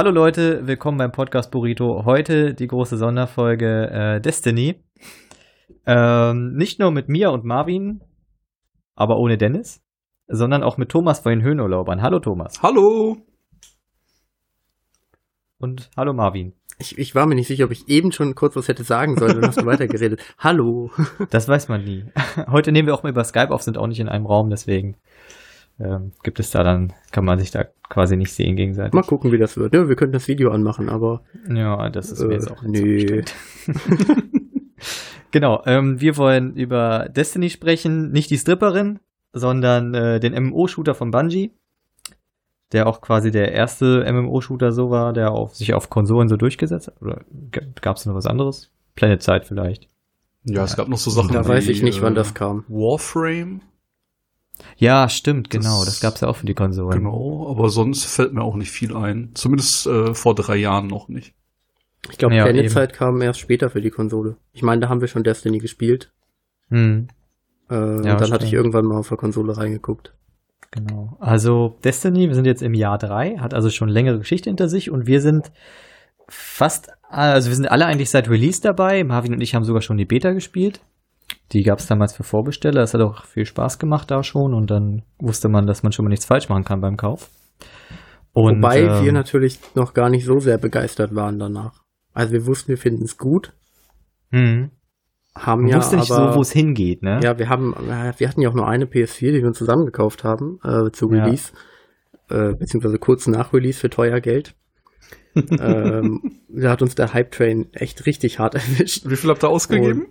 [0.00, 2.06] Hallo Leute, willkommen beim Podcast Burrito.
[2.06, 4.82] Heute die große Sonderfolge äh, Destiny.
[5.84, 8.00] Ähm, nicht nur mit mir und Marvin,
[8.94, 9.82] aber ohne Dennis,
[10.26, 12.00] sondern auch mit Thomas von den Höhenurlaubern.
[12.00, 12.62] Hallo Thomas.
[12.62, 13.18] Hallo.
[15.58, 16.54] Und hallo Marvin.
[16.78, 19.38] Ich, ich war mir nicht sicher, ob ich eben schon kurz was hätte sagen sollen,
[19.38, 20.22] dann hast du weitergeredet.
[20.38, 20.90] Hallo.
[21.28, 22.06] Das weiß man nie.
[22.50, 24.96] Heute nehmen wir auch mal über Skype auf, sind auch nicht in einem Raum, deswegen
[25.80, 28.92] ähm, gibt es da dann, kann man sich da quasi nicht sehen gegenseitig.
[28.92, 29.74] Mal gucken, wie das wird.
[29.74, 31.22] Ja, wir könnten das Video anmachen, aber.
[31.48, 33.24] Ja, das ist mir Äh, jetzt auch nee.
[35.32, 38.98] Genau, ähm, wir wollen über Destiny sprechen, nicht die Stripperin,
[39.32, 41.52] sondern äh, den MMO-Shooter von Bungie,
[42.72, 46.88] der auch quasi der erste MMO-Shooter so war, der auf, sich auf Konsolen so durchgesetzt
[46.88, 47.00] hat.
[47.00, 47.20] Oder
[47.80, 48.72] gab es noch was anderes?
[48.96, 49.88] Planet Side vielleicht.
[50.44, 52.64] Ja, es gab noch so Sachen Da wie, weiß ich nicht, wann äh, das kam.
[52.68, 53.60] Warframe.
[54.76, 55.80] Ja, stimmt, genau.
[55.84, 56.98] Das- Das, gab es ja auch für die Konsolen.
[56.98, 59.30] Genau, aber sonst fällt mir auch nicht viel ein.
[59.34, 61.34] Zumindest äh, vor drei Jahren noch nicht.
[62.10, 62.70] Ich glaube, Ja, Planet.
[62.70, 64.36] Side kam erst später für die Konsole.
[64.52, 66.12] Ich meine, da haben wir schon Destiny gespielt.
[66.70, 67.08] Hm,
[67.68, 68.52] Äh, und Ja, dann hatte ich stimmt.
[68.54, 70.14] irgendwann mal auf der Konsole reingeguckt.
[70.72, 71.16] genau.
[71.20, 74.90] Also Destiny, wir sind jetzt im Jahr drei, hat also schon längere Geschichte hinter sich
[74.90, 75.50] und wir sind
[76.28, 79.02] fast, also wir sind alle eigentlich seit Release dabei.
[79.04, 80.80] Marvin und ich haben sogar schon die Beta gespielt.
[81.52, 82.82] Die gab es damals für Vorbesteller.
[82.82, 86.04] Es hat auch viel Spaß gemacht da schon und dann wusste man, dass man schon
[86.04, 87.30] mal nichts falsch machen kann beim Kauf.
[88.32, 91.82] Und, Wobei ähm, wir natürlich noch gar nicht so sehr begeistert waren danach.
[92.12, 93.52] Also wir wussten, wir finden es gut,
[94.30, 94.70] hm,
[95.34, 97.20] haben man ja wusste nicht aber, so, wo es hingeht, ne?
[97.22, 99.84] Ja, wir haben, äh, wir hatten ja auch nur eine PS4, die wir uns zusammen
[99.84, 101.24] gekauft haben, äh, zu Ja.
[101.24, 101.52] Release,
[102.28, 104.54] äh, beziehungsweise kurz nach Release für teuer Geld.
[105.34, 109.08] ähm, da hat uns der Hype Train echt richtig hart erwischt.
[109.08, 110.08] Wie viel habt ihr ausgegeben?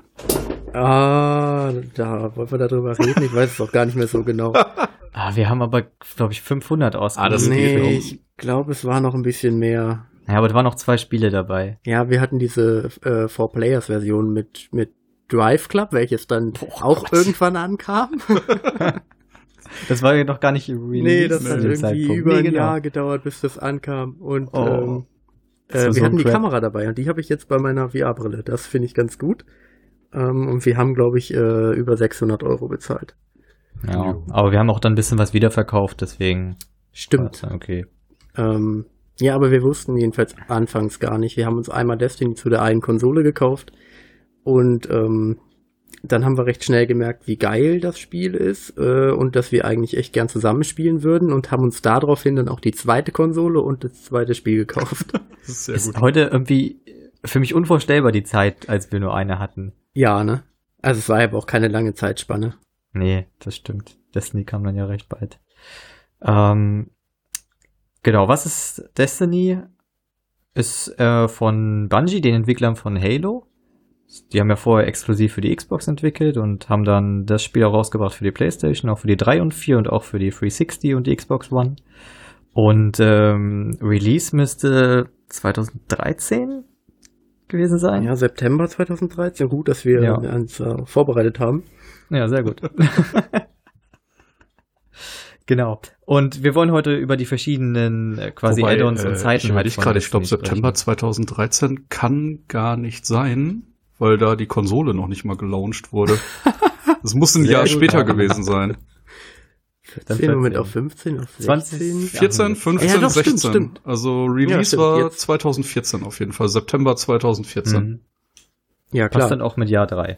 [0.74, 3.24] Ah, da wollen wir darüber reden.
[3.24, 4.53] Ich weiß es auch gar nicht mehr so genau.
[5.12, 5.81] Ah, wir haben aber,
[6.16, 7.25] glaube ich, 500 ausgegeben.
[7.25, 10.06] Ah, das nee, ich glaube, es war noch ein bisschen mehr.
[10.28, 11.80] Ja, aber da waren noch zwei Spiele dabei.
[11.84, 14.94] Ja, wir hatten diese äh, Four Players Version mit mit
[15.28, 17.12] Drive Club, welches dann auch Gott.
[17.13, 18.22] irgendwann ankam.
[19.88, 21.03] Das war ja noch gar nicht released.
[21.03, 22.16] nee, das hat irgendwie Zeitpunkt.
[22.18, 22.57] über Nee, ein genau.
[22.57, 24.13] Jahr gedauert, bis das ankam.
[24.19, 24.66] Und Oh.
[24.66, 25.06] ähm,
[25.69, 26.34] äh, wir so hatten die Crap.
[26.34, 28.41] Kamera dabei und die habe ich jetzt bei meiner VR-Brille.
[28.44, 29.44] Das finde ich ganz gut.
[30.14, 33.16] Ähm, und wir haben, glaube ich, äh, über 600 Euro bezahlt.
[33.88, 36.58] Ja, aber wir haben auch dann ein bisschen was wiederverkauft, deswegen.
[36.92, 37.46] Stimmt.
[37.50, 37.86] Okay.
[38.36, 38.86] Ähm,
[39.19, 41.38] ja, aber wir wussten jedenfalls anfangs gar nicht.
[41.38, 43.72] Wir haben uns einmal Destiny zu der einen Konsole gekauft
[44.44, 45.38] und ähm,
[46.03, 49.66] dann haben wir recht schnell gemerkt, wie geil das Spiel ist äh, und dass wir
[49.66, 53.84] eigentlich echt gern zusammenspielen würden und haben uns daraufhin dann auch die zweite Konsole und
[53.84, 55.14] das zweite Spiel gekauft.
[55.42, 56.02] Das ist sehr Ist gut.
[56.02, 56.80] heute irgendwie
[57.25, 59.74] für mich unvorstellbar die Zeit, als wir nur eine hatten.
[60.00, 60.44] Ja, ne?
[60.82, 62.56] Also es war aber auch keine lange Zeitspanne.
[62.94, 63.98] Nee, das stimmt.
[64.16, 65.42] Destiny kam dann ja recht bald.
[66.22, 66.92] Ähm,
[68.02, 69.60] genau, was ist Destiny?
[70.54, 73.46] Ist äh, von Bungie, den Entwicklern von Halo.
[74.32, 77.74] Die haben ja vorher exklusiv für die Xbox entwickelt und haben dann das Spiel auch
[77.74, 80.96] rausgebracht für die PlayStation, auch für die 3 und 4 und auch für die 360
[80.96, 81.76] und die Xbox One.
[82.54, 86.64] Und ähm, Release müsste 2013
[87.50, 88.04] gewesen sein.
[88.04, 89.50] Ja, September 2013.
[89.50, 90.14] Gut, dass wir Ja.
[90.16, 91.64] uns äh, vorbereitet haben.
[92.10, 92.62] Ja, sehr gut.
[95.46, 95.82] genau.
[96.06, 99.52] Und wir wollen heute über die verschiedenen äh, quasi Wobei, Add-ons und äh, Zeiten Ich
[99.52, 100.76] überlege von gerade, ich glaube September sprechen.
[100.76, 103.64] 2013 kann gar nicht sein,
[103.98, 106.18] weil da die Konsole noch nicht mal gelauncht wurde.
[107.02, 107.72] Das muss ein Sehr Jahr gut.
[107.72, 108.76] später gewesen sein.
[109.91, 110.57] 14, Moment 14.
[110.61, 111.79] auf 15, auf 20.
[111.79, 112.01] 16.
[112.19, 113.38] 14, 15, Ja, doch, 16.
[113.38, 113.81] stimmt, stimmt.
[113.85, 115.19] Also Release Ja, stimmt, war jetzt.
[115.22, 117.83] 2014 auf jeden Fall, September 2014.
[117.83, 118.00] Mhm.
[118.91, 119.29] Ja, Passt klar.
[119.29, 120.17] dann auch mit Jahr 3.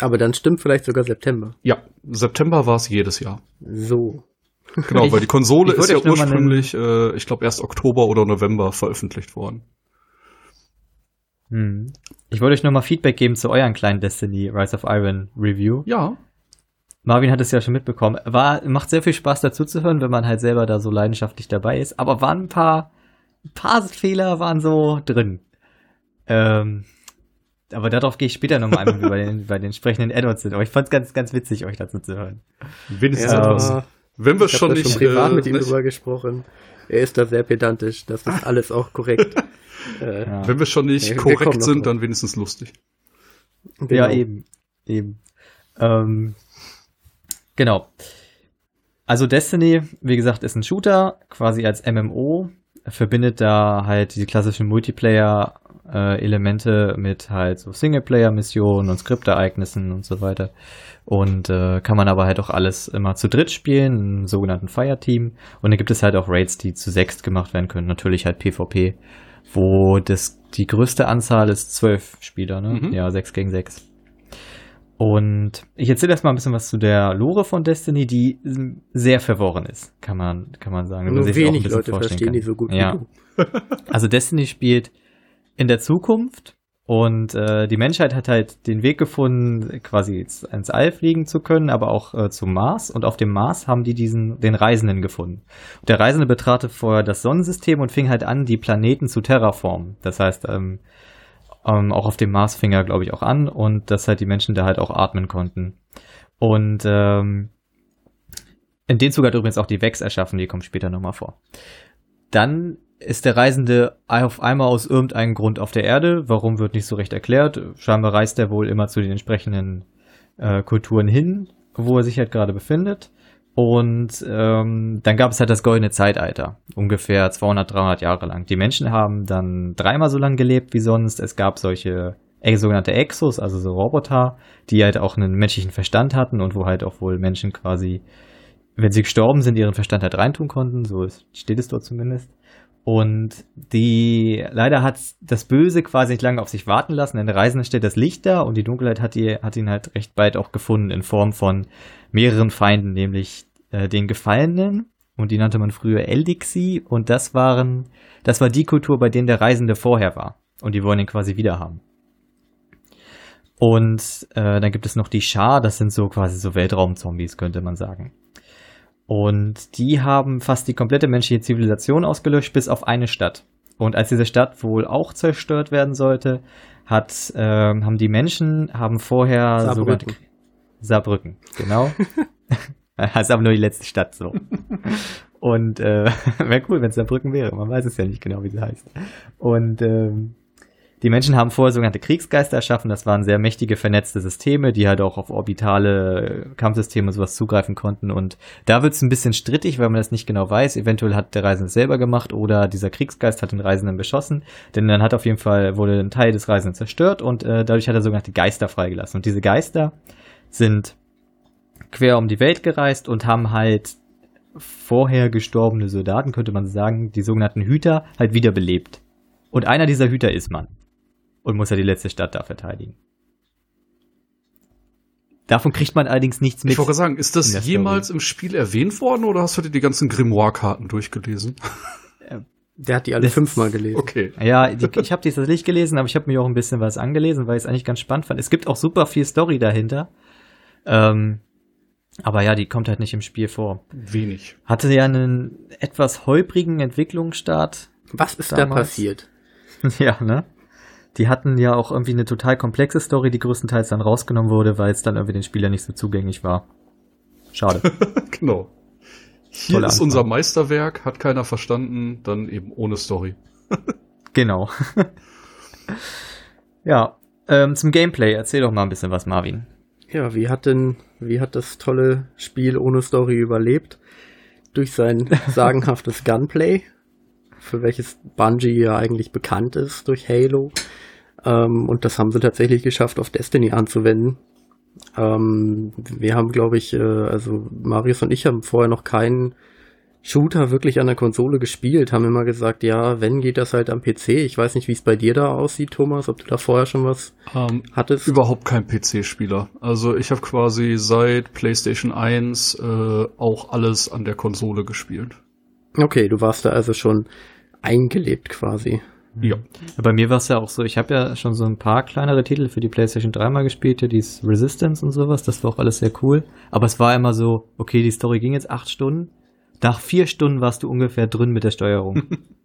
[0.00, 1.54] Aber dann stimmt vielleicht sogar September.
[1.62, 3.40] Ja, September war es jedes Jahr.
[3.60, 4.24] So.
[4.88, 8.06] Genau, Ich- weil die Konsole ist ja nur mal ursprünglich, äh, ich glaube, erst Oktober
[8.06, 9.62] oder November veröffentlicht worden.
[11.50, 11.92] Hm.
[12.30, 15.82] Ich wollte euch nochmal Feedback geben zu euren kleinen Destiny Rise of Iron Review.
[15.86, 16.16] Ja,
[17.04, 18.18] Marvin hat es ja schon mitbekommen.
[18.24, 21.48] War, macht sehr viel Spaß dazu zu hören, wenn man halt selber da so leidenschaftlich
[21.48, 21.98] dabei ist.
[21.98, 22.90] Aber waren ein paar,
[23.44, 25.40] ein paar Fehler waren so drin.
[26.26, 26.84] Ähm,
[27.72, 30.40] aber darauf gehe ich später nochmal ein, wenn wir bei den, bei den entsprechenden Add-ons
[30.42, 30.54] sind.
[30.54, 32.40] Aber ich fand es ganz, ganz witzig, euch dazu zu hören.
[32.88, 33.84] wenigstens Ja, etwas.
[34.16, 36.44] Wenn wir ich habe schon nicht, schon privat äh, mit ihm nicht drüber gesprochen.
[36.88, 38.06] Er ist da sehr pedantisch.
[38.06, 39.34] Das ist alles auch korrekt.
[40.00, 41.92] äh, Ja, wenn wir schon nicht Ja, korrekt sind, drauf.
[41.94, 42.72] dann wenigstens lustig.
[43.78, 43.92] genau.
[43.92, 44.44] ja eben.
[44.86, 45.18] Eben.
[45.80, 46.34] Ähm,
[47.56, 47.88] genau.
[49.06, 52.48] Also Destiny, wie gesagt, ist ein Shooter, quasi als MMO,
[52.86, 55.60] verbindet da halt die klassischen Multiplayer
[55.92, 60.50] äh, Elemente mit halt so Singleplayer-Missionen und Skriptereignissen und so weiter.
[61.04, 65.32] Und äh, kann man aber halt auch alles immer zu dritt spielen, im sogenannten Fireteam.
[65.60, 67.86] Und dann gibt es halt auch Raids, die zu sechst gemacht werden können.
[67.86, 68.96] Natürlich halt PvP,
[69.52, 72.80] wo das die größte Anzahl ist zwölf Spieler, ne?
[72.80, 72.92] Mhm.
[72.92, 73.86] Ja, sechs gegen sechs.
[75.06, 78.38] Und ich erzähle erst mal ein bisschen was zu der Lore von Destiny, die
[78.94, 81.12] sehr verworren ist, kann man, kann man sagen.
[81.12, 82.32] Nur auch ein wenig Leute verstehen kann.
[82.32, 82.94] die so gut Ja.
[82.94, 82.98] wie
[83.42, 83.44] du.
[83.92, 84.90] Also Destiny spielt
[85.56, 86.56] in der Zukunft
[86.86, 91.40] und äh, die Menschheit hat halt den Weg gefunden, quasi ins, ins All fliegen zu
[91.40, 92.90] können, aber auch äh, zum Mars.
[92.90, 95.42] Und auf dem Mars haben die diesen den Reisenden gefunden.
[95.82, 99.96] Und der Reisende betrat vorher das Sonnensystem und fing halt an, die Planeten zu terraformen.
[100.02, 100.78] Das heißt, ähm,
[101.66, 104.26] ähm, auch auf dem Mars fing er, glaube ich, auch an und dass halt die
[104.26, 105.78] Menschen da halt auch atmen konnten.
[106.38, 107.50] Und ähm,
[108.86, 111.40] in dem Zug hat übrigens auch die Vex erschaffen, die kommen später nochmal vor.
[112.30, 116.28] Dann ist der Reisende auf einmal aus irgendeinem Grund auf der Erde.
[116.28, 117.60] Warum wird nicht so recht erklärt.
[117.76, 119.84] Scheinbar reist er wohl immer zu den entsprechenden
[120.36, 123.10] äh, Kulturen hin, wo er sich halt gerade befindet.
[123.54, 128.46] Und ähm, dann gab es halt das goldene Zeitalter, ungefähr 200, 300 Jahre lang.
[128.46, 131.20] Die Menschen haben dann dreimal so lange gelebt wie sonst.
[131.20, 134.36] Es gab solche äh, sogenannte Exos, also so Roboter,
[134.70, 138.02] die halt auch einen menschlichen Verstand hatten und wo halt auch wohl Menschen quasi,
[138.74, 140.84] wenn sie gestorben sind, ihren Verstand halt reintun konnten.
[140.84, 142.28] So steht es dort zumindest.
[142.84, 147.34] Und die, leider hat das Böse quasi nicht lange auf sich warten lassen, denn der
[147.34, 150.36] Reisende stellt das Licht da und die Dunkelheit hat, die, hat ihn halt recht bald
[150.36, 151.66] auch gefunden in Form von
[152.12, 154.90] mehreren Feinden, nämlich äh, den Gefallenen.
[155.16, 156.84] Und die nannte man früher Eldixi.
[156.86, 157.88] Und das waren,
[158.22, 160.40] das war die Kultur, bei denen der Reisende vorher war.
[160.60, 161.80] Und die wollen ihn quasi wieder haben.
[163.58, 167.60] Und äh, dann gibt es noch die Schar, das sind so quasi so Weltraumzombies, könnte
[167.60, 168.12] man sagen.
[169.06, 173.44] Und die haben fast die komplette menschliche Zivilisation ausgelöscht, bis auf eine Stadt.
[173.76, 176.40] Und als diese Stadt wohl auch zerstört werden sollte,
[176.86, 180.14] hat, ähm, haben die Menschen haben vorher Saarbrücken.
[180.80, 181.90] Saarbrücken, genau.
[182.96, 184.32] das ist aber nur die letzte Stadt so.
[185.40, 186.04] Und äh,
[186.38, 187.54] wäre cool, wenn es Saarbrücken wäre.
[187.54, 188.86] Man weiß es ja nicht genau, wie sie heißt.
[189.38, 190.36] Und ähm,
[191.04, 192.88] die Menschen haben vorher sogenannte Kriegsgeister erschaffen.
[192.88, 197.74] Das waren sehr mächtige, vernetzte Systeme, die halt auch auf orbitale Kampfsysteme und sowas zugreifen
[197.74, 198.10] konnten.
[198.10, 200.78] Und da wird es ein bisschen strittig, weil man das nicht genau weiß.
[200.78, 204.44] Eventuell hat der Reisende es selber gemacht oder dieser Kriegsgeist hat den Reisenden beschossen.
[204.74, 207.86] Denn dann hat auf jeden Fall, wurde ein Teil des Reisenden zerstört und äh, dadurch
[207.86, 209.18] hat er sogenannte Geister freigelassen.
[209.18, 209.92] Und diese Geister
[210.48, 210.96] sind
[211.90, 213.96] quer um die Welt gereist und haben halt
[214.56, 219.02] vorher gestorbene Soldaten, könnte man sagen, die sogenannten Hüter, halt wiederbelebt.
[219.50, 220.66] Und einer dieser Hüter ist man.
[221.44, 222.94] Und muss ja die letzte Stadt da verteidigen.
[225.46, 226.72] Davon kriegt man allerdings nichts mit.
[226.72, 229.80] Ich wollte sagen, ist das jemals im Spiel erwähnt worden oder hast du dir die
[229.80, 231.54] ganzen Grimoire-Karten durchgelesen?
[232.76, 233.96] Der hat die alle Das- fünfmal gelesen.
[234.00, 234.32] Okay.
[234.40, 236.98] Ja, die, ich habe die tatsächlich gelesen, aber ich habe mir auch ein bisschen was
[236.98, 238.40] angelesen, weil ich es eigentlich ganz spannend fand.
[238.40, 240.08] Es gibt auch super viel Story dahinter.
[240.86, 241.40] Ähm,
[242.22, 243.84] aber ja, die kommt halt nicht im Spiel vor.
[243.92, 244.56] Wenig.
[244.64, 247.90] Hatte ja einen etwas holprigen Entwicklungsstart.
[248.12, 249.28] Was ist da Damals- passiert?
[249.98, 250.44] ja, ne?
[251.16, 254.90] Die hatten ja auch irgendwie eine total komplexe Story, die größtenteils dann rausgenommen wurde, weil
[254.90, 256.66] es dann irgendwie den Spieler nicht so zugänglich war.
[257.52, 257.80] Schade.
[258.30, 258.70] genau.
[259.48, 260.04] Hier Toller ist Anfang.
[260.06, 263.36] unser Meisterwerk, hat keiner verstanden, dann eben ohne Story.
[264.32, 264.68] genau.
[266.84, 267.16] ja,
[267.46, 268.32] ähm, zum Gameplay.
[268.32, 269.66] Erzähl doch mal ein bisschen was, Marvin.
[270.10, 273.98] Ja, wie hat denn, wie hat das tolle Spiel ohne Story überlebt?
[274.72, 276.82] Durch sein sagenhaftes Gunplay,
[277.64, 280.70] für welches Bungie ja eigentlich bekannt ist durch Halo.
[281.44, 284.38] Ähm, und das haben sie tatsächlich geschafft, auf Destiny anzuwenden.
[285.16, 289.54] Ähm, wir haben, glaube ich, äh, also Marius und ich haben vorher noch keinen
[290.22, 294.00] Shooter wirklich an der Konsole gespielt, haben immer gesagt, ja, wenn geht das halt am
[294.00, 294.28] PC.
[294.30, 297.04] Ich weiß nicht, wie es bei dir da aussieht, Thomas, ob du da vorher schon
[297.04, 298.26] was Ähm, hattest.
[298.26, 299.68] überhaupt kein PC-Spieler.
[299.82, 305.34] Also ich habe quasi seit PlayStation 1 äh, auch alles an der Konsole gespielt.
[305.98, 307.26] Okay, du warst da also schon
[307.84, 309.00] eingelebt quasi.
[309.40, 309.56] Ja.
[309.96, 312.44] Bei mir war es ja auch so, ich habe ja schon so ein paar kleinere
[312.44, 315.78] Titel für die PlayStation 3 mal gespielt, ja, dieses Resistance und sowas, das war auch
[315.78, 316.44] alles sehr cool.
[316.70, 319.30] Aber es war immer so, okay, die Story ging jetzt acht Stunden.
[319.82, 322.22] Nach vier Stunden warst du ungefähr drin mit der Steuerung.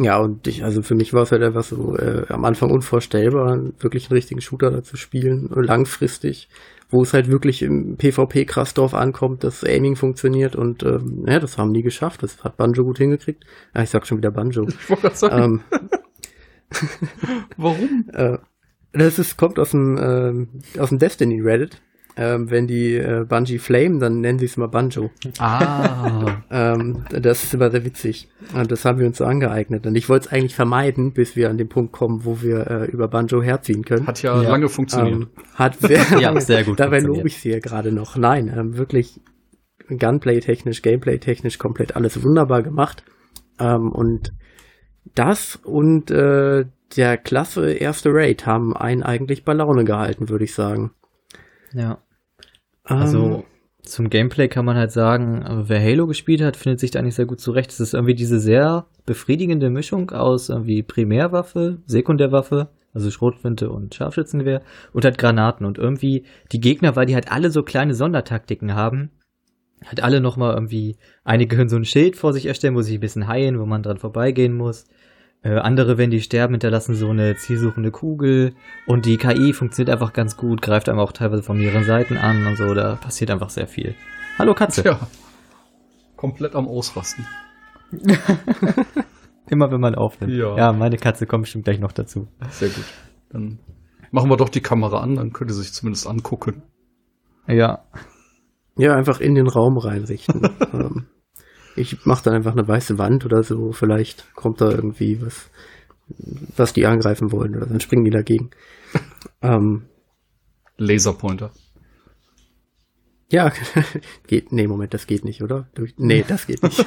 [0.00, 3.58] Ja, und ich, also für mich war es halt einfach so äh, am Anfang unvorstellbar,
[3.80, 6.48] wirklich einen richtigen Shooter da zu spielen, äh, langfristig,
[6.88, 11.40] wo es halt wirklich im PvP krass drauf ankommt, dass Aiming funktioniert und ähm, ja,
[11.40, 13.44] das haben die geschafft, das hat Banjo gut hingekriegt.
[13.74, 14.66] Ja, ich sag schon wieder Banjo.
[14.68, 15.60] Ich wollte gerade sagen, ähm,
[17.56, 18.04] warum?
[18.12, 18.38] äh,
[18.92, 21.80] das ist, kommt aus dem, ähm, aus dem Destiny Reddit.
[22.20, 25.10] Ähm, wenn die äh, Bungee Flame, dann nennen sie es mal Banjo.
[25.38, 26.24] Ah.
[26.50, 28.28] Ähm, das ist immer sehr witzig.
[28.54, 29.86] Und das haben wir uns so angeeignet.
[29.86, 32.84] Und ich wollte es eigentlich vermeiden, bis wir an den Punkt kommen, wo wir äh,
[32.86, 34.06] über Banjo herziehen können.
[34.06, 34.48] Hat ja, Ja.
[34.48, 35.14] lange funktioniert.
[35.14, 38.16] Ähm, hat sehr, Ja, sehr gut Dabei lobe ich sie ja gerade noch.
[38.16, 39.20] Nein, ähm, wirklich
[39.88, 43.04] Gunplay-technisch, Gameplay-technisch komplett alles wunderbar gemacht.
[43.60, 44.32] Ähm, und
[45.14, 46.64] das und äh,
[46.96, 50.92] der klasse erste Raid haben einen eigentlich bei Laune gehalten, würde ich sagen.
[51.72, 51.98] ja.
[52.88, 53.44] Also
[53.82, 57.26] zum Gameplay kann man halt sagen, wer Halo gespielt hat, findet sich da nicht sehr
[57.26, 57.70] gut zurecht.
[57.70, 64.62] Es ist irgendwie diese sehr befriedigende Mischung aus irgendwie Primärwaffe, Sekundärwaffe, also Schrotflinte und Scharfschützengewehr
[64.92, 69.10] und halt Granaten und irgendwie die Gegner, weil die halt alle so kleine Sondertaktiken haben,
[69.86, 73.00] halt alle nochmal irgendwie, einige können so ein Schild vor sich erstellen, wo sie ein
[73.00, 74.86] bisschen heilen, wo man dran vorbeigehen muss.
[75.42, 78.54] Äh, andere, wenn die sterben, hinterlassen so eine zielsuchende Kugel
[78.86, 82.46] und die KI funktioniert einfach ganz gut, greift einem auch teilweise von mehreren Seiten an
[82.46, 83.94] und so, da passiert einfach sehr viel.
[84.38, 84.82] Hallo Katze.
[84.82, 84.98] Tja.
[86.16, 87.24] Komplett am Ausrasten.
[89.48, 90.34] Immer wenn man aufnimmt.
[90.34, 90.56] Ja.
[90.56, 92.26] ja, meine Katze kommt bestimmt gleich noch dazu.
[92.50, 92.84] Sehr gut.
[93.30, 93.60] Dann
[94.10, 96.62] machen wir doch die Kamera an, dann könnt ihr sich zumindest angucken.
[97.46, 97.84] Ja,
[98.76, 100.42] Ja, einfach in den Raum reinrichten.
[101.78, 103.72] ich mache dann einfach eine weiße Wand oder so.
[103.72, 105.48] Vielleicht kommt da irgendwie was,
[106.56, 108.50] was die angreifen wollen oder dann springen die dagegen.
[109.42, 109.84] ähm,
[110.76, 111.52] Laserpointer.
[113.30, 113.52] ja,
[114.26, 114.52] geht.
[114.52, 115.68] Nee, Moment, das geht nicht, oder?
[115.96, 116.86] Nee, das geht nicht.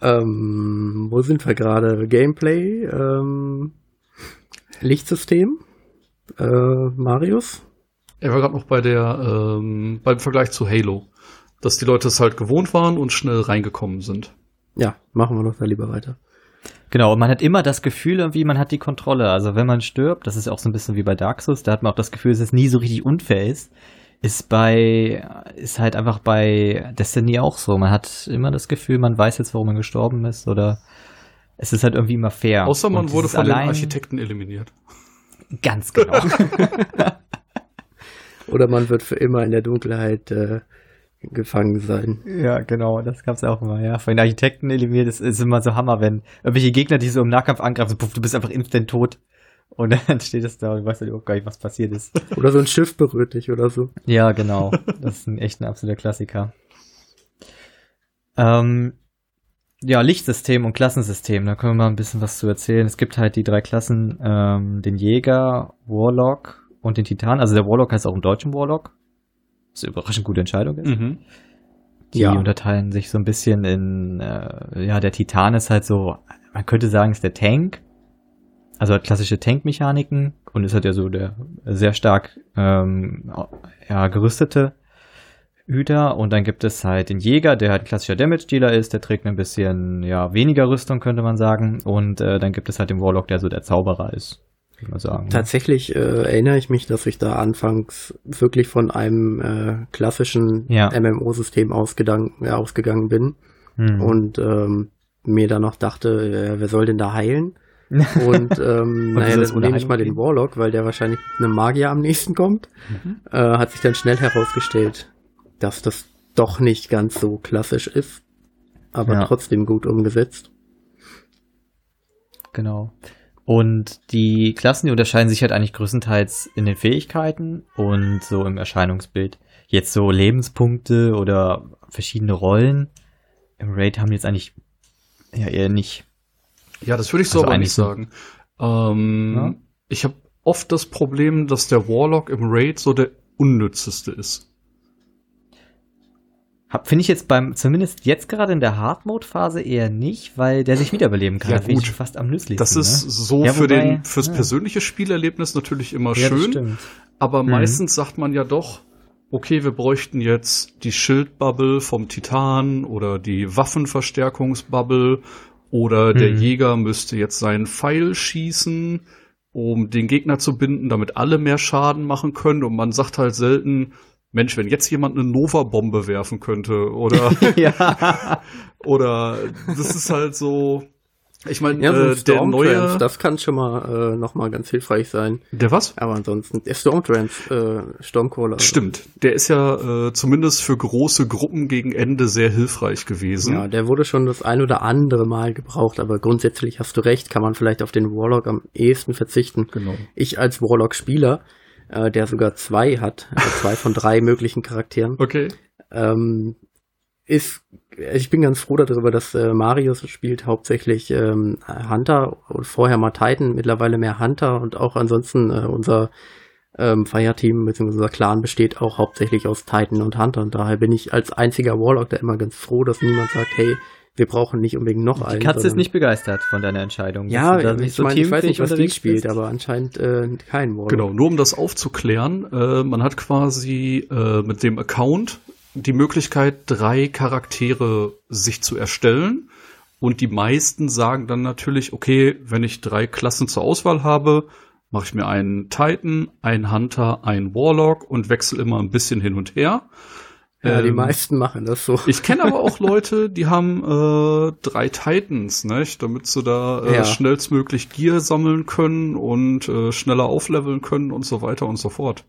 [0.00, 2.08] ähm, wo sind wir gerade?
[2.08, 3.72] Gameplay, ähm,
[4.80, 5.60] Lichtsystem,
[6.38, 7.62] äh, Marius.
[8.18, 11.06] Er war gerade noch bei der, ähm, beim Vergleich zu Halo.
[11.62, 14.34] Dass die Leute es halt gewohnt waren und schnell reingekommen sind.
[14.76, 16.16] Ja, machen wir noch da lieber weiter.
[16.90, 17.14] genau.
[17.14, 19.30] Und man hat immer das Gefühl, irgendwie, man hat die Kontrolle.
[19.30, 21.72] Also wenn man stirbt, das ist auch so ein bisschen wie bei Dark Souls, da
[21.72, 23.72] hat man auch das Gefühl, dass es nie so richtig unfair ist.
[24.20, 25.26] Ist bei,
[25.56, 27.78] ist halt einfach bei Destiny auch so.
[27.78, 30.78] Man hat immer das Gefühl, man weiß jetzt, warum man gestorben ist oder
[31.56, 32.66] es ist halt irgendwie immer fair.
[32.66, 34.72] Außer man Und wurde von den Architekten eliminiert.
[35.60, 36.14] Ganz genau.
[38.46, 40.60] Oder man wird für immer in der Dunkelheit äh,
[41.30, 42.20] gefangen sein.
[42.26, 43.98] Ja, genau, das gab's auch immer, ja.
[43.98, 47.28] Von den Architekten eliminiert, das ist immer so Hammer, wenn irgendwelche Gegner dich so im
[47.28, 49.18] Nahkampf angreifen, puff, du bist einfach instant tot.
[49.70, 52.12] Und dann steht es da und du weißt halt überhaupt gar nicht, was passiert ist.
[52.36, 53.90] Oder so ein Schiff berührt dich oder so.
[54.06, 54.70] ja, genau.
[55.00, 56.52] Das ist ein echt ein absoluter Klassiker.
[58.36, 58.94] Ähm,
[59.82, 62.86] ja, Lichtsystem und Klassensystem, da können wir mal ein bisschen was zu erzählen.
[62.86, 67.40] Es gibt halt die drei Klassen, ähm, den Jäger, Warlock und den Titan.
[67.40, 68.92] Also der Warlock heißt auch im Deutschen Warlock.
[69.74, 70.86] Was eine überraschend gute Entscheidung ist.
[70.98, 71.18] Mhm.
[72.14, 72.32] Die Ja.
[72.32, 76.16] unterteilen sich so ein bisschen in, äh, ja, der Titan ist halt so,
[76.52, 77.80] man könnte sagen, ist der Tank.
[78.78, 83.32] Also hat klassische Tankmechaniken und ist halt ja so der sehr stark ähm,
[83.88, 84.72] ja, gerüstete
[85.66, 86.16] Hüter.
[86.16, 89.24] Und dann gibt es halt den Jäger, der halt ein klassischer Damage-Dealer ist, der trägt
[89.24, 91.80] ein bisschen ja, weniger Rüstung, könnte man sagen.
[91.84, 94.42] Und äh, dann gibt es halt den Warlock, der so der Zauberer ist,
[94.78, 95.30] würde man sagen.
[95.30, 100.90] Tatsächlich äh, erinnere ich mich, dass ich da anfangs wirklich von einem äh, klassischen Ja.
[100.98, 103.34] MMO-System ausgegangen, äh, ausgegangen bin
[103.76, 104.00] Hm.
[104.02, 104.90] und ähm,
[105.24, 106.08] mir dann noch dachte,
[106.54, 107.54] äh, wer soll denn da heilen?
[108.26, 110.16] Und ähm, naja, dann nehme ich mal den?
[110.16, 112.70] Warlock, weil der wahrscheinlich einem Magier am nächsten kommt.
[113.04, 113.16] Mhm.
[113.30, 115.12] Äh, hat sich dann schnell herausgestellt,
[115.58, 118.22] dass das doch nicht ganz so klassisch ist,
[118.92, 119.24] aber Ja.
[119.26, 120.50] trotzdem gut umgesetzt.
[122.54, 122.92] Genau.
[123.52, 128.56] Und die Klassen, die unterscheiden sich halt eigentlich größtenteils in den Fähigkeiten und so im
[128.56, 129.38] Erscheinungsbild.
[129.66, 132.88] Jetzt so Lebenspunkte oder verschiedene Rollen
[133.58, 134.54] im Raid haben jetzt eigentlich
[135.34, 136.06] ja eher nicht.
[136.80, 138.08] Ja, das würde ich so Also aber eigentlich nicht sagen.
[138.58, 139.54] Ähm, Ja?
[139.88, 144.50] Ich habe oft das Problem, dass der Warlock im Raid so der unnützeste ist.
[146.84, 150.92] Finde ich jetzt beim, zumindest jetzt gerade in der Hard-Mode-Phase eher nicht, weil der sich
[150.92, 151.50] wiederbeleben kann.
[151.50, 151.90] Ja, Da finde gut.
[151.90, 152.56] fast am nützlichsten.
[152.56, 153.10] Das ist ne?
[153.10, 154.32] so Ja, für wobei, den fürs ja.
[154.32, 156.78] persönliche Spielerlebnis natürlich immer ja, das schön,
[157.18, 157.50] aber Mhm.
[157.50, 158.80] meistens sagt man ja doch,
[159.30, 165.20] okay, wir bräuchten jetzt die Schildbubble vom Titan oder die Waffenverstärkungsbubble
[165.70, 166.38] oder der Mhm.
[166.38, 169.00] Jäger müsste jetzt seinen Pfeil schießen,
[169.52, 173.34] um den Gegner zu binden, damit alle mehr Schaden machen können und man sagt halt
[173.34, 173.92] selten,
[174.32, 178.42] Mensch, wenn jetzt jemand eine Nova-Bombe werfen könnte oder ja.
[178.84, 180.84] oder das ist halt so
[181.48, 184.70] ich meine, Ja, so äh, der neue das kann schon mal äh, noch mal ganz
[184.70, 185.40] hilfreich sein.
[185.50, 185.98] der was?
[185.98, 188.60] Aber ansonsten, der Stormtrance, äh, Stormcaller.
[188.60, 193.54] Stimmt, der ist ja äh, zumindest für große Gruppen gegen Ende sehr hilfreich gewesen.
[193.54, 197.28] Ja, der wurde schon das ein oder andere Mal gebraucht, aber grundsätzlich hast du recht,
[197.28, 199.66] kann man vielleicht auf den Warlock am ehesten verzichten.
[199.72, 199.94] Genau.
[200.14, 201.40] Ich als Warlock-Spieler
[201.92, 205.16] äh, der sogar zwei hat, also zwei von drei möglichen Charakteren.
[205.18, 205.48] Okay.
[205.90, 206.56] Ähm,
[207.24, 207.62] ist,
[207.96, 211.58] ich bin ganz froh darüber, dass äh, Marius spielt hauptsächlich ähm,
[211.88, 216.10] Hunter und vorher mal Titan, mittlerweile mehr Hunter und auch ansonsten äh, unser
[216.78, 217.84] ähm, Fireteam bzw.
[217.84, 221.78] unser Clan besteht auch hauptsächlich aus Titan und Hunter und daher bin ich als einziger
[221.78, 223.76] Warlock da immer ganz froh, dass niemand sagt, hey,
[224.14, 225.40] wir brauchen nicht unbedingt noch einen.
[225.40, 227.28] Die Katze ist nicht begeistert von deiner Entscheidung.
[227.28, 229.26] Ja, ich, nicht so meine, ich weiß nicht, was die spielt, bist.
[229.26, 230.90] aber anscheinend äh, kein Warlock.
[230.90, 235.40] Genau, nur um das aufzuklären, äh, man hat quasi äh, mit dem Account
[235.74, 239.48] die Möglichkeit, drei Charaktere sich zu erstellen.
[239.98, 244.48] Und die meisten sagen dann natürlich, okay, wenn ich drei Klassen zur Auswahl habe,
[244.90, 249.34] mache ich mir einen Titan, einen Hunter, einen Warlock und wechsle immer ein bisschen hin
[249.34, 249.82] und her.
[250.64, 251.98] Ja, die Ähm, meisten machen das so.
[252.06, 256.02] Ich kenne aber auch Leute, die haben äh, drei Titans, nicht?
[256.02, 257.04] damit sie da äh, Ja.
[257.04, 262.24] schnellstmöglich Gear sammeln können und äh, schneller aufleveln können und so weiter und so fort.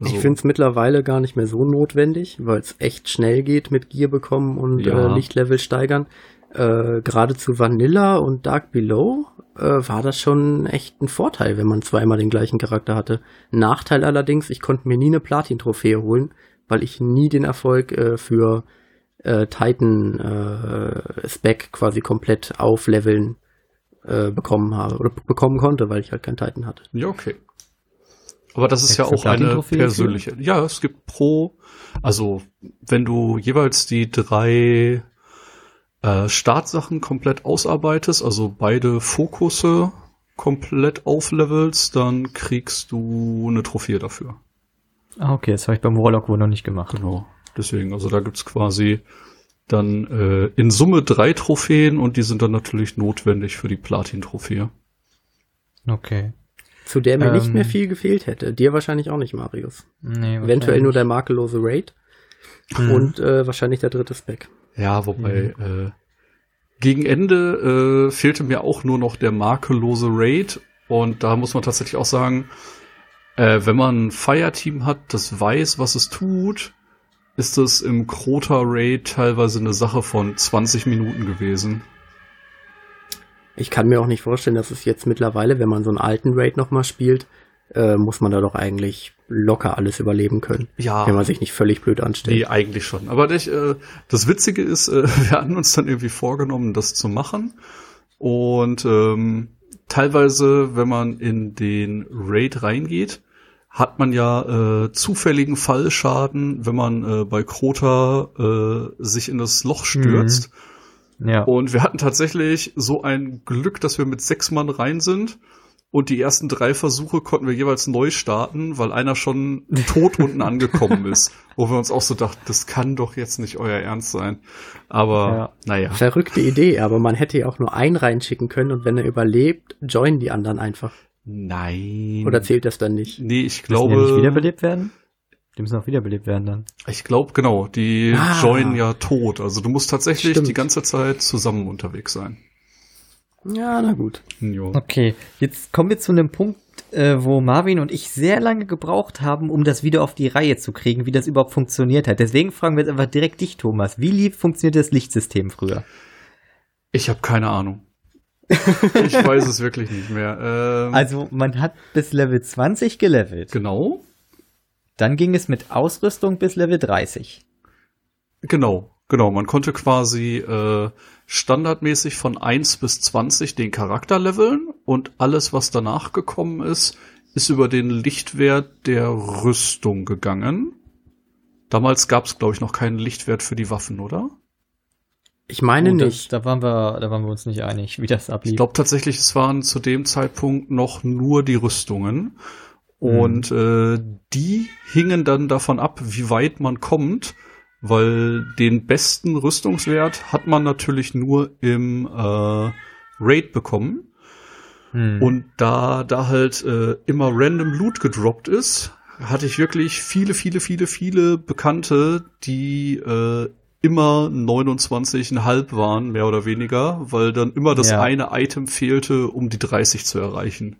[0.00, 3.70] Also, Ich finde es mittlerweile gar nicht mehr so notwendig, weil es echt schnell geht
[3.70, 5.06] mit Gear bekommen und Ja.
[5.06, 6.06] äh, Lichtlevel steigern.
[6.52, 9.26] Äh, Gerade zu Vanilla und Dark Below
[9.56, 13.20] äh, war das schon echt ein Vorteil, wenn man zweimal den gleichen Charakter hatte.
[13.50, 16.32] Nachteil allerdings, ich konnte mir nie eine Platin-Trophäe holen,
[16.72, 18.64] weil ich nie den Erfolg äh, für
[19.18, 23.36] äh, Titan äh, Spec quasi komplett aufleveln
[24.04, 26.84] äh, bekommen habe oder bekommen konnte, weil ich halt keinen Titan hatte.
[26.92, 27.36] ja, okay.
[28.54, 30.34] Aber das ist ja Extra auch eine persönliche.
[30.38, 31.58] Ja, es gibt pro,
[32.00, 32.40] also
[32.80, 35.02] wenn du jeweils die drei
[36.00, 39.92] äh, Startsachen komplett ausarbeitest, also beide Fokusse
[40.36, 44.36] komplett auflevelst, dann kriegst du eine Trophäe dafür.
[45.18, 46.96] Ah, okay, das habe ich beim Warlock wohl noch nicht gemacht.
[46.96, 47.26] Genau.
[47.56, 49.00] Deswegen, also da gibt's quasi
[49.68, 54.70] dann äh, in Summe drei Trophäen und die sind dann natürlich notwendig für die Platin-Trophäe.
[55.86, 56.32] Okay.
[56.84, 57.52] Zu der mir nicht Ähm.
[57.54, 58.52] mehr viel gefehlt hätte.
[58.52, 59.86] Dir wahrscheinlich auch nicht, Marius.
[60.00, 61.94] Nee, Eventuell nur der makellose Raid
[62.76, 62.90] Mhm.
[62.90, 64.48] und äh, wahrscheinlich der dritte Spec.
[64.76, 65.90] Ja, wobei äh,
[66.80, 71.62] gegen Ende äh, fehlte mir auch nur noch der makellose Raid und da muss man
[71.62, 72.48] tatsächlich auch sagen,
[73.36, 76.72] äh, wenn man ein Fireteam hat, das weiß, was es tut,
[77.36, 81.82] ist es im Krota Raid teilweise eine Sache von 20 Minuten gewesen.
[83.56, 86.32] Ich kann mir auch nicht vorstellen, dass es jetzt mittlerweile, wenn man so einen alten
[86.34, 87.26] Raid nochmal spielt,
[87.74, 90.68] äh, muss man da doch eigentlich locker alles überleben können.
[90.76, 91.06] Ja.
[91.06, 92.36] Wenn man sich nicht völlig blöd anstellt.
[92.36, 93.08] Nee, eigentlich schon.
[93.08, 93.74] Aber ich, äh,
[94.08, 97.54] das Witzige ist, äh, wir hatten uns dann irgendwie vorgenommen, das zu machen.
[98.18, 99.48] Und ähm,
[99.88, 103.20] teilweise, wenn man in den Raid reingeht,
[103.68, 109.64] hat man ja äh, zufälligen Fallschaden, wenn man äh, bei Krota äh, sich in das
[109.64, 110.50] Loch stürzt.
[111.18, 111.44] Ja.
[111.44, 115.38] Und wir hatten tatsächlich so ein Glück, dass wir mit sechs Mann rein sind.
[115.92, 120.40] Und die ersten drei Versuche konnten wir jeweils neu starten, weil einer schon tot unten
[120.42, 121.30] angekommen ist.
[121.54, 124.38] Wo wir uns auch so dachten, das kann doch jetzt nicht euer Ernst sein.
[124.88, 125.52] Aber Ja.
[125.66, 125.90] naja.
[125.90, 129.76] Verrückte Idee, aber man hätte ja auch nur einen reinschicken können und wenn er überlebt,
[129.82, 130.92] joinen die anderen einfach.
[131.24, 132.24] Nein.
[132.26, 133.20] Oder zählt das dann nicht?
[133.20, 133.94] Nee, ich Müssen die glaube.
[133.94, 134.92] ja nicht wiederbelebt werden?
[135.58, 136.64] Die müssen auch wiederbelebt werden dann.
[136.86, 137.66] Ich glaube, genau.
[137.68, 138.40] Die Ah.
[138.42, 139.40] joinen ja tot.
[139.40, 140.48] Also du musst tatsächlich Stimmt.
[140.48, 142.38] die ganze Zeit zusammen unterwegs sein.
[143.44, 144.22] Ja, na gut.
[144.40, 144.72] Jo.
[144.74, 146.60] Okay, jetzt kommen wir zu einem Punkt,
[146.92, 150.56] äh, wo Marvin und ich sehr lange gebraucht haben, um das wieder auf die Reihe
[150.56, 152.20] zu kriegen, wie das überhaupt funktioniert hat.
[152.20, 153.98] Deswegen fragen wir jetzt einfach direkt dich, Thomas.
[153.98, 155.84] Wie lieb funktioniert das Lichtsystem früher?
[156.92, 157.86] Ich habe keine Ahnung.
[158.48, 160.38] ich weiß es wirklich nicht mehr.
[160.40, 163.50] Ähm, Also, man hat bis Level 20 gelevelt.
[163.50, 164.04] genau.
[164.98, 167.44] Dann ging es mit Ausrüstung bis Level 30.
[168.42, 169.30] Genau, genau.
[169.30, 170.90] Man konnte quasi äh,
[171.26, 176.98] standardmäßig von 1 bis 20 den Charakter leveln und alles, was danach gekommen ist,
[177.34, 180.72] ist über den Lichtwert der Rüstung gegangen.
[181.70, 184.28] Damals gab es, glaube ich, noch keinen Lichtwert für die Waffen, oder?
[185.48, 186.32] Ich meine Oh, das- nicht.
[186.32, 188.52] Da waren wir, da waren wir uns nicht einig, wie das ablief.
[188.52, 192.36] Ich glaube tatsächlich, es waren zu dem Zeitpunkt noch nur die Rüstungen.
[192.98, 193.98] Und äh,
[194.32, 197.34] die hingen dann davon ab, wie weit man kommt,
[197.82, 202.70] weil den besten Rüstungswert hat man natürlich nur im äh,
[203.20, 204.04] Raid bekommen.
[204.92, 205.20] Hm.
[205.20, 210.60] Und da da halt äh, immer random Loot gedroppt ist, hatte ich wirklich viele, viele,
[210.60, 213.48] viele, viele Bekannte, die äh,
[213.82, 218.00] immer 29,5 waren, mehr oder weniger, weil dann immer das Ja.
[218.00, 220.76] eine Item fehlte, um die 30 zu erreichen.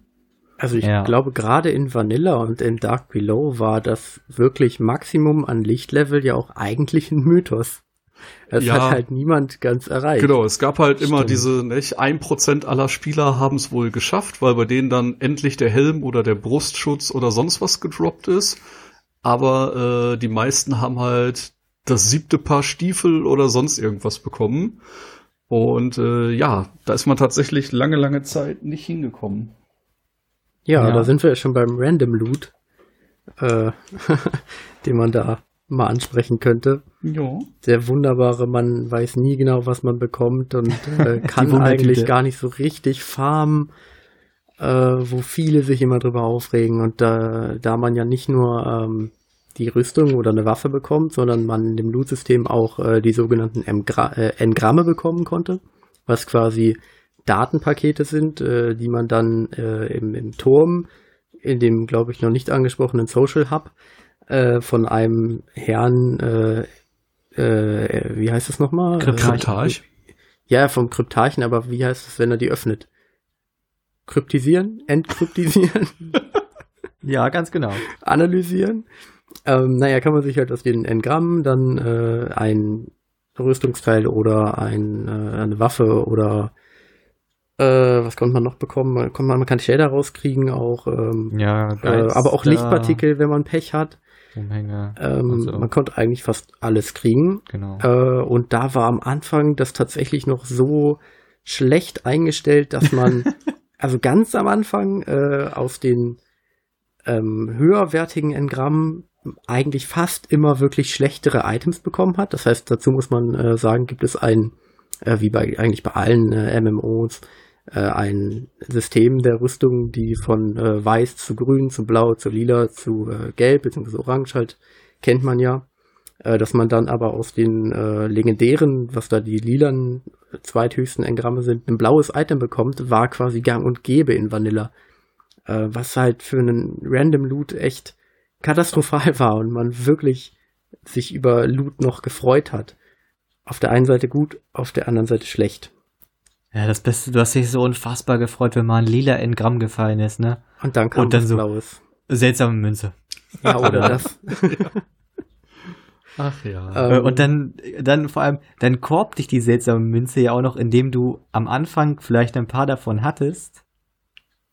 [0.62, 1.02] Also ich Ja.
[1.02, 6.36] glaube, gerade in Vanilla und in Dark Below war das wirklich Maximum an Lichtlevel ja
[6.36, 7.82] auch eigentlich ein Mythos.
[8.48, 8.74] Es Ja.
[8.74, 10.20] hat halt niemand ganz erreicht.
[10.24, 11.30] Genau, es gab halt immer Stimmt.
[11.30, 15.56] diese, nicht, ein Prozent aller Spieler haben es wohl geschafft, weil bei denen dann endlich
[15.56, 18.58] der Helm oder der Brustschutz oder sonst was gedroppt ist.
[19.20, 21.54] Aber äh, die meisten haben halt
[21.86, 24.80] das siebte Paar Stiefel oder sonst irgendwas bekommen.
[25.48, 29.50] Und äh, ja, da ist man tatsächlich lange, lange Zeit nicht hingekommen.
[30.64, 30.94] Ja, Ja.
[30.94, 32.52] da sind wir ja schon beim Random Loot,
[33.38, 33.72] äh,
[34.86, 36.82] den man da mal ansprechen könnte.
[37.02, 37.38] Ja.
[37.66, 42.36] Der wunderbare, man weiß nie genau, was man bekommt und äh, kann eigentlich gar nicht
[42.38, 43.70] so richtig farmen,
[44.58, 46.80] äh, wo viele sich immer drüber aufregen.
[46.82, 49.12] Und da, da man ja nicht nur ähm,
[49.56, 53.62] die Rüstung oder eine Waffe bekommt, sondern man in dem Loot-System auch äh, die sogenannten
[53.62, 55.60] Engra äh, Engramme bekommen konnte,
[56.06, 56.76] was quasi
[57.26, 60.88] Datenpakete sind, äh, die man dann äh, im, im Turm,
[61.32, 63.70] in dem, glaube ich, noch nicht angesprochenen Social Hub,
[64.26, 66.64] äh, von einem Herrn, äh,
[67.34, 68.98] äh, wie heißt es nochmal?
[68.98, 69.82] Kryptarch.
[70.06, 70.12] Äh,
[70.46, 72.88] ja, vom Kryptarchen, aber wie heißt es, wenn er die öffnet?
[74.06, 74.82] Kryptisieren?
[74.86, 75.88] Entkryptisieren?
[77.04, 77.72] Ja, ganz genau.
[78.00, 78.84] analysieren.
[79.44, 82.92] Ähm, naja, kann man sich halt aus den Engrammen dann äh, ein
[83.38, 86.52] Rüstungsteil oder ein, äh, eine Waffe oder
[87.62, 88.94] äh, was konnte man noch bekommen?
[88.94, 93.28] Man, konnte man, man kann Shader rauskriegen, auch ähm, Ja, äh, aber auch Lichtpartikel, wenn
[93.28, 93.98] man Pech hat.
[94.34, 94.94] Umhänge.
[94.98, 95.52] Ähm, so.
[95.52, 97.42] Man konnte eigentlich fast alles kriegen.
[97.50, 97.78] Genau.
[97.82, 100.98] Äh, und da war am Anfang das tatsächlich noch so
[101.44, 103.24] schlecht eingestellt, dass man,
[103.78, 106.18] also ganz am Anfang äh, aus den
[107.04, 109.08] ähm, höherwertigen Engrammen
[109.46, 112.32] eigentlich fast immer wirklich schlechtere Items bekommen hat.
[112.32, 114.52] Das heißt, dazu muss man äh, sagen, gibt es ein,
[115.00, 117.20] äh, wie bei eigentlich bei allen äh, MMOs,
[117.70, 123.08] ein System der Rüstung, die von äh, weiß zu grün, zu blau, zu lila, zu
[123.08, 123.98] äh, gelb bzw.
[123.98, 124.58] orange halt
[125.00, 125.66] kennt man ja
[126.24, 131.04] äh, dass man dann aber aus den äh, legendären, was da die lilanen äh, zweithöchsten
[131.04, 134.72] Engramme sind, ein blaues Item bekommt, war quasi gang und gäbe in Vanilla.
[135.44, 137.96] Äh, was halt für einen Random Loot echt
[138.42, 140.36] katastrophal war und man wirklich
[140.84, 142.76] sich über Loot noch gefreut hat.
[143.44, 145.72] Auf der einen Seite gut, auf der anderen Seite schlecht.
[146.54, 150.00] Ja, das Beste, du hast dich so unfassbar gefreut, wenn mal ein lila Engramm gefallen
[150.00, 150.38] ist, ne?
[150.62, 151.80] Und dann kam Und dann so- Blaues.
[152.08, 152.92] Seltsame Münze.
[153.42, 154.18] Ja, oder das.
[156.18, 156.70] Ach ja.
[156.90, 160.42] Äh, Ähm, Und dann, dann vor allem, dann korbt dich die seltsame Münze ja auch
[160.42, 163.64] noch, indem du am Anfang vielleicht ein paar davon hattest.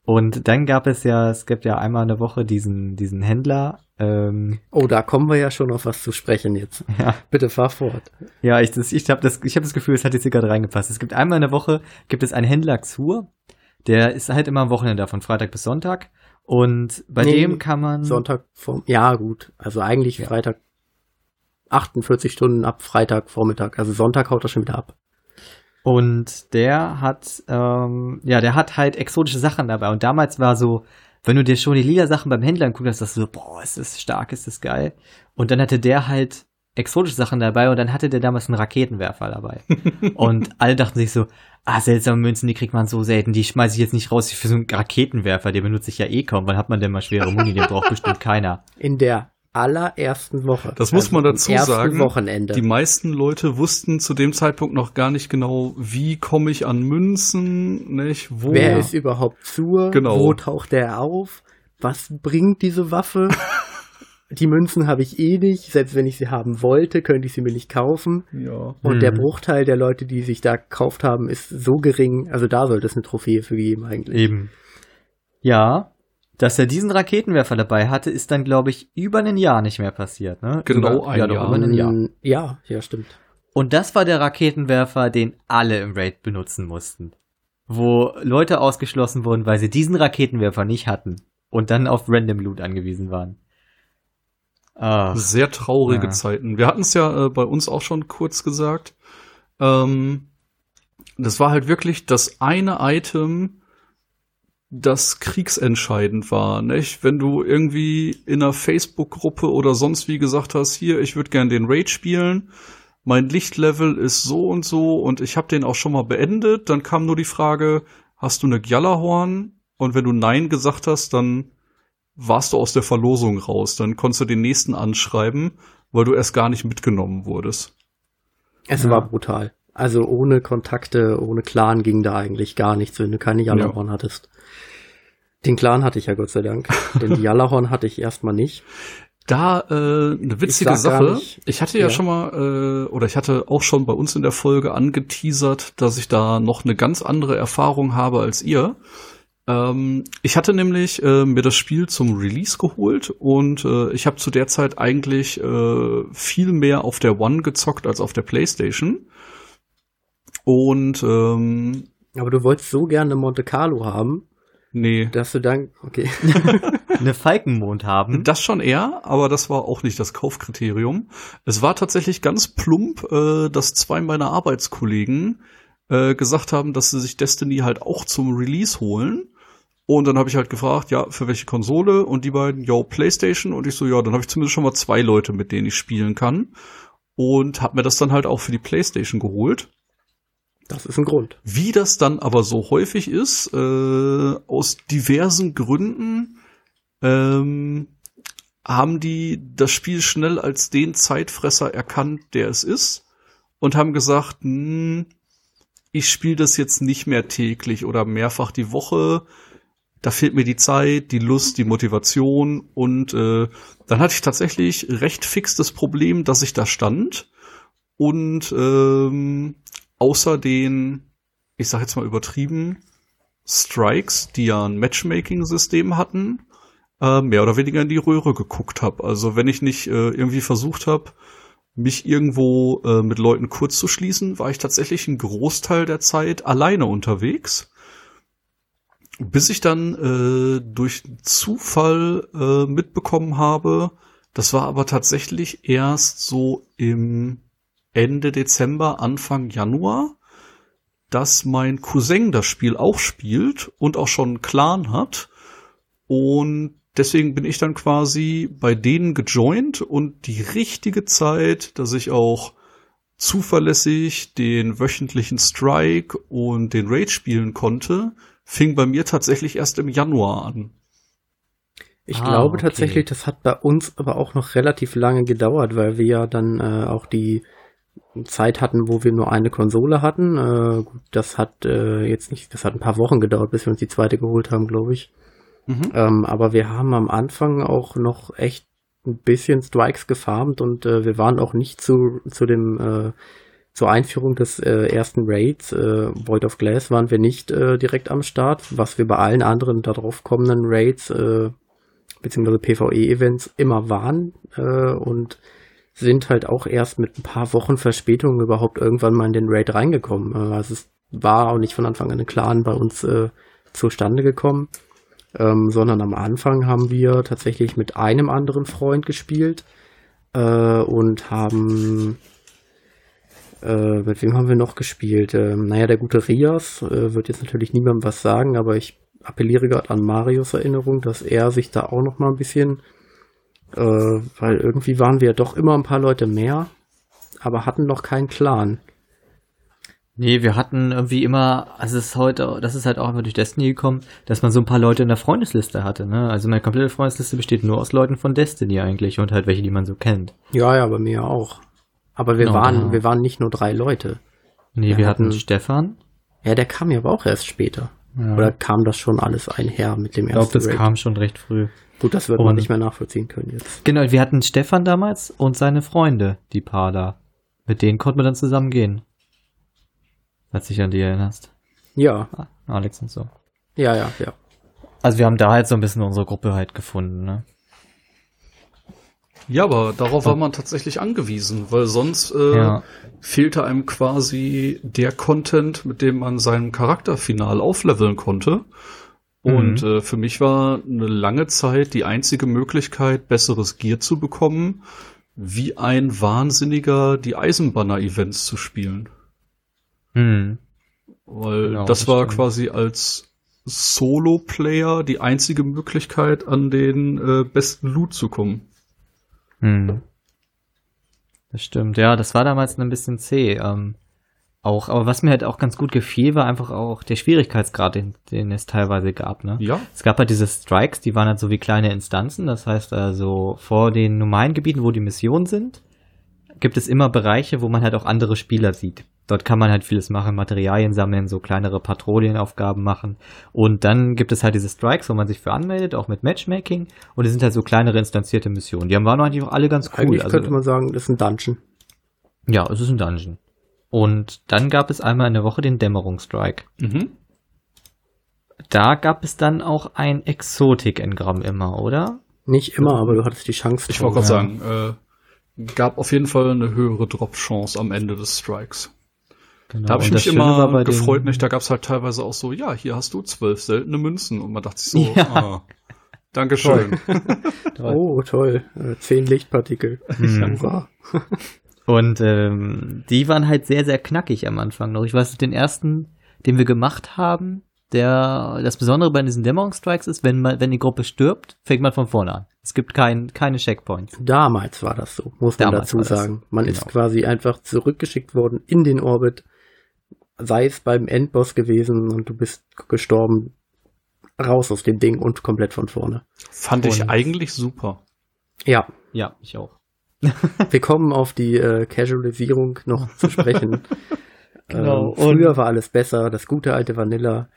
[0.03, 3.79] Und dann gab es ja, es gibt ja einmal in der Woche diesen, diesen Händler.
[3.99, 6.85] Ähm, oh, da kommen wir ja schon auf was zu sprechen jetzt.
[6.97, 8.12] ja, Bitte fahr fort.
[8.41, 10.49] ja, ich, das, ich habe das, ich hab das Gefühl, es hat jetzt hier gerade
[10.49, 10.89] reingepasst.
[10.89, 13.27] Es gibt einmal in der Woche, gibt es einen Händler zur,
[13.88, 16.09] der ist halt immer am Wochenende von Freitag bis Sonntag.
[16.43, 18.03] Und bei Nee, dem kann man.
[18.05, 20.27] Sonntag vom, ja gut, also eigentlich Ja.
[20.27, 20.62] Freitag
[21.69, 24.95] 48 Stunden ab Freitag Vormittag, also Sonntag haut er schon wieder ab.
[25.83, 29.89] Und der hat, ähm, ja, der hat halt exotische Sachen dabei.
[29.91, 30.85] Und damals war so,
[31.29, 33.77] wenn du dir schon die lila Sachen beim Händler anguckst, hast, du so, boah, ist
[33.77, 34.93] das stark, ist das geil.
[35.35, 39.29] Und dann hatte der halt exotische Sachen dabei und dann hatte der damals einen Raketenwerfer
[39.29, 39.61] dabei.
[40.15, 41.27] und alle dachten sich so,
[41.65, 44.47] ah, seltsame Münzen, die kriegt man so selten, die schmeiße ich jetzt nicht raus für
[44.47, 46.47] so einen Raketenwerfer, den benutze ich ja eh kaum.
[46.47, 47.53] Wann hat man denn mal schwere Muni?
[47.53, 48.63] Den braucht bestimmt keiner.
[48.79, 50.73] In der allerersten Woche.
[50.75, 51.99] Das muss man am dazu ersten sagen.
[51.99, 52.53] Wochenende.
[52.53, 56.81] Die meisten Leute wussten zu dem Zeitpunkt noch gar nicht genau, wie komme ich an
[56.81, 58.29] Münzen, nicht?
[58.31, 58.53] Wo?
[58.53, 59.91] Wer ist überhaupt zur?
[59.91, 60.19] Genau.
[60.19, 61.43] Wo taucht der auf?
[61.79, 63.29] Was bringt diese Waffe?
[64.31, 65.71] die Münzen habe ich eh nicht.
[65.71, 68.25] Selbst wenn ich sie haben wollte, könnte ich sie mir nicht kaufen.
[68.31, 68.75] ja.
[68.83, 68.99] Und Mhm.
[68.99, 72.29] der Bruchteil der Leute, die sich da gekauft haben, ist so gering.
[72.31, 74.17] Also da sollte es eine Trophäe für geben eigentlich.
[74.17, 74.51] Eben.
[75.41, 75.91] Ja,
[76.39, 79.91] dass er diesen Raketenwerfer dabei hatte, ist dann, glaube ich, über ein Jahr nicht mehr
[79.91, 80.41] passiert.
[80.41, 80.63] Ne?
[80.65, 81.47] Genau Sogar- ein ja, Jahr.
[81.47, 81.93] Über ein Jahr.
[82.21, 83.06] Ja, ja, stimmt.
[83.54, 87.12] Und das war der Raketenwerfer, den alle im Raid benutzen mussten.
[87.67, 91.17] Wo Leute ausgeschlossen wurden, weil sie diesen Raketenwerfer nicht hatten
[91.49, 93.38] und dann auf Random Loot angewiesen waren.
[94.75, 96.10] Ah, Sehr traurige Ja.
[96.12, 96.58] Zeiten.
[96.58, 98.95] Wir hatten es ja äh, bei uns auch schon kurz gesagt.
[99.60, 100.30] Ähm,
[101.17, 103.58] das war halt wirklich das eine Item,
[104.69, 106.62] das kriegsentscheidend war.
[106.62, 107.03] Nicht?
[107.03, 111.49] Wenn du irgendwie in einer Facebook-Gruppe oder sonst wie gesagt hast, hier, ich würde gern
[111.49, 112.51] den Raid spielen,
[113.03, 116.84] mein Lichtlevel ist so und so und ich habe den auch schon mal beendet, dann
[116.84, 117.84] kam nur die Frage,
[118.17, 119.53] hast du eine Gjallarhorn?
[119.77, 121.51] Und wenn du Nein gesagt hast, dann
[122.15, 123.77] warst du aus der Verlosung raus.
[123.77, 125.51] Dann konntest du den nächsten anschreiben,
[125.93, 127.75] weil du erst gar nicht mitgenommen wurdest.
[128.67, 128.89] Es Ja.
[128.89, 129.53] war brutal.
[129.73, 134.29] Also ohne Kontakte, ohne Clan ging da eigentlich gar nichts, wenn du keine Jallarhorn hattest.
[135.45, 136.67] Den Clan hatte ich ja Gott sei Dank,
[137.01, 138.63] denn die Jallarhorn hatte ich erstmal nicht.
[139.27, 141.21] Da äh, eine witzige Ich Sache.
[141.45, 141.89] Ich hatte ja, Ja.
[141.91, 145.99] schon mal, äh, oder ich hatte auch schon bei uns in der Folge angeteasert, dass
[145.99, 148.75] ich da noch eine ganz andere Erfahrung habe als ihr.
[149.47, 154.17] Ähm, ich hatte nämlich äh, mir das Spiel zum Release geholt und äh, ich habe
[154.17, 159.08] zu der Zeit eigentlich äh, viel mehr auf der One gezockt als auf der PlayStation.
[160.49, 161.83] Und ähm,
[162.15, 164.27] Aber du wolltest so gerne Monte Carlo haben,
[164.71, 166.09] nee, dass du dann, okay.
[166.88, 168.23] Eine Falkenmond haben.
[168.23, 171.12] Das schon eher, aber das war auch nicht das Kaufkriterium.
[171.45, 175.43] Es war tatsächlich ganz plump, äh, dass zwei meiner Arbeitskollegen
[175.88, 179.27] äh, gesagt haben, dass sie sich Destiny halt auch zum Release holen.
[179.85, 182.07] Und dann habe ich halt gefragt, ja, für welche Konsole?
[182.07, 183.53] Und die beiden, ja, PlayStation.
[183.53, 185.75] Und ich so, ja, dann habe ich zumindest schon mal zwei Leute, mit denen ich
[185.75, 186.55] spielen kann.
[187.15, 189.69] Und habe mir das dann halt auch für die PlayStation geholt.
[190.69, 191.36] Das ist ein Grund.
[191.43, 196.38] Wie das dann aber so häufig ist, äh, aus diversen Gründen,
[197.01, 197.88] ähm,
[198.63, 203.05] haben die das Spiel schnell als den Zeitfresser erkannt, der es ist,
[203.58, 205.08] und haben gesagt, hm,
[205.91, 209.25] ich spiele das jetzt nicht mehr täglich oder mehrfach die Woche.
[210.03, 213.47] Da fehlt mir die Zeit, die Lust, die Motivation und äh,
[213.88, 217.27] dann hatte ich tatsächlich recht fix das Problem, dass ich da stand
[217.97, 219.55] und ähm,
[219.99, 221.12] außer den,
[221.57, 222.77] ich sag jetzt mal übertrieben,
[223.45, 226.45] Strikes, die ja ein Matchmaking-System hatten,
[227.01, 229.03] äh, mehr oder weniger in die Röhre geguckt habe.
[229.03, 231.12] Also wenn ich nicht äh, irgendwie versucht habe,
[231.75, 236.45] mich irgendwo äh, mit Leuten kurz zu schließen, war ich tatsächlich einen Großteil der Zeit
[236.45, 237.69] alleine unterwegs.
[239.17, 243.91] Bis ich dann äh, durch Zufall äh, mitbekommen habe,
[244.33, 247.41] das war aber tatsächlich erst so im
[247.99, 250.15] Ende Dezember, Anfang Januar,
[251.09, 255.27] dass mein Cousin das Spiel auch spielt und auch schon einen Clan hat.
[256.07, 262.09] Und deswegen bin ich dann quasi bei denen gejoint und die richtige Zeit, dass ich
[262.09, 262.53] auch
[263.17, 268.13] zuverlässig den wöchentlichen Strike und den Raid spielen konnte,
[268.45, 270.71] fing bei mir tatsächlich erst im Januar an.
[272.05, 272.67] Ich Ah, glaube okay.
[272.67, 276.62] tatsächlich, das hat bei uns aber auch noch relativ lange gedauert, weil wir ja dann
[276.62, 277.43] äh, auch die
[278.23, 280.37] Zeit hatten, wo wir nur eine Konsole hatten.
[280.37, 283.71] Äh, gut, das hat äh, jetzt nicht, das hat ein paar Wochen gedauert, bis wir
[283.71, 285.13] uns die zweite geholt haben, glaube ich.
[285.67, 285.91] Mhm.
[285.93, 288.67] Ähm, aber wir haben am Anfang auch noch echt
[289.05, 293.11] ein bisschen Strikes gefarmt und äh, wir waren auch nicht zu, zu dem äh,
[293.73, 298.11] zur Einführung des äh, ersten Raids, äh, Void of Glass, waren wir nicht äh, direkt
[298.11, 301.13] am Start, was wir bei allen anderen darauf kommenden Raids
[302.21, 305.39] beziehungsweise PvE-Events immer waren und
[305.99, 309.73] sind halt auch erst mit ein paar Wochen Verspätung überhaupt irgendwann mal in den Raid
[309.73, 310.35] reingekommen.
[310.35, 313.29] Also es war auch nicht von Anfang an Clan bei uns äh,
[313.73, 314.69] zustande gekommen,
[315.38, 319.63] ähm, sondern am Anfang haben wir tatsächlich mit einem anderen Freund gespielt
[320.33, 320.39] äh,
[320.79, 322.17] und haben
[323.62, 325.33] äh, mit wem haben wir noch gespielt?
[325.33, 329.67] Ähm, naja, der gute Rias äh, wird jetzt natürlich niemandem was sagen, aber ich appelliere
[329.67, 332.81] gerade an Marios Erinnerung, dass er sich da auch noch mal ein bisschen,
[333.75, 333.82] äh,
[334.39, 336.67] weil irgendwie waren wir ja doch immer ein paar Leute mehr,
[337.41, 338.79] aber hatten noch keinen Clan.
[340.15, 343.34] Nee, wir hatten irgendwie immer, also es ist heute, das ist halt auch einfach durch
[343.34, 346.29] Destiny gekommen, dass man so ein paar Leute in der Freundesliste hatte, ne?
[346.29, 349.71] Also meine komplette Freundesliste besteht nur aus Leuten von Destiny eigentlich und halt welche, die
[349.71, 350.34] man so kennt.
[350.51, 351.62] Ja, ja, bei mir auch.
[352.15, 354.19] Aber wir Ja, waren, da- wir waren nicht nur drei Leute.
[354.73, 355.95] Nee, Wir wir hatten hatten- Stefan.
[356.43, 357.89] Ja, der kam ja aber auch erst später.
[358.17, 358.35] Ja.
[358.35, 360.75] Oder kam das schon alles einher mit dem ich glaube, ersten das Raid?
[360.77, 361.67] kam schon recht früh.
[361.99, 363.83] Gut, das wird man Und- nicht mehr nachvollziehen können jetzt.
[363.85, 367.19] Genau, wir hatten Stefan damals und seine Freunde, die paar da.
[367.65, 369.01] Mit denen konnten wir dann zusammen gehen.
[370.51, 371.53] Falls du dich an die erinnerst.
[371.95, 373.27] Ja, Ah, Alex und so.
[373.75, 374.33] ja, ja, ja.
[375.01, 377.43] Also wir haben da halt so ein bisschen unsere Gruppe halt gefunden, ne?
[379.47, 382.84] Ja, aber darauf war man tatsächlich angewiesen, weil sonst äh, Ja.
[383.19, 388.65] fehlte einem quasi der Content, mit dem man seinen Charakter final aufleveln konnte.
[389.41, 389.88] Und Mhm.
[389.88, 394.84] äh, für mich war eine lange Zeit die einzige Möglichkeit, besseres Gear zu bekommen,
[395.36, 399.08] wie ein Wahnsinniger die Eisenbanner-Events zu spielen.
[400.13, 400.58] Hm.
[401.25, 402.36] Weil Genau, das das war stimmt.
[402.36, 403.23] quasi als
[403.65, 408.62] Solo-Player die einzige Möglichkeit, an den äh, besten Loot zu kommen.
[409.59, 410.01] Hm.
[411.51, 413.53] Das stimmt, ja, das war damals ein bisschen zäh.
[413.53, 413.95] Ähm,
[414.61, 418.15] auch, aber was mir halt auch ganz gut gefiel, war einfach auch der Schwierigkeitsgrad, den,
[418.29, 419.57] den es teilweise gab, ne?
[419.61, 422.45] Ja, Es gab halt diese Strikes, die waren halt so wie kleine Instanzen.
[422.45, 425.81] Das heißt also, vor den normalen Gebieten, wo die Missionen sind,
[426.59, 429.05] gibt es immer Bereiche, wo man halt auch andere Spieler sieht.
[429.29, 433.17] Dort kann man halt vieles machen, Materialien sammeln, so kleinere Patrouillenaufgaben machen.
[433.51, 436.87] Und dann gibt es halt diese Strikes, wo man sich für anmeldet, auch mit Matchmaking.
[437.13, 438.89] Und es sind halt so kleinere instanzierte Missionen.
[438.89, 439.99] Die haben waren eigentlich auch alle ganz cool.
[439.99, 441.57] Eigentlich könnte also, man sagen, das ist ein Dungeon.
[442.47, 443.37] Ja, es ist ein Dungeon.
[443.91, 446.63] Und dann gab es einmal in der Woche den Dämmerungsstrike.
[446.79, 447.11] Mhm.
[448.71, 452.19] Da gab es dann auch ein Exotik-Engramm immer, oder?
[452.47, 453.91] Nicht immer, aber du hattest die Chance.
[453.91, 454.61] Ich wollte gerade sagen,
[455.59, 458.91] äh, gab auf jeden Fall eine höhere Drop-Chance am Ende des Strikes.
[459.69, 459.88] Genau.
[459.88, 461.41] Da habe ich mich immer gefreut, nicht?
[461.41, 464.41] Da gab es halt teilweise auch so, ja, hier hast du zwölf seltene Münzen.
[464.41, 465.27] Und man dachte sich so, ja.
[465.34, 465.63] ah,
[466.34, 466.99] Dankeschön.
[467.75, 467.95] Toll.
[467.95, 468.63] oh, toll.
[468.75, 469.99] Äh, zehn Lichtpartikel.
[470.08, 470.58] Hm.
[471.86, 475.05] Und ähm, die waren halt sehr, sehr knackig am Anfang noch.
[475.05, 480.23] Ich weiß, den ersten, den wir gemacht haben, der das Besondere bei diesen Dämmerungsstrikes ist,
[480.23, 482.45] wenn man, wenn die Gruppe stirbt, fängt man von vorne an.
[482.62, 484.19] Es gibt kein, keine Checkpoints.
[484.21, 486.43] Damals war das so, muss man Damals dazu sagen.
[486.51, 486.77] Man genau.
[486.77, 489.43] ist quasi einfach zurückgeschickt worden in den Orbit,
[490.39, 493.54] sei es beim Endboss gewesen und du bist gestorben,
[494.41, 496.23] raus aus dem Ding und komplett von vorne.
[496.49, 498.04] Fand und ich eigentlich super.
[498.65, 498.88] Ja.
[499.12, 499.78] Ja, ich auch.
[500.69, 503.82] Wir kommen auf die äh, Casualisierung noch zu sprechen.
[504.67, 505.10] genau.
[505.10, 507.49] Ähm, früher war alles besser, das gute alte Vanilla.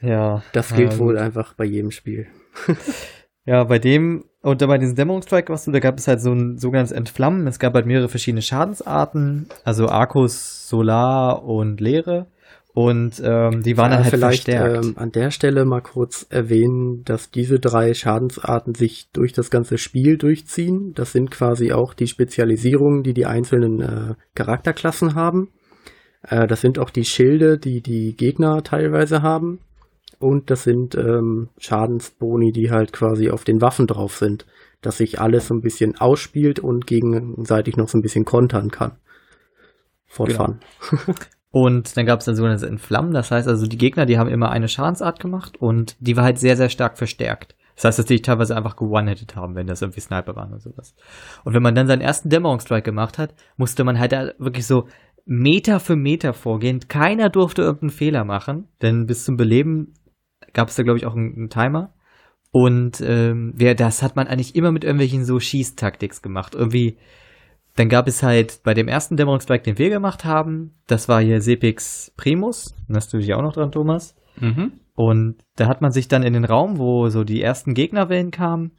[0.00, 0.42] Ja.
[0.52, 2.26] Das gilt ähm, wohl einfach bei jedem Spiel.
[3.46, 6.58] ja, bei dem, und bei diesem Dämmerungsstrike, was du, da gab es halt so ein
[6.58, 7.46] sogenanntes Entflammen.
[7.46, 12.26] Es gab halt mehrere verschiedene Schadensarten, also Arcus, Solar und Leere.
[12.72, 14.84] Und ähm, die waren ja, dann halt vielleicht verstärkt.
[14.84, 19.76] Ähm, an der Stelle mal kurz erwähnen, dass diese drei Schadensarten sich durch das ganze
[19.76, 20.94] Spiel durchziehen.
[20.94, 25.48] Das sind quasi auch die Spezialisierungen, die die einzelnen äh, Charakterklassen haben.
[26.22, 29.58] Äh, das sind auch die Schilde, die die Gegner teilweise haben.
[30.20, 34.46] Und das sind ähm, Schadensboni, die halt quasi auf den Waffen drauf sind.
[34.82, 38.92] Dass sich alles so ein bisschen ausspielt und gegenseitig noch so ein bisschen kontern kann.
[40.06, 40.44] For genau.
[40.44, 40.60] fun.
[41.52, 43.12] Und dann gab es dann sogenannte Entflammen.
[43.12, 46.38] Das heißt also, die Gegner, die haben immer eine Schadensart gemacht und die war halt
[46.38, 47.56] sehr, sehr stark verstärkt.
[47.74, 50.94] Das heißt, dass die teilweise einfach gewonnen-hitted haben, wenn das irgendwie Sniper waren oder sowas.
[51.42, 54.86] Und wenn man dann seinen ersten Dämmerungsstrike gemacht hat, musste man halt da wirklich so
[55.24, 56.80] Meter für Meter vorgehen.
[56.88, 59.94] Keiner durfte irgendeinen Fehler machen, denn bis zum Beleben
[60.52, 61.92] gab es da, glaube ich, auch einen, einen Timer.
[62.52, 66.54] Und ähm, ja, das hat man eigentlich immer mit irgendwelchen so Schießtaktiks gemacht.
[66.54, 66.96] Irgendwie
[67.76, 71.40] dann gab es halt bei dem ersten Dämmerungsstrike, den wir gemacht haben, das war hier
[71.40, 72.74] Sepix Primus.
[72.92, 74.16] hast du dich auch noch dran, Thomas.
[74.38, 74.72] Mhm.
[74.94, 78.72] Und da hat man sich dann in den Raum, wo so die ersten Gegnerwellen kamen,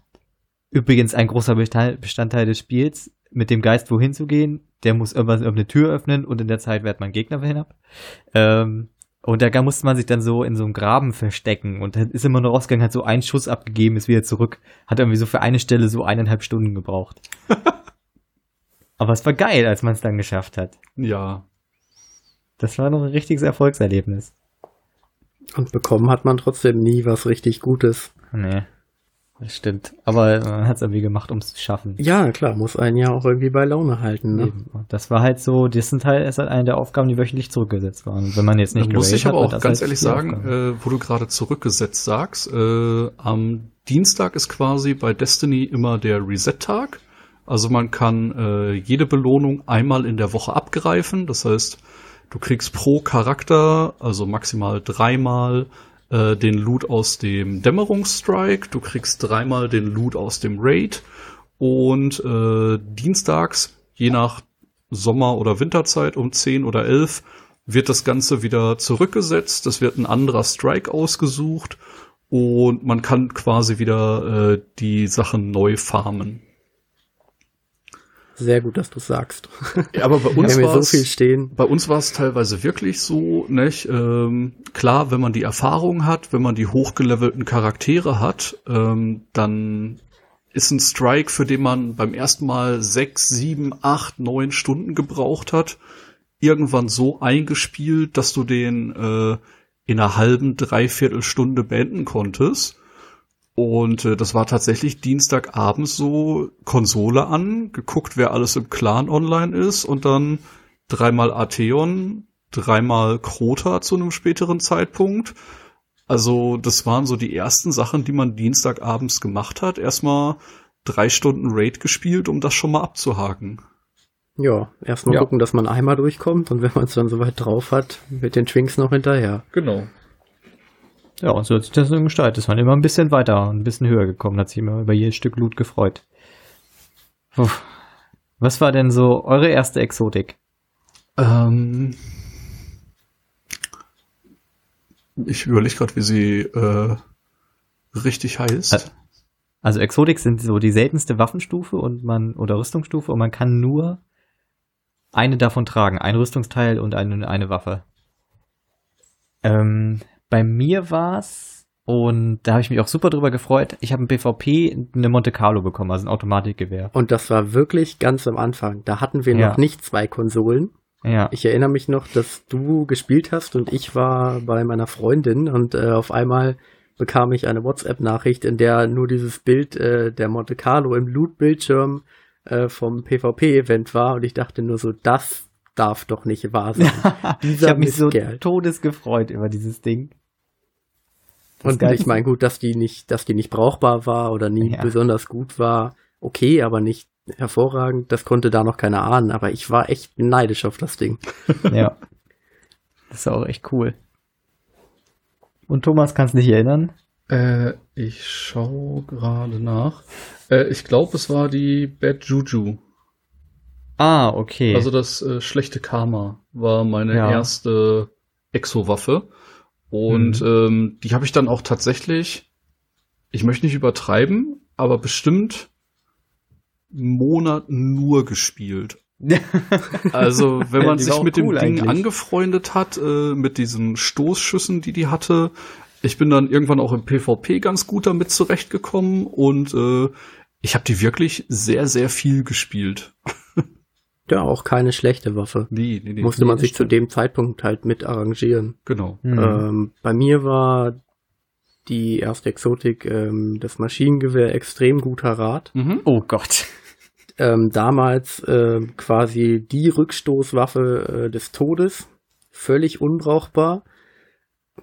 [0.70, 5.42] übrigens ein großer Bestandteil des Spiels, mit dem Geist wohin zu gehen, der muss irgendwas
[5.42, 7.76] eine Tür öffnen und in der Zeit wehrt man Gegnerwellen ab.
[8.34, 8.90] Ähm,
[9.24, 12.26] und da musste man sich dann so in so einem Graben verstecken und dann ist
[12.26, 14.60] immer nur rausgegangen, hat so einen Schuss abgegeben, ist wieder zurück.
[14.88, 17.22] Hat irgendwie so für eine Stelle so eineinhalb Stunden gebraucht.
[18.98, 20.78] Aber es war geil, als man es dann geschafft hat.
[20.96, 21.46] Ja.
[22.58, 24.34] Das war noch ein richtiges Erfolgserlebnis.
[25.56, 28.14] Und bekommen hat man trotzdem nie was richtig Gutes.
[28.32, 28.64] Nee.
[29.42, 29.94] Das stimmt.
[30.06, 31.96] Aber man hat es irgendwie gemacht, um es zu schaffen.
[31.98, 34.36] Ja, klar, muss einen ja auch irgendwie bei Laune halten.
[34.36, 34.54] Ne?
[34.88, 38.06] Das war halt so, das sind halt, ist halt eine der Aufgaben, die wöchentlich zurückgesetzt
[38.06, 38.36] waren.
[38.36, 41.00] Wenn man jetzt nicht Muss ich aber auch ganz halt ehrlich sagen, äh, wo du
[41.00, 47.00] gerade zurückgesetzt sagst, äh, am Dienstag ist quasi bei Destiny immer der Reset-Tag.
[47.48, 51.26] Also man kann äh, jede Belohnung einmal in der Woche abgreifen.
[51.26, 51.80] Das heißt,
[52.30, 55.66] du kriegst pro Charakter, also maximal dreimal,
[56.12, 58.70] äh, den Loot aus dem Dämmerungsstrike.
[58.70, 61.02] Du kriegst dreimal den Loot aus dem Raid.
[61.58, 64.42] Und äh, dienstags, je nach
[64.90, 67.24] Sommer- oder Winterzeit um 10 oder 11,
[67.66, 69.68] wird das Ganze wieder zurückgesetzt.
[69.68, 71.78] Es wird ein anderer Strike ausgesucht
[72.30, 76.42] und man kann quasi wieder äh, die Sachen neu farmen.
[78.36, 79.50] Sehr gut, dass du sagst.
[79.94, 80.98] Ja, aber bei uns war so
[81.56, 83.88] Bei uns war es teilweise wirklich so, nicht?
[83.88, 90.00] Ähm, klar, wenn man die Erfahrung hat, wenn man die hochgelevelten Charaktere hat, ähm, dann
[90.54, 95.54] ist ein Strike, für den man beim ersten Mal sechs, sieben, acht, neun Stunden gebraucht
[95.54, 95.78] hat,
[96.40, 99.38] irgendwann so eingespielt, dass du den äh,
[99.86, 102.78] in einer halben, dreiviertel Stunde beenden konntest.
[103.56, 109.56] Und äh, das war tatsächlich Dienstagabends so Konsole an, geguckt, wer alles im Clan online
[109.56, 110.40] ist und dann
[110.88, 115.34] dreimal Atheon, dreimal Krota zu einem späteren Zeitpunkt.
[116.08, 119.78] Also das waren so die ersten Sachen, die man Dienstagabends gemacht hat.
[119.78, 120.36] Erstmal
[120.84, 123.62] drei Stunden Raid gespielt, um das schon mal abzuhaken.
[124.38, 125.22] Ja, erstmal ja.
[125.22, 128.46] gucken, dass man einmal durchkommt und wenn man es dann soweit drauf hat, mit den
[128.46, 129.44] Twinks noch hinterher.
[129.52, 129.88] Genau.
[131.22, 132.40] Ja, und so hat sich das dann gestaltet.
[132.40, 135.16] Es war immer ein bisschen weiter, ein bisschen höher gekommen, hat sich immer über jedes
[135.16, 136.06] Stück Loot gefreut.
[137.36, 137.50] Puh.
[138.40, 140.38] Was war denn so eure erste Exotik?
[141.18, 141.96] Ähm,
[145.16, 146.96] Ich überlege gerade, wie sie äh,
[147.96, 148.92] richtig heißt.
[149.62, 154.02] Also Exotik sind so die seltenste Waffenstufe und man oder Rüstungsstufe und man kann nur
[155.12, 157.84] eine davon tragen, ein Rüstungsteil und eine, eine Waffe.
[159.44, 160.02] Ähm,
[160.32, 163.76] bei mir war's und da habe ich mich auch super drüber gefreut.
[163.82, 166.90] Ich habe im PvP eine Monte Carlo bekommen, also ein Automatikgewehr.
[166.94, 168.84] Und das war wirklich ganz am Anfang.
[168.86, 169.50] Da hatten wir Ja.
[169.50, 170.72] noch nicht zwei Konsolen.
[171.04, 175.50] Ja, Ich erinnere mich noch, dass du gespielt hast und ich war bei meiner Freundin
[175.50, 176.58] und äh, auf einmal
[177.00, 182.04] bekam ich eine WhatsApp-Nachricht, in der nur dieses Bild äh, der Monte Carlo im Loot-Bildschirm
[182.46, 186.92] äh, vom PvP-Event war und ich dachte nur so, das darf doch nicht wahr sein.
[187.42, 188.38] ich habe mich so Mistkerl.
[188.38, 190.12] todes gefreut über dieses Ding.
[191.64, 194.72] Das Und ich meine, gut, dass die nicht, dass die nicht brauchbar war oder nie
[194.74, 194.82] Ja.
[194.82, 197.08] besonders gut war, okay, aber nicht
[197.38, 201.20] hervorragend, das konnte da noch keiner ahnen, aber ich war echt neidisch auf das Ding.
[201.72, 201.98] Ja.
[203.10, 203.94] Das ist auch echt cool.
[205.68, 206.92] Und Thomas kann es nicht erinnern?
[207.30, 210.04] Äh, ich schau gerade nach.
[210.50, 212.78] Äh, ich glaube, es war die Bad Juju.
[213.98, 214.76] Ah, okay.
[214.76, 217.30] Also das äh, schlechte Karma war meine Ja.
[217.32, 218.10] erste
[218.52, 219.30] Exo-Waffe.
[219.92, 222.50] Und ähm, die habe ich dann auch tatsächlich,
[223.30, 225.70] ich möchte nicht übertreiben, aber bestimmt
[226.92, 228.98] einen Monat nur gespielt.
[230.14, 231.90] Also, wenn man sich mit dem cool Ding eigentlich.
[231.90, 235.52] angefreundet hat, äh, mit diesen Stoßschüssen, die die hatte,
[236.02, 240.10] ich bin dann irgendwann auch im PvP ganz gut damit zurechtgekommen und äh,
[240.62, 243.14] ich habe die wirklich sehr, sehr viel gespielt.
[244.32, 245.68] Ja, auch keine schlechte Waffe.
[245.70, 246.22] Nee, nee, nee.
[246.22, 248.76] Musste man sich zu dem Zeitpunkt halt mit arrangieren.
[248.86, 249.20] Genau.
[249.24, 249.40] Hm.
[249.40, 251.02] Ähm, bei mir war
[251.88, 255.72] die erste Exotik ähm, das Maschinengewehr extrem guter Rat.
[255.74, 256.02] Mhm.
[256.06, 256.66] oh Gott.
[257.38, 262.08] Ähm, damals ähm, quasi die Rückstoßwaffe äh, des Todes.
[262.52, 263.84] Völlig unbrauchbar.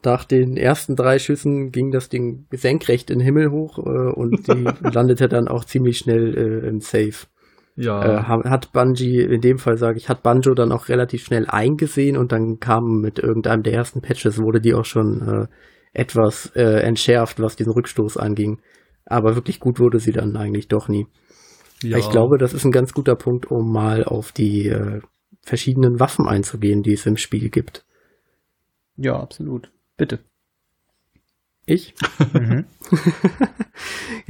[0.04, 4.48] Nach den ersten drei Schüssen ging das Ding senkrecht in den Himmel hoch äh, und
[4.48, 7.26] die landete dann auch ziemlich schnell äh, im Safe.
[7.80, 8.02] Ja.
[8.02, 11.46] Äh, ha- hat Bungie, in dem Fall sage ich, hat Banjo dann auch relativ schnell
[11.46, 15.46] eingesehen und dann kam mit irgendeinem der ersten Patches, wurde die auch schon äh,
[15.92, 18.60] etwas äh, entschärft, was diesen Rückstoß anging.
[19.06, 21.06] Aber wirklich gut wurde sie dann eigentlich doch nie.
[21.82, 21.98] ja.
[21.98, 25.00] Ich glaube, das ist ein ganz guter Punkt, um mal auf die äh,
[25.42, 27.84] verschiedenen Waffen einzugehen, die es im Spiel gibt.
[28.96, 29.70] Ja, absolut.
[29.96, 30.18] Bitte.
[31.68, 31.94] Ich?
[32.32, 32.64] Mhm.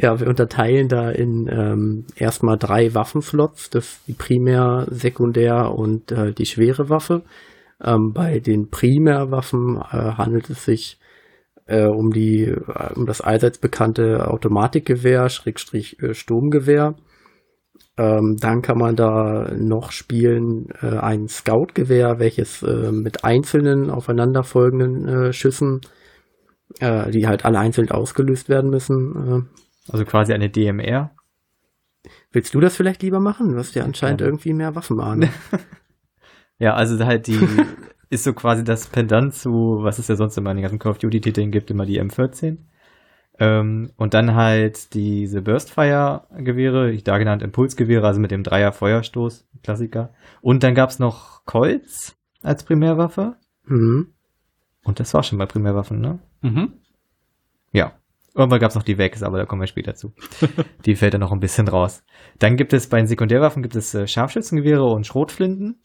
[0.01, 6.32] Ja, wir unterteilen da in ähm, erstmal drei Waffenslots, das die Primär, Sekundär und äh,
[6.32, 7.22] die schwere Waffe.
[7.82, 11.01] Ähm, bei den Primärwaffen äh, handelt es sich
[11.66, 16.95] äh, um die äh, um das allseits bekannte Automatikgewehr, Schrägstrich äh, Sturmgewehr.
[17.97, 25.80] Ähm, dann kann man da noch spielen äh, ein Scoutgewehr, welches mit einzelnen aufeinanderfolgenden Schüssen,
[26.80, 29.48] äh, die halt alle einzeln ausgelöst werden müssen,
[29.88, 31.10] äh, Also quasi eine DMR.
[32.32, 33.52] Willst du das vielleicht lieber machen?
[33.52, 34.30] Du hast ja anscheinend Gerne.
[34.30, 35.30] irgendwie mehr Waffenahnung.
[36.60, 37.38] Ja, also halt die
[38.10, 40.92] ist so quasi das Pendant zu, was es ja sonst immer in den ganzen Call
[40.92, 42.58] of Duty Titeln gibt, immer die M14.
[43.38, 49.46] Ähm, und dann halt diese Burstfire-Gewehre, ich da genannt Impulsgewehre, also mit dem Dreier Feuerstoß,
[49.62, 50.12] Klassiker.
[50.40, 53.36] Und dann gab's noch Colts als Primärwaffe.
[53.64, 54.14] Mhm.
[54.82, 56.18] Und das war schon bei Primärwaffen, ne?
[56.41, 56.74] Mhm.
[57.72, 57.93] Ja.
[58.34, 60.12] Irgendwann gab's noch die Vex, aber da kommen wir später zu.
[60.86, 62.05] die fällt dann noch ein bisschen raus.
[62.39, 65.80] Dann gibt es bei den Sekundärwaffen gibt es äh, Scharfschützengewehre und Schrotflinten,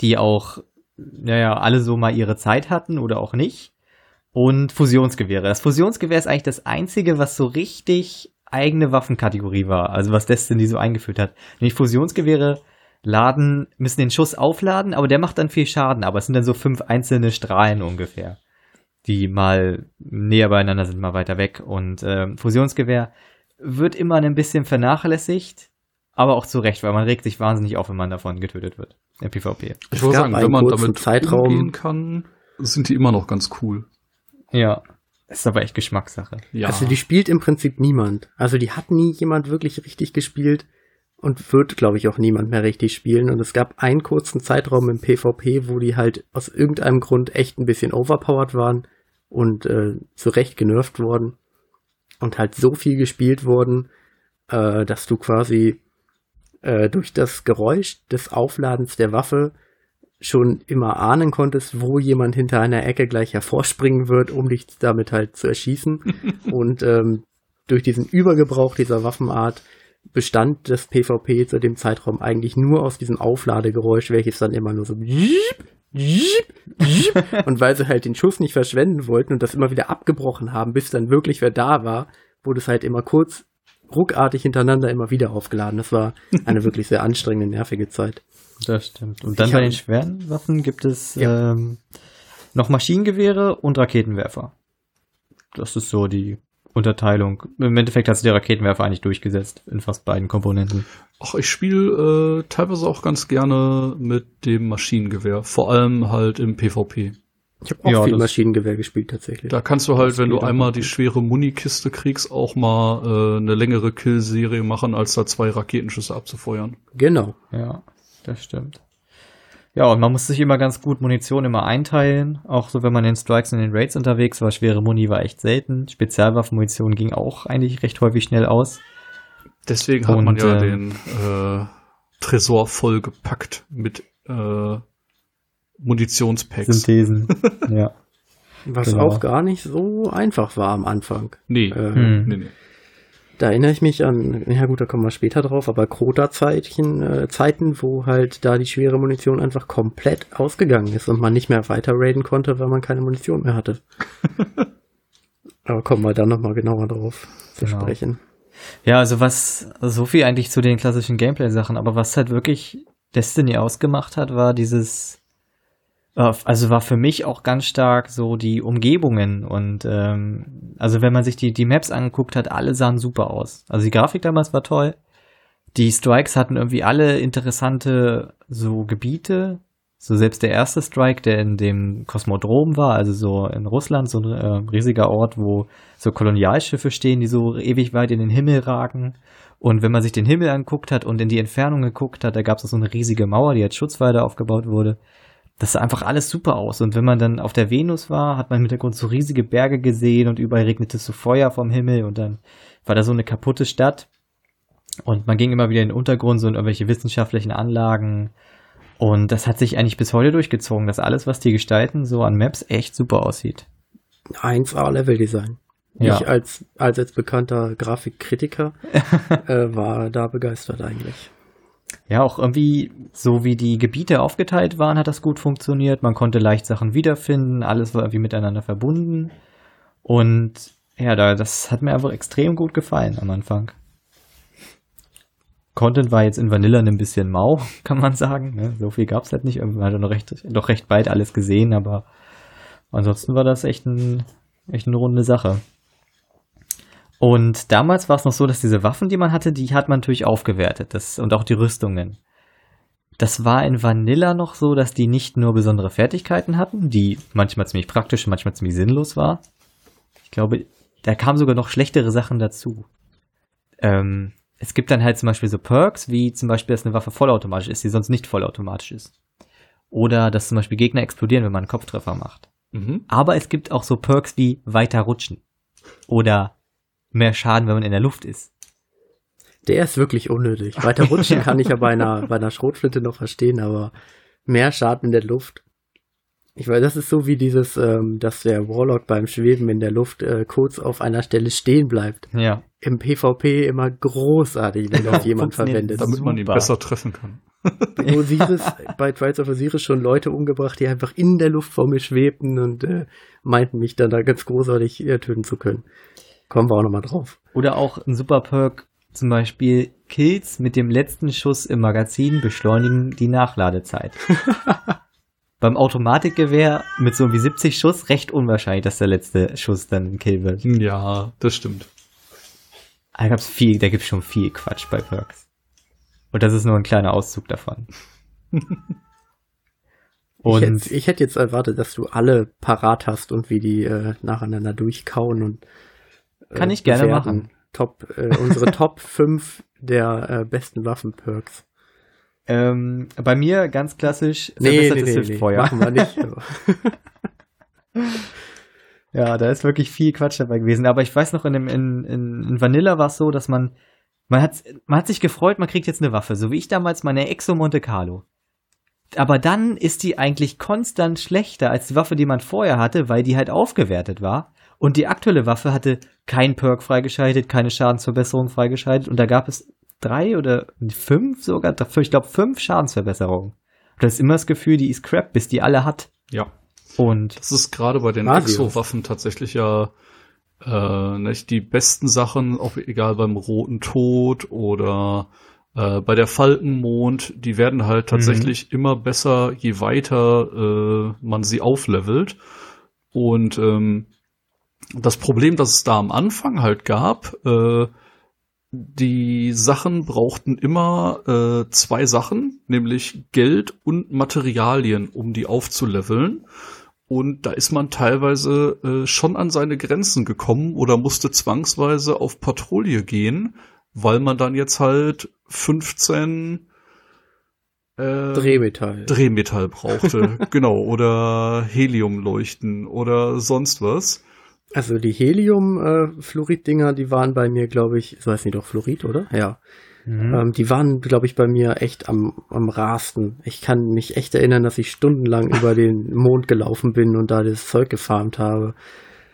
[0.00, 0.58] die auch,
[0.96, 3.74] naja, alle so mal ihre Zeit hatten oder auch nicht.
[4.32, 5.42] Und Fusionsgewehre.
[5.42, 9.90] Das Fusionsgewehr ist eigentlich das einzige, was so richtig eigene Waffenkategorie war.
[9.90, 11.34] Also was Destiny so eingeführt hat.
[11.60, 12.62] Nämlich Fusionsgewehre
[13.02, 16.04] laden, müssen den Schuss aufladen, aber der macht dann viel Schaden.
[16.04, 18.38] Aber es sind dann so fünf einzelne Strahlen ungefähr
[19.08, 21.62] die mal näher beieinander sind, mal weiter weg.
[21.64, 23.12] Und ähm, Fusionsgewehr
[23.58, 25.70] wird immer ein bisschen vernachlässigt,
[26.12, 28.96] aber auch zu Recht, weil man regt sich wahnsinnig auf, wenn man davon getötet wird.
[29.20, 29.74] Im PvP.
[29.92, 32.24] Ich gab sagen, wenn man damit Zeitraum- umgehen kann,
[32.58, 33.86] sind die immer noch ganz cool.
[34.52, 34.82] Ja.
[35.26, 36.38] Das ist aber echt Geschmackssache.
[36.52, 36.68] Ja.
[36.68, 38.30] Also die spielt im Prinzip niemand.
[38.36, 40.66] Also die hat nie jemand wirklich richtig gespielt
[41.16, 43.30] und wird, glaube ich, auch niemand mehr richtig spielen.
[43.30, 47.58] Und es gab einen kurzen Zeitraum im PvP, wo die halt aus irgendeinem Grund echt
[47.58, 48.86] ein bisschen overpowered waren
[49.28, 51.36] und äh, zu Recht genervt worden
[52.20, 53.90] und halt so viel gespielt wurden,
[54.48, 55.80] äh, dass du quasi
[56.62, 59.52] äh, durch das Geräusch des Aufladens der Waffe
[60.20, 65.12] schon immer ahnen konntest, wo jemand hinter einer Ecke gleich hervorspringen wird, um dich damit
[65.12, 66.00] halt zu erschießen.
[66.52, 67.22] Und ähm,
[67.68, 69.62] durch diesen Übergebrauch dieser Waffenart
[70.12, 74.84] bestand das PvP zu dem Zeitraum eigentlich nur aus diesem Aufladegeräusch, welches dann immer nur
[74.84, 74.94] so
[77.46, 80.72] und weil sie halt den Schuss nicht verschwenden wollten und das immer wieder abgebrochen haben,
[80.72, 82.08] bis dann wirklich wer da war,
[82.44, 83.44] wurde es halt immer kurz
[83.94, 85.78] ruckartig hintereinander immer wieder aufgeladen.
[85.78, 86.14] Das war
[86.44, 88.22] eine wirklich sehr anstrengende, nervige Zeit.
[88.66, 89.24] Das stimmt.
[89.24, 91.52] Und dann Ich bei den schweren Waffen gibt es Ja.
[91.52, 91.78] ähm,
[92.54, 94.52] noch Maschinengewehre und Raketenwerfer.
[95.54, 96.36] Das ist so die
[96.78, 97.42] Unterteilung.
[97.58, 100.86] Im Endeffekt hat sich der Raketenwerfer eigentlich durchgesetzt in fast beiden Komponenten.
[101.20, 106.56] Ach, ich spiele äh, teilweise auch ganz gerne mit dem Maschinengewehr, vor allem halt im
[106.56, 107.12] PvP.
[107.64, 109.50] Ich habe auch Ja, viel das- Maschinengewehr gespielt tatsächlich.
[109.50, 113.36] Da kannst du halt, Das wenn du einmal die schwere Munikiste kriegst, auch mal äh,
[113.38, 116.76] eine längere Kill-Serie machen, als da zwei Raketenschüsse abzufeuern.
[116.94, 117.34] Genau.
[117.50, 117.82] Ja,
[118.22, 118.80] das stimmt.
[119.74, 122.40] Ja, und man muss sich immer ganz gut Munition immer einteilen.
[122.48, 124.50] Auch so, wenn man in Strikes und in Raids unterwegs war.
[124.50, 125.86] Schwere Muni war echt selten.
[125.88, 128.80] Spezialwaffenmunition ging auch eigentlich recht häufig schnell aus.
[129.68, 130.90] Deswegen hat Und, man ja ähm,
[131.20, 131.66] den äh,
[132.20, 134.78] Tresor vollgepackt mit äh,
[135.78, 136.66] Munitionspacks.
[136.66, 137.28] Synthesen.
[137.70, 137.92] ja.
[138.64, 139.04] Was Genau.
[139.06, 141.36] auch gar nicht so einfach war am Anfang.
[141.46, 142.24] Nee, Äh, Hm.
[142.26, 142.46] nee, nee.
[143.38, 147.28] Da erinnere ich mich an, ja gut, da kommen wir später drauf, aber Krota-Zeitchen, äh,
[147.28, 151.68] Zeiten, wo halt da die schwere Munition einfach komplett ausgegangen ist und man nicht mehr
[151.68, 153.80] weiter raiden konnte, weil man keine Munition mehr hatte.
[155.64, 157.80] aber kommen wir dann nochmal genauer drauf zu Genau.
[157.80, 158.18] sprechen.
[158.84, 162.84] Ja, also was, so viel eigentlich zu den klassischen Gameplay-Sachen, aber was halt wirklich
[163.14, 165.17] Destiny ausgemacht hat, war dieses,
[166.18, 171.22] also war für mich auch ganz stark so die Umgebungen und ähm, also wenn man
[171.22, 173.64] sich die, die Maps angeguckt hat, alle sahen super aus.
[173.68, 174.96] Also die Grafik damals war toll.
[175.76, 179.60] Die Strikes hatten irgendwie alle interessante so Gebiete.
[180.00, 184.20] So selbst der erste Strike, der in dem Kosmodrom war, also so in Russland, so
[184.20, 185.66] ein äh, riesiger Ort, wo
[185.96, 189.14] so Kolonialschiffe stehen, die so ewig weit in den Himmel ragen.
[189.58, 192.42] Und wenn man sich den Himmel anguckt hat und in die Entfernung geguckt hat, da
[192.42, 194.98] gab es so eine riesige Mauer, die als Schutzweide aufgebaut wurde.
[195.58, 196.80] Das sah einfach alles super aus.
[196.80, 199.80] Und wenn man dann auf der Venus war, hat man im Hintergrund so riesige Berge
[199.80, 202.38] gesehen und überall regnete so Feuer vom Himmel und dann
[202.84, 204.08] war da so eine kaputte Stadt.
[205.04, 208.30] Und man ging immer wieder in den Untergrund, so in irgendwelche wissenschaftlichen Anlagen.
[208.98, 212.36] Und das hat sich eigentlich bis heute durchgezogen, dass alles, was die gestalten, so an
[212.36, 213.66] Maps echt super aussieht.
[214.34, 215.58] 1A Leveldesign.
[215.94, 216.16] Ja.
[216.16, 218.72] Ich als, als jetzt bekannter Grafikkritiker
[219.46, 221.30] äh, war da begeistert eigentlich.
[222.08, 226.02] Ja, auch irgendwie, so wie die Gebiete aufgeteilt waren, hat das gut funktioniert.
[226.02, 229.30] Man konnte leicht Sachen wiederfinden, alles war irgendwie miteinander verbunden.
[230.02, 233.70] Und ja, da, das hat mir einfach extrem gut gefallen am Anfang.
[235.74, 238.54] Content war jetzt in Vanilla ein bisschen mau, kann man sagen.
[238.54, 238.72] Ne?
[238.78, 239.60] So viel gab's halt nicht.
[239.60, 242.04] Man hat noch recht, doch recht bald alles gesehen, aber
[242.90, 244.24] ansonsten war das echt, ein,
[244.70, 245.60] echt eine runde Sache.
[247.18, 249.98] Und damals war es noch so, dass diese Waffen, die man hatte, die hat man
[249.98, 250.94] natürlich aufgewertet.
[250.94, 252.18] Das, und auch die Rüstungen.
[253.18, 257.66] Das war in Vanilla noch so, dass die nicht nur besondere Fertigkeiten hatten, die manchmal
[257.66, 259.42] ziemlich praktisch, manchmal ziemlich sinnlos war.
[260.22, 260.66] Ich glaube,
[261.02, 262.84] da kamen sogar noch schlechtere Sachen dazu.
[263.80, 267.10] Ähm, es gibt dann halt zum Beispiel so Perks, wie zum Beispiel, dass eine Waffe
[267.10, 269.20] vollautomatisch ist, die sonst nicht vollautomatisch ist.
[269.90, 272.50] Oder dass zum Beispiel Gegner explodieren, wenn man einen Kopftreffer macht.
[272.70, 273.04] Mhm.
[273.08, 275.42] Aber es gibt auch so Perks wie weiter rutschen.
[276.06, 276.57] Oder
[277.10, 278.52] mehr Schaden, wenn man in der Luft ist.
[279.66, 280.82] Der ist wirklich unnötig.
[280.82, 283.92] Weiter rutschen kann ich ja bei einer, bei einer Schrotflinte noch verstehen, aber
[284.44, 285.62] mehr Schaden in der Luft.
[286.54, 289.92] Ich weiß, das ist so wie dieses, ähm, dass der Warlock beim Schweben in der
[289.92, 292.28] Luft äh, kurz auf einer Stelle stehen bleibt.
[292.32, 292.62] Ja.
[292.80, 296.00] Im PvP immer großartig, wenn das jemand verwendet.
[296.00, 297.40] Damit man ihn besser treffen kann.
[297.98, 298.62] Osiris,
[298.96, 302.58] bei Trials of Osiris schon Leute umgebracht, die einfach in der Luft vor mir schwebten
[302.58, 303.06] und äh,
[303.42, 305.84] meinten mich dann da ganz großartig äh, töten zu können.
[306.48, 307.40] Kommen wir auch nochmal drauf.
[307.54, 313.10] Oder auch ein super Perk, zum Beispiel Kills mit dem letzten Schuss im Magazin beschleunigen
[313.10, 314.12] die Nachladezeit.
[315.60, 320.18] Beim Automatikgewehr mit so wie 70 Schuss recht unwahrscheinlich, dass der letzte Schuss dann ein
[320.18, 320.64] Kill wird.
[320.64, 321.86] Ja, das stimmt.
[323.12, 325.48] Da gab's viel, da gibt's schon viel Quatsch bei Perks.
[326.30, 327.86] Und das ist nur ein kleiner Auszug davon.
[330.40, 333.82] Ich Und hätte, ich hätte jetzt erwartet, dass du alle parat hast und wie die
[333.82, 335.66] äh, nacheinander durchkauen und
[336.54, 337.26] Kann ich gerne bewerten.
[337.28, 337.50] machen.
[337.72, 341.64] Top, äh, unsere Top 5 der äh, besten Waffenperks.
[342.46, 346.18] ähm, bei mir ganz klassisch Nee, nee, nee, nee, machen wir nicht.
[346.18, 346.42] aber-
[349.12, 350.86] Ja, da ist wirklich viel Quatsch dabei gewesen.
[350.86, 353.74] Aber ich weiß noch, in, dem, in, in, in Vanilla war es so, dass man,
[354.28, 356.36] man hat, man hat sich gefreut, man kriegt jetzt eine Waffe.
[356.36, 358.24] So wie ich damals meine Exo Monte Carlo.
[359.16, 363.22] Aber dann ist die eigentlich konstant schlechter als die Waffe, die man vorher hatte, weil
[363.22, 364.52] die halt aufgewertet war.
[364.78, 369.08] Und die aktuelle Waffe hatte kein Perk freigeschaltet, keine Schadensverbesserung freigeschaltet.
[369.08, 373.54] Und da gab es drei oder fünf sogar, ich glaube fünf Schadensverbesserungen.
[373.98, 376.10] du hast immer das Gefühl, die ist crap, bis die alle hat.
[376.30, 376.52] Ja.
[376.96, 378.52] Und Das ist gerade bei den Marius.
[378.52, 379.90] Exo-Waffen tatsächlich ja
[380.64, 385.28] äh, nicht die besten Sachen, auch egal beim Roten Tod oder
[385.74, 391.60] äh, bei der Falkenmond, die werden halt tatsächlich immer besser, je weiter äh, man sie
[391.60, 392.36] auflevelt.
[393.12, 394.06] Und ähm,
[394.94, 397.86] das Problem, das es da am Anfang halt gab, äh,
[398.70, 406.46] die Sachen brauchten immer äh, zwei Sachen, nämlich Geld und Materialien, um die aufzuleveln.
[407.06, 412.40] Und da ist man teilweise äh, schon an seine Grenzen gekommen oder musste zwangsweise auf
[412.40, 413.54] Patrouille gehen,
[413.94, 416.68] weil man dann jetzt halt 15
[417.96, 419.06] äh, Drehmetall.
[419.06, 420.38] Drehmetall brauchte.
[420.50, 420.78] genau.
[420.82, 424.22] Oder Heliumleuchten oder sonst was.
[424.74, 429.26] Also die Helium-Fluorid-Dinger, die waren bei mir, glaube ich, so heißt die doch Fluorid, oder?
[429.32, 429.58] Ja.
[430.04, 430.34] Mhm.
[430.34, 433.38] Ähm, die waren, glaube ich, bei mir echt am, am rasten.
[433.44, 437.42] Ich kann mich echt erinnern, dass ich stundenlang über den Mond gelaufen bin und da
[437.42, 438.74] das Zeug gefarmt habe.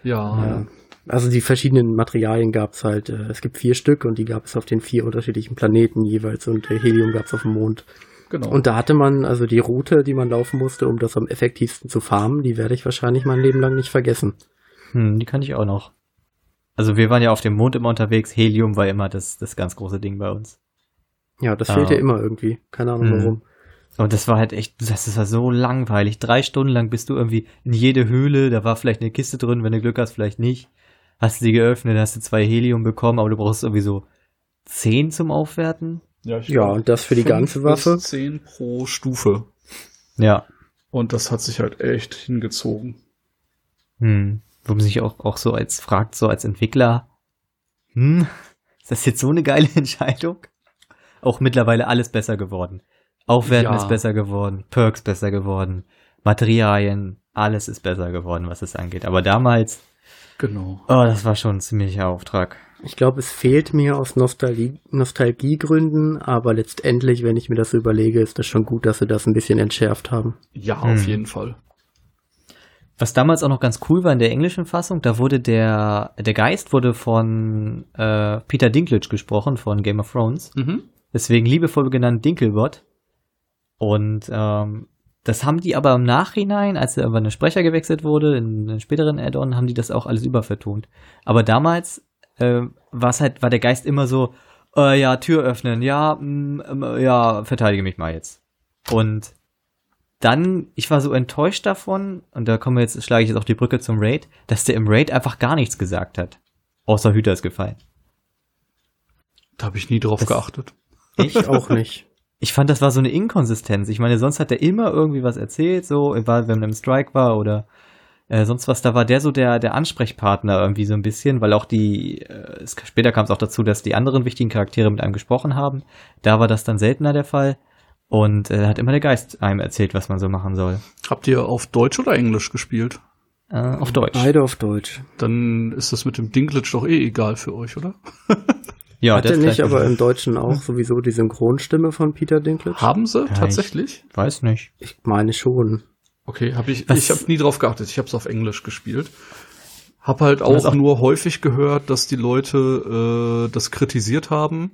[0.02, 0.16] Ja.
[0.16, 0.66] Ja.
[1.06, 3.08] Also die verschiedenen Materialien gab es halt.
[3.08, 6.46] Äh, es gibt vier Stück und die gab es auf den vier unterschiedlichen Planeten jeweils
[6.48, 7.84] und äh, Helium gab es auf dem Mond.
[8.30, 8.50] Genau.
[8.50, 11.90] Und da hatte man also die Route, die man laufen musste, um das am effektivsten
[11.90, 14.34] zu farmen, die werde ich wahrscheinlich mein Leben lang nicht vergessen.
[14.94, 15.92] Hm, die kann ich auch noch.
[16.76, 18.36] Also wir waren ja auf dem Mond immer unterwegs.
[18.36, 20.58] Helium war immer das, das ganz große Ding bei uns.
[21.40, 21.74] Ja, das Ah.
[21.74, 22.58] fehlt ja immer irgendwie.
[22.70, 23.18] Keine Ahnung Hm.
[23.18, 23.42] warum.
[23.96, 26.18] Und das war halt echt, das war so langweilig.
[26.18, 29.62] Drei Stunden lang bist du irgendwie in jede Höhle, da war vielleicht eine Kiste drin,
[29.62, 30.68] wenn du Glück hast, vielleicht nicht.
[31.20, 34.04] Hast du die geöffnet, hast du zwei Helium bekommen, aber du brauchst irgendwie so
[34.64, 36.00] zehn zum Aufwerten.
[36.24, 37.98] ja, ich Ja, und das für die ganze Waffe?
[37.98, 39.44] 10 pro Stufe.
[40.16, 40.44] Ja.
[40.90, 42.96] Und das hat sich halt echt hingezogen.
[44.00, 44.40] Hm.
[44.64, 47.08] Wo man sich auch, auch so als fragt, so als Entwickler,
[47.92, 48.26] hm,
[48.80, 50.38] ist das jetzt so eine geile Entscheidung?
[51.20, 52.82] Auch mittlerweile alles besser geworden.
[53.26, 53.76] Aufwerten Ja.
[53.76, 55.84] ist besser geworden, Perks besser geworden,
[56.22, 59.04] Materialien, alles ist besser geworden, was es angeht.
[59.06, 59.80] Aber damals,
[60.38, 60.80] Genau.
[60.88, 62.56] oh, das war schon ein ziemlicher Auftrag.
[62.82, 67.78] Ich glaube, es fehlt mir aus Nostalgie, Nostalgiegründen, aber letztendlich, wenn ich mir das so
[67.78, 70.36] überlege, ist das schon gut, dass sie das ein bisschen entschärft haben.
[70.52, 70.92] Ja, Hm.
[70.92, 71.56] auf jeden Fall.
[72.98, 76.34] Was damals auch noch ganz cool war in der englischen Fassung, da wurde der, der
[76.34, 80.52] Geist wurde von äh, Peter Dinklage gesprochen, von Game of Thrones.
[80.54, 80.84] Mhm.
[81.12, 82.84] Deswegen liebevoll genannt Dinkelbot.
[83.78, 84.86] Und ähm,
[85.24, 88.80] das haben die aber im Nachhinein, als er über einen Sprecher gewechselt wurde, in den
[88.80, 90.88] späteren Add-on, haben die das auch alles übervertont.
[91.24, 94.34] Aber damals äh, war es halt, war der Geist immer so,
[94.76, 98.42] äh, ja, Tür öffnen, ja, mm, ähm, ja, verteidige mich mal jetzt.
[98.90, 99.32] Und
[100.24, 103.44] dann, ich war so enttäuscht davon, und da kommen wir jetzt, schlage ich jetzt auch
[103.44, 106.38] die Brücke zum Raid, dass der im Raid einfach gar nichts gesagt hat.
[106.86, 107.76] Außer Hüter ist gefallen.
[109.58, 110.74] Da habe ich nie drauf Das- geachtet.
[111.16, 112.06] Ich auch nicht.
[112.40, 113.88] ich fand, das war so eine Inkonsistenz.
[113.88, 116.26] Ich meine, sonst hat er immer irgendwie was erzählt, so, wenn
[116.62, 117.66] er im Strike war oder
[118.28, 121.52] äh, sonst was, da war der so der, der Ansprechpartner irgendwie so ein bisschen, weil
[121.52, 125.00] auch die, äh, es, später kam es auch dazu, dass die anderen wichtigen Charaktere mit
[125.00, 125.82] einem gesprochen haben.
[126.22, 127.56] Da war das dann seltener der Fall.
[128.16, 130.78] Und äh, hat immer der Geist einem erzählt, was man so machen soll.
[131.10, 133.00] Habt ihr auf Deutsch oder Englisch gespielt?
[133.50, 134.12] Äh, auf Deutsch.
[134.14, 135.00] Beide auf Deutsch.
[135.18, 137.94] Dann ist das mit dem Dinklage doch eh egal für euch, oder?
[139.00, 142.80] Ja, Hatte der nicht aber im Deutschen auch sowieso die Synchronstimme von Peter Dinklage?
[142.80, 144.02] Haben sie Ja, tatsächlich?
[144.14, 144.72] Weiß nicht.
[144.78, 145.82] Ich meine schon.
[146.24, 146.88] Okay, habe ich.
[146.88, 147.90] Was- Ich habe nie drauf geachtet.
[147.90, 149.10] Ich habe es auf Englisch gespielt.
[150.00, 154.70] Hab halt auch, auch- nur häufig gehört, dass die Leute äh, das kritisiert haben,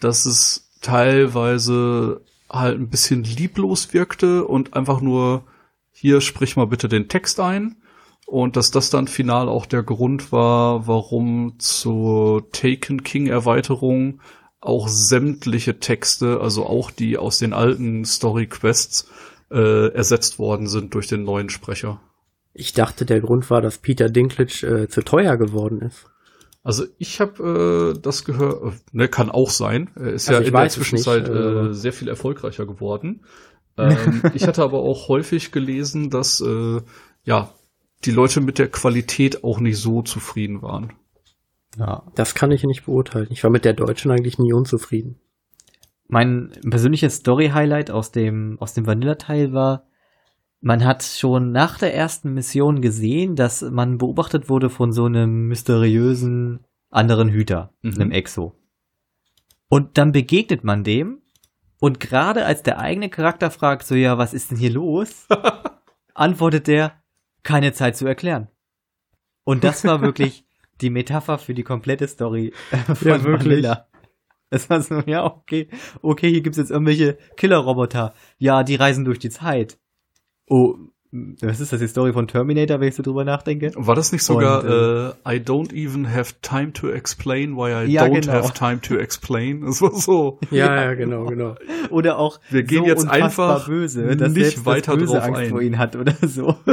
[0.00, 2.22] dass es teilweise
[2.52, 5.44] halt ein bisschen lieblos wirkte und einfach nur
[5.90, 7.76] hier sprich mal bitte den Text ein
[8.26, 14.20] und dass das dann final auch der Grund war, warum zur Taken King Erweiterung
[14.60, 19.10] auch sämtliche Texte, also auch die aus den alten Story Quests
[19.50, 22.00] äh, ersetzt worden sind durch den neuen Sprecher.
[22.54, 26.06] Ich dachte, der Grund war, dass Peter Dinklage äh, zu teuer geworden ist.
[26.62, 29.90] Also ich habe äh, das gehört, äh, ne, kann auch sein.
[29.96, 33.24] Er ist Also ja in der es nicht, Zwischenzeit äh, äh, sehr viel erfolgreicher geworden.
[33.76, 36.80] Ähm, ich hatte aber auch häufig gelesen, dass äh,
[37.24, 37.52] ja
[38.04, 40.92] die Leute mit der Qualität auch nicht so zufrieden waren.
[41.78, 42.04] Ja.
[42.14, 43.28] Das kann ich nicht beurteilen.
[43.30, 45.18] Ich war mit der Deutschen eigentlich nie unzufrieden.
[46.06, 49.86] Mein persönliches Story-Highlight aus dem, aus dem Vanilla-Teil war,
[50.62, 55.48] man hat schon nach der ersten Mission gesehen, dass man beobachtet wurde von so einem
[55.48, 56.60] mysteriösen
[56.90, 57.94] anderen Hüter, Mhm.
[57.94, 58.54] einem Exo.
[59.68, 61.20] Und dann begegnet man dem
[61.80, 65.26] und gerade als der eigene Charakter fragt, so ja, was ist denn hier los,
[66.14, 67.02] antwortet der,
[67.42, 68.48] keine Zeit zu erklären.
[69.44, 70.44] Und das war wirklich
[70.80, 73.66] die Metapher für die komplette Story äh, von Ja, wirklich.
[74.50, 75.68] Es war so, ja, okay,
[76.02, 78.12] okay, hier gibt's jetzt irgendwelche Killerroboter.
[78.38, 79.78] Ja, die reisen durch die Zeit.
[80.54, 80.76] Oh,
[81.12, 83.72] was ist das, die Story von Terminator, wenn ich so drüber nachdenke?
[83.74, 84.68] War das nicht sogar Und,
[85.26, 88.32] äh, I don't even have time to explain why I Ja, don't genau.
[88.34, 89.62] have time to explain?
[89.62, 90.38] Das war so.
[90.50, 91.54] Ja, ja, genau, genau.
[91.88, 95.40] Oder auch Wir gehen so jetzt einfach böse, dass nicht weiter das Böse drauf Angst
[95.40, 95.50] ein.
[95.50, 96.54] vor ihnen hat oder so.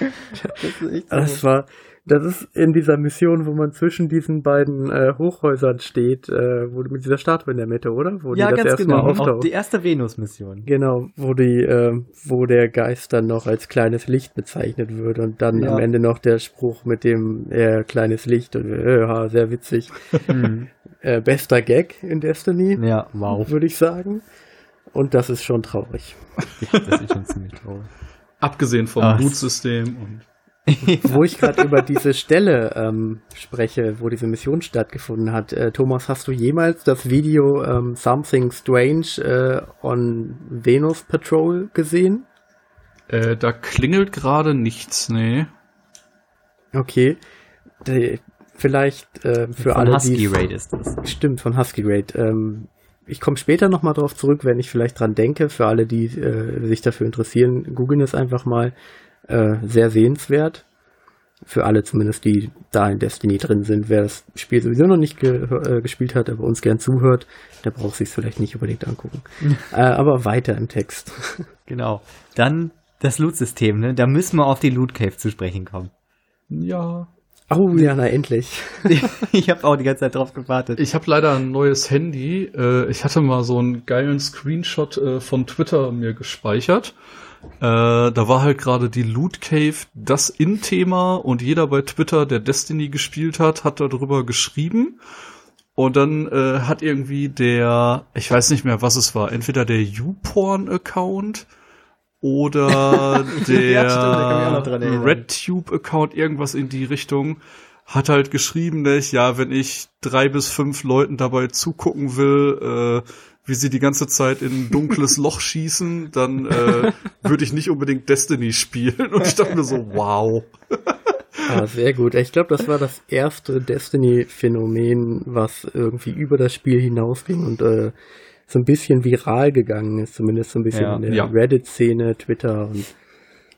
[0.00, 1.16] das ist echt so.
[1.16, 1.66] Das war,
[2.10, 6.82] das ist in dieser Mission, wo man zwischen diesen beiden äh, Hochhäusern steht, äh, wo
[6.82, 8.22] mit dieser Statue in der Mitte, oder?
[8.22, 8.96] Wo ja, die das ganz erste genau.
[9.02, 9.44] Mal Auch auftaucht.
[9.44, 10.62] die erste Venus-Mission.
[10.66, 15.40] Genau, wo die, äh, wo der Geist dann noch als kleines Licht bezeichnet wird und
[15.40, 15.72] dann Ja.
[15.72, 19.90] am Ende noch der Spruch mit dem äh, kleines Licht und äh, ja, sehr witzig.
[20.28, 20.66] Mhm.
[21.02, 23.48] Äh, bester Gag in Destiny, Ja, wow.
[23.50, 24.20] würde ich sagen.
[24.92, 26.16] Und das ist schon traurig.
[26.72, 27.84] Ja, das ist schon ziemlich traurig.
[28.40, 29.18] Abgesehen vom Ach.
[29.18, 30.20] Blutsystem und
[31.04, 35.52] Wo ich gerade über diese Stelle ähm, spreche, wo diese Mission stattgefunden hat.
[35.52, 42.26] Äh, Thomas, hast du jemals das Video ähm, Something Strange äh, on Venus Patrol gesehen?
[43.10, 45.46] äh, da klingelt gerade nichts, nee.
[46.72, 47.16] Okay.
[47.86, 48.20] Die,
[48.54, 50.96] vielleicht äh, für Von alle, Husky die Raid ist das.
[51.10, 52.14] Stimmt, von Husky Raid.
[52.14, 52.68] Ähm,
[53.06, 55.48] ich komme später nochmal drauf zurück, wenn ich vielleicht dran denke.
[55.48, 58.72] Für alle, die äh, sich dafür interessieren, googeln es einfach mal.
[59.28, 60.66] Äh, sehr sehenswert.
[61.44, 63.88] Für alle zumindest, die da in Destiny drin sind.
[63.88, 67.26] Wer das Spiel sowieso noch nicht ge äh, gespielt hat, aber uns gern zuhört,
[67.64, 69.22] der braucht sich vielleicht nicht unbedingt angucken.
[69.72, 71.12] äh, aber weiter im Text.
[71.66, 72.02] Genau.
[72.34, 73.94] Dann das Loot-System, ne?
[73.94, 75.92] Da müssen wir auf die Loot Cave zu sprechen kommen.
[76.48, 77.06] Ja.
[77.48, 78.60] Oh ja, na endlich.
[79.32, 80.78] ich habe auch die ganze Zeit drauf gewartet.
[80.78, 82.44] Ich habe leider ein neues Handy.
[82.44, 86.94] Äh, ich hatte mal so einen geilen Screenshot äh, von Twitter mir gespeichert.
[87.42, 92.40] Äh, da war halt gerade die Loot Cave das In-Thema und jeder bei Twitter, der
[92.40, 95.00] Destiny gespielt hat, hat darüber geschrieben.
[95.74, 99.82] Und dann äh, hat irgendwie der, ich weiß nicht mehr, was es war, entweder der
[99.82, 101.46] YouPorn-Account
[102.20, 105.02] oder der Ja, erinnern.
[105.02, 107.40] RedTube-Account, irgendwas in die Richtung,
[107.86, 113.10] hat halt geschrieben, dass, ja, wenn ich drei bis fünf Leuten dabei zugucken will, äh,
[113.46, 117.70] wie sie die ganze Zeit in ein dunkles Loch schießen, dann äh, würde ich nicht
[117.70, 119.12] unbedingt Destiny spielen.
[119.12, 120.44] Und ich dachte mir so, wow.
[121.48, 122.14] Ah, sehr gut.
[122.14, 127.92] Ich glaube, das war das erste Destiny-Phänomen, was irgendwie über das Spiel hinausging und äh,
[128.46, 130.96] so ein bisschen viral gegangen ist, zumindest so ein bisschen Ja.
[130.96, 131.24] in der Ja.
[131.24, 132.84] Reddit-Szene, Twitter und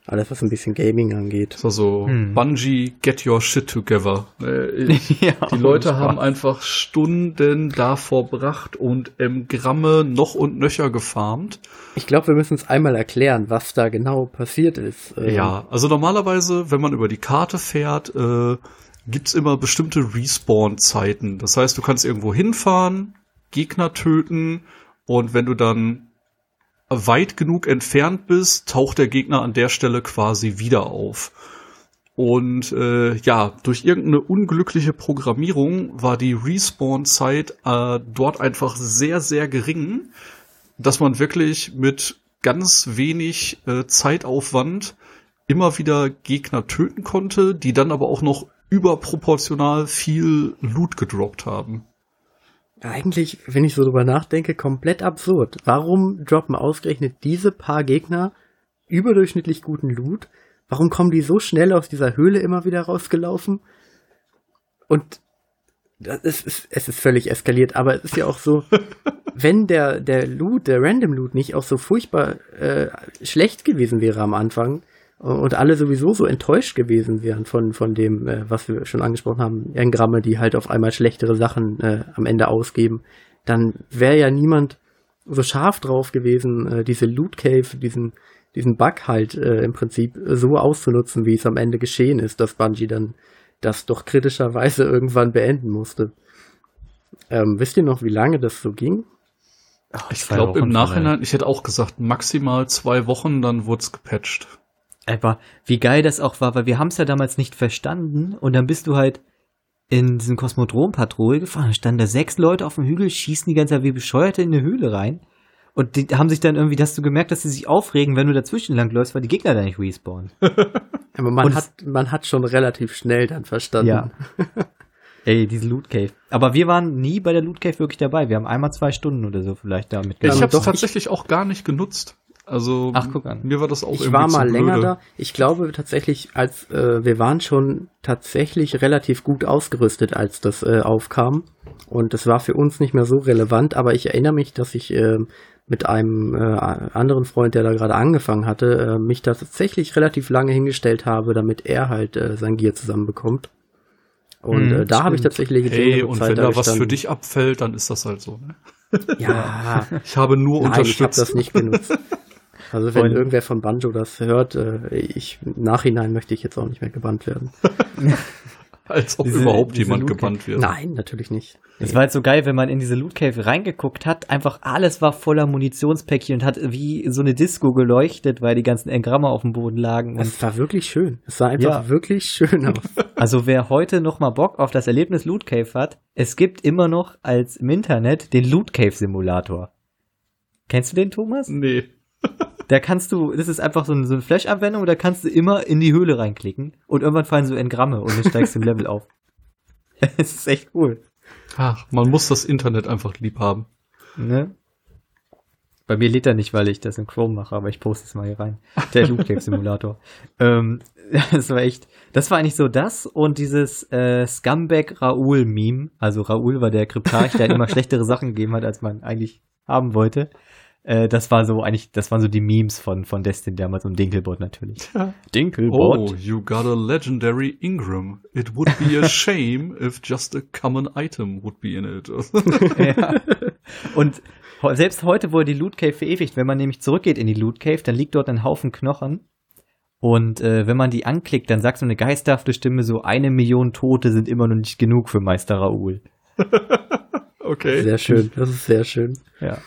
[0.05, 1.53] alles, was ein bisschen Gaming angeht.
[1.57, 2.33] So, so, Hm.
[2.33, 4.25] Bungie, get your shit together.
[4.41, 10.89] Äh, ja, Die Leute haben einfach Stunden da verbracht und ähm, Gramme noch und nöcher
[10.89, 11.59] gefarmt.
[11.95, 15.13] Ich glaube, wir müssen es einmal erklären, was da genau passiert ist.
[15.17, 18.57] Ähm, Ja, also normalerweise, wenn man über die Karte fährt, äh,
[19.07, 21.37] gibt's immer bestimmte Respawn-Zeiten.
[21.37, 23.15] Das heißt, du kannst irgendwo hinfahren,
[23.51, 24.63] Gegner töten
[25.05, 26.07] und wenn du dann
[27.07, 31.31] weit genug entfernt bist, taucht der Gegner an der Stelle quasi wieder auf.
[32.15, 39.47] Und äh, ja, durch irgendeine unglückliche Programmierung war die Respawn-Zeit äh, dort einfach sehr, sehr
[39.47, 40.09] gering,
[40.77, 44.95] dass man wirklich mit ganz wenig äh, Zeitaufwand
[45.47, 51.85] immer wieder Gegner töten konnte, die dann aber auch noch überproportional viel Loot gedroppt haben.
[52.83, 55.57] Eigentlich, wenn ich so drüber nachdenke, komplett absurd.
[55.63, 58.33] Warum droppen ausgerechnet diese paar Gegner
[58.87, 60.27] überdurchschnittlich guten Loot?
[60.67, 63.61] Warum kommen die so schnell aus dieser Höhle immer wieder rausgelaufen?
[64.89, 65.21] Und
[65.97, 68.63] das ist, ist, es ist völlig eskaliert, aber es ist ja auch so,
[69.33, 72.89] wenn der, der Loot, der Random Loot nicht auch so furchtbar äh,
[73.21, 74.83] schlecht gewesen wäre am Anfang
[75.19, 79.41] und alle sowieso so enttäuscht gewesen wären von, von dem, äh, was wir schon angesprochen
[79.41, 83.03] haben, Engramme, die halt auf einmal schlechtere Sachen äh, am Ende ausgeben,
[83.45, 84.79] dann wäre ja niemand
[85.25, 88.13] so scharf drauf gewesen, äh, diese Loot Cave, diesen,
[88.55, 92.55] diesen Bug halt äh, im Prinzip so auszunutzen, wie es am Ende geschehen ist, dass
[92.55, 93.15] Bungie dann
[93.61, 96.11] das doch kritischerweise irgendwann beenden musste.
[97.29, 99.05] Ähm, wisst ihr noch, wie lange das so ging?
[100.09, 104.47] Ich zwei glaube im Nachhinein, ich hätte auch gesagt, maximal zwei Wochen, dann wurd's gepatcht.
[105.05, 108.53] Aber wie geil das auch war, weil wir haben es ja damals nicht verstanden und
[108.53, 109.21] dann bist du halt
[109.89, 111.67] in diesen Kosmodrom-Patrouille gefahren.
[111.67, 114.53] Da standen da sechs Leute auf dem Hügel, schießen die ganze Zeit wie Bescheuerte in
[114.53, 115.19] eine Höhle rein.
[115.75, 118.33] Und die haben sich dann irgendwie, dass du gemerkt, dass sie sich aufregen, wenn du
[118.33, 120.31] dazwischen langläufst, weil die Gegner da nicht respawnen.
[121.17, 123.87] Aber man Und hat, man hat schon relativ schnell dann verstanden.
[123.87, 124.11] Ja.
[125.25, 126.11] Ey, diese Loot Cave.
[126.29, 128.29] Aber wir waren nie bei der Loot Cave wirklich dabei.
[128.29, 131.07] Wir haben einmal zwei Stunden oder so vielleicht da Ich Ja, habe es doch, tatsächlich
[131.07, 132.17] auch gar nicht genutzt.
[132.45, 133.39] Also Ach, guck an.
[133.43, 134.81] mir war das auch ich war mal länger blöde.
[134.87, 134.99] da.
[135.17, 140.81] Ich glaube tatsächlich, als äh, wir waren schon tatsächlich relativ gut ausgerüstet, als das äh,
[140.81, 141.43] aufkam.
[141.87, 144.93] Und das war für uns nicht mehr so relevant, aber ich erinnere mich, dass ich
[144.93, 145.19] äh,
[145.67, 146.39] mit einem äh,
[146.93, 151.33] anderen Freund, der da gerade angefangen hatte, äh, mich da tatsächlich relativ lange hingestellt habe,
[151.33, 153.49] damit er halt äh, sein Gear zusammenbekommt.
[154.41, 156.81] Und Mhm, äh, da habe ich tatsächlich Hey, längere und Zeit wenn da was gestanden.
[156.81, 158.37] für dich abfällt, dann ist das halt so.
[158.45, 158.55] Ne?
[159.17, 161.17] Ja, Ich habe nur Nein, ich habe unterstützt.
[161.19, 161.97] das nicht genutzt.
[162.73, 166.57] Also wenn Und- irgendwer von Banjo das hört, äh, ich im Nachhinein möchte ich jetzt
[166.57, 167.51] auch nicht mehr gebannt werden.
[168.85, 170.59] Als ob Diese- überhaupt diese jemand gebannt wird.
[170.59, 171.57] Nein, natürlich nicht.
[171.79, 175.01] Es war halt so geil, wenn man in diese Loot Cave reingeguckt hat, einfach alles
[175.01, 179.41] war voller Munitionspäckchen und hat wie so eine Disco geleuchtet, weil die ganzen Engramme auf
[179.41, 180.15] dem Boden lagen.
[180.15, 181.19] Und Es war wirklich schön.
[181.25, 181.89] Es sah einfach Ja.
[181.89, 182.83] wirklich schön aus.
[183.15, 186.89] also wer heute noch mal Bock auf das Erlebnis Loot Cave hat, es gibt immer
[186.89, 189.71] noch als im Internet den Loot Cave Simulator.
[190.67, 191.47] Kennst du den, Thomas?
[191.47, 191.85] Nee.
[192.67, 195.67] Da kannst du, das ist einfach so eine, so eine Flash-Anwendung, da kannst du immer
[195.67, 198.87] in die Höhle reinklicken und irgendwann fallen so Engramme und dann steigst du im Level
[198.87, 199.07] auf.
[200.17, 201.01] Es ist echt cool.
[201.55, 203.67] Ach, man muss das Internet einfach lieb haben.
[204.17, 204.55] Ne?
[205.85, 208.15] Bei mir lädt er nicht, weil ich das in Chrome mache, aber ich poste es
[208.15, 208.57] mal hier rein.
[208.93, 209.99] Der Loot Cave Simulator.
[210.39, 210.79] ähm,
[211.31, 215.89] das war echt, das war eigentlich so das und dieses äh, Scumbag Raoul Meme.
[215.99, 219.93] Also Raoul war der Kryptarch, der immer schlechtere Sachen gegeben hat, als man eigentlich haben
[219.93, 220.29] wollte.
[220.83, 223.97] Äh, das war so eigentlich, das waren so die Memes von von Destiny damals und
[223.97, 224.89] Dinkelbot natürlich.
[224.95, 226.19] Oh, Dinkelbot.
[226.19, 228.21] you got a legendary Ingram.
[228.33, 232.09] It would be a shame if just a common item would be in it.
[232.97, 233.21] ja.
[233.95, 234.21] Und
[234.73, 236.35] selbst heute wurde die Loot Cave verewigt.
[236.35, 239.21] Wenn man nämlich zurückgeht in die Loot Cave, dann liegt dort ein Haufen Knochen.
[239.99, 243.71] Und äh, wenn man die anklickt, dann sagt so eine geisterhafte Stimme so, eine Million
[243.71, 246.01] Tote sind immer noch nicht genug für Meister Raoul.
[247.39, 247.83] okay.
[247.83, 248.31] Sehr schön.
[248.35, 249.17] Das ist sehr schön.
[249.39, 249.59] Ja.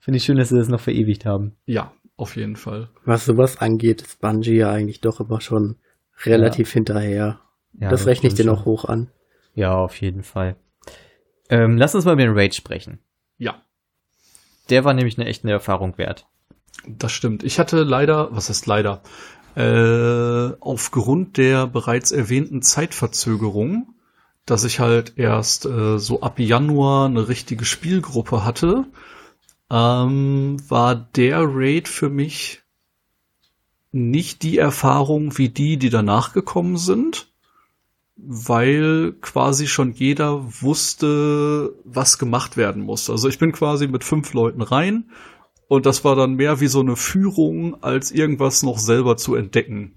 [0.00, 1.56] Finde ich schön, dass sie das noch verewigt haben.
[1.66, 2.88] Ja, auf jeden Fall.
[3.04, 5.76] Was sowas angeht, ist Bungie ja eigentlich doch immer schon
[6.24, 7.40] relativ hinterher.
[7.78, 9.10] Ja, das rechne ich dir noch hoch an.
[9.54, 10.56] Ja, auf jeden Fall.
[11.48, 12.98] Ähm, lass uns mal über den Raid sprechen.
[13.38, 13.62] Ja,
[14.70, 16.26] Der war nämlich eine echte Erfahrung wert.
[16.86, 17.42] das stimmt.
[17.42, 19.02] Ich hatte leider, was heißt leider,
[19.56, 23.94] äh, aufgrund der bereits erwähnten Zeitverzögerung,
[24.46, 28.84] dass ich halt erst äh, so ab Januar eine richtige Spielgruppe hatte,
[29.70, 32.62] ähm, war der Raid für mich
[33.92, 37.28] nicht die Erfahrung wie die, die danach gekommen sind,
[38.16, 43.08] weil quasi schon jeder wusste, was gemacht werden muss.
[43.08, 45.10] Also ich bin quasi mit fünf Leuten rein
[45.68, 49.94] und das war dann mehr wie so eine Führung, als irgendwas noch selber zu entdecken.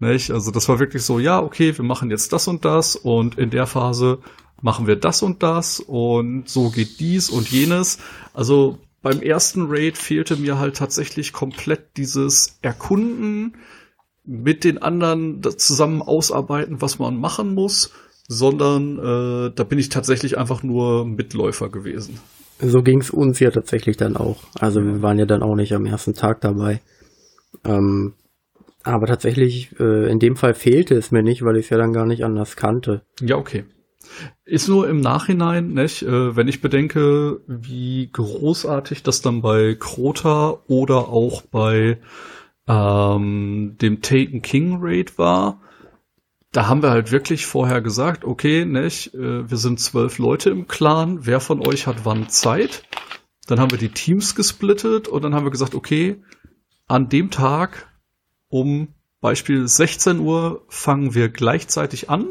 [0.00, 0.30] Nicht?
[0.30, 3.50] Also das war wirklich so, ja, okay, wir machen jetzt das und das und in
[3.50, 4.18] der Phase
[4.60, 7.98] machen wir das und das und so geht dies und jenes.
[8.32, 13.56] Also beim ersten Raid fehlte mir halt tatsächlich komplett dieses Erkunden,
[14.28, 17.92] mit den anderen zusammen ausarbeiten, was man machen muss,
[18.28, 22.20] sondern äh, da bin ich tatsächlich einfach nur Mitläufer gewesen.
[22.60, 24.36] So ging's uns ja tatsächlich dann auch.
[24.60, 26.82] Also wir waren ja dann auch nicht am ersten Tag dabei.
[27.64, 28.12] Ähm,
[28.82, 31.94] aber tatsächlich, äh, in dem Fall fehlte es mir nicht, weil ich es ja dann
[31.94, 33.02] gar nicht anders kannte.
[33.20, 33.64] Ja, okay.
[34.44, 40.58] Ist nur im Nachhinein, nicht, äh, wenn ich bedenke, wie großartig das dann bei Crota
[40.66, 41.98] oder auch bei
[42.66, 45.60] ähm, dem Taken King Raid war,
[46.52, 50.66] da haben wir halt wirklich vorher gesagt, okay, nicht, äh, wir sind zwölf Leute im
[50.66, 52.84] Clan, wer von euch hat wann Zeit?
[53.46, 56.22] Dann haben wir die Teams gesplittet und dann haben wir gesagt, okay,
[56.86, 57.88] an dem Tag
[58.48, 62.26] um Beispiel 16 Uhr fangen wir gleichzeitig an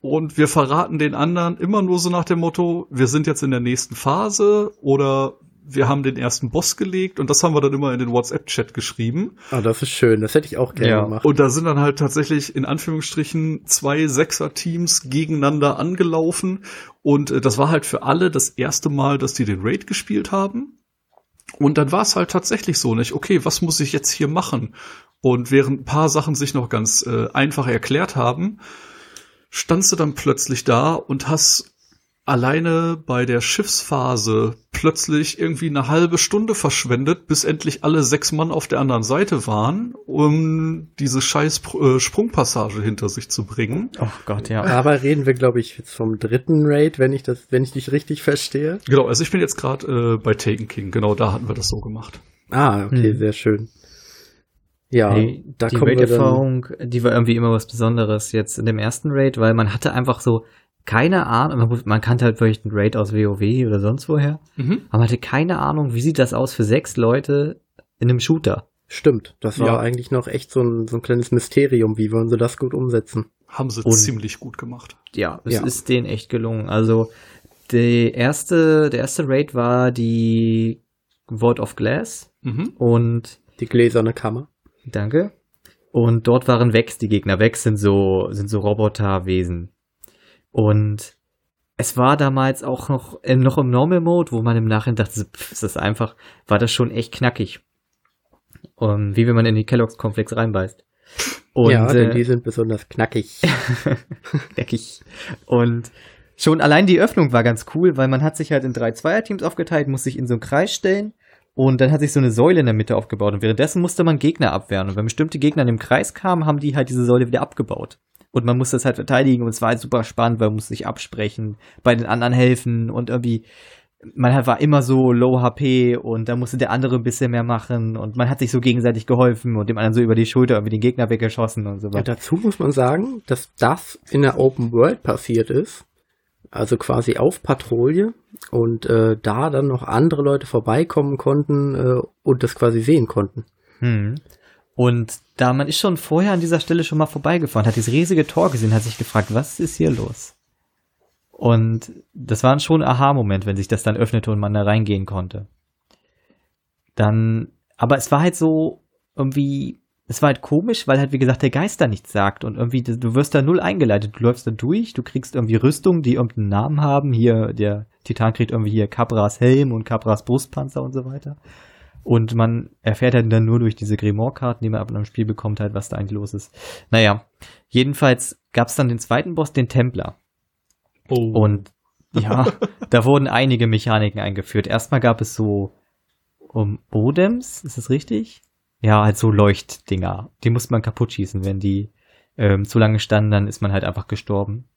[0.00, 3.50] und wir verraten den anderen immer nur so nach dem Motto, wir sind jetzt in
[3.50, 5.34] der nächsten Phase oder
[5.70, 8.72] wir haben den ersten Boss gelegt und das haben wir dann immer in den WhatsApp-Chat
[8.72, 9.32] geschrieben.
[9.50, 10.22] Ah, das ist schön.
[10.22, 11.04] Das hätte ich auch gerne Ja.
[11.04, 11.24] gemacht.
[11.26, 16.64] Und da sind dann halt tatsächlich in Anführungsstrichen zwei Sechser-Teams gegeneinander angelaufen.
[17.02, 20.32] Und äh, das war halt für alle das erste Mal, dass die den Raid gespielt
[20.32, 20.78] haben.
[21.58, 23.12] Und dann war es halt tatsächlich so, nicht?
[23.12, 24.74] Okay, was muss ich jetzt hier machen?
[25.20, 28.60] Und während ein paar Sachen sich noch ganz äh, einfach erklärt haben,
[29.50, 31.72] standst du dann plötzlich da und hast
[32.24, 38.50] alleine bei der Schiffsphase plötzlich irgendwie eine halbe Stunde verschwendet, bis endlich alle sechs Mann
[38.50, 43.88] auf der anderen Seite waren, um diese scheiß äh, Sprungpassage hinter sich zu bringen.
[43.98, 44.62] Oh Gott, ja.
[44.62, 47.92] Aber reden wir, glaube ich, jetzt vom dritten Raid, wenn ich das, wenn ich dich
[47.92, 48.78] richtig verstehe.
[48.86, 51.68] Genau, also ich bin jetzt gerade äh, bei Taken King, genau da hatten wir das
[51.68, 52.20] so gemacht.
[52.50, 53.18] Ah, okay, Hm.
[53.18, 53.68] sehr schön.
[54.90, 55.76] Ja, Hey, da die.
[55.76, 59.92] Raid-Erfahrung, die war irgendwie immer was Besonderes jetzt in dem ersten Raid, weil man hatte
[59.92, 60.44] einfach so
[60.86, 64.82] keine Ahnung, man, man kannte halt vielleicht einen Raid aus WoW oder sonst woher, Mhm.
[64.88, 67.60] aber man hatte keine Ahnung, wie sieht das aus für sechs Leute
[67.98, 68.68] in einem Shooter.
[68.86, 69.78] Stimmt, das war Ja.
[69.80, 71.98] eigentlich noch echt so ein, so ein kleines Mysterium.
[71.98, 73.26] Wie wollen sie das gut umsetzen?
[73.46, 74.96] Haben sie Und- ziemlich gut gemacht.
[75.14, 75.64] Ja, es Ja.
[75.66, 76.70] ist denen echt gelungen.
[76.70, 77.10] Also
[77.70, 80.80] die erste, der erste Raid war die
[81.30, 82.72] Vault of Glass Mhm.
[82.78, 84.48] und Die gläserne Kammer.
[84.94, 85.32] Danke.
[85.90, 87.38] Und dort waren Vex die Gegner.
[87.38, 89.72] Vex sind so, sind so Roboterwesen.
[90.50, 91.16] Und
[91.76, 95.24] es war damals auch noch, äh, noch im Normal Mode, wo man im Nachhinein dachte,
[95.24, 96.16] pff, ist das einfach,
[96.46, 97.60] war das schon echt knackig.
[98.74, 100.84] Um, wie wenn man in die Kellogg's Cornflakes reinbeißt.
[101.52, 103.40] Und, ja, denn äh, die sind besonders knackig.
[104.56, 105.00] Eckig.
[105.46, 105.90] Und
[106.36, 109.42] schon allein die Öffnung war ganz cool, weil man hat sich halt in drei Zweierteams
[109.42, 111.14] aufgeteilt, muss sich in so einen Kreis stellen
[111.58, 114.20] und dann hat sich so eine Säule in der Mitte aufgebaut und währenddessen musste man
[114.20, 117.26] Gegner abwehren und wenn bestimmte Gegner in dem Kreis kamen, haben die halt diese Säule
[117.26, 117.98] wieder abgebaut.
[118.30, 120.68] Und man musste es halt verteidigen und es war halt super spannend, weil man musste
[120.68, 123.42] sich absprechen, bei den anderen helfen und irgendwie
[124.14, 127.42] man hat- war immer so low HP und da musste der andere ein bisschen mehr
[127.42, 130.54] machen und man hat sich so gegenseitig geholfen und dem anderen so über die Schulter
[130.54, 132.14] irgendwie den Gegner weggeschossen und so Ja, weiter.
[132.14, 135.84] dazu muss man sagen, dass das in der Open World passiert ist.
[136.50, 138.14] Also quasi auf Patrouille
[138.50, 143.44] und äh, da dann noch andere Leute vorbeikommen konnten äh, und das quasi sehen konnten.
[143.80, 144.16] Hm.
[144.74, 148.26] Und da man ist schon vorher an dieser Stelle schon mal vorbeigefahren, hat dieses riesige
[148.26, 150.34] Tor gesehen, hat sich gefragt, was ist hier los?
[151.30, 155.06] Und das war schon ein Aha-Moment, wenn sich das dann öffnete und man da reingehen
[155.06, 155.46] konnte.
[156.94, 158.82] Dann, aber es war halt so
[159.14, 162.56] irgendwie, es war halt komisch, weil halt wie gesagt der Geist da nichts sagt und
[162.56, 164.16] irgendwie du wirst da null eingeleitet.
[164.16, 167.12] Du läufst da durch, du kriegst irgendwie Rüstung, die irgendeinen Namen haben.
[167.12, 171.36] Hier der Titan kriegt irgendwie hier Cabras Helm und Cabras Brustpanzer und so weiter.
[172.04, 175.60] Und man erfährt halt dann nur durch diese Grimoire-Karten, die man ab einem Spiel bekommt,
[175.60, 176.56] halt, was da eigentlich los ist.
[176.90, 177.26] Naja,
[177.68, 180.16] jedenfalls gab es dann den zweiten Boss, den Templer.
[181.10, 181.32] Oh.
[181.34, 181.70] Und
[182.14, 182.46] ja,
[182.90, 184.66] da wurden einige Mechaniken eingeführt.
[184.66, 185.74] Erstmal gab es so
[186.38, 188.40] um Odems, ist das richtig?
[188.80, 190.30] Ja, halt so Leuchtdinger.
[190.44, 191.44] Die musste man kaputt schießen.
[191.44, 191.90] Wenn die
[192.36, 194.68] ähm, zu lange standen, dann ist man halt einfach gestorben.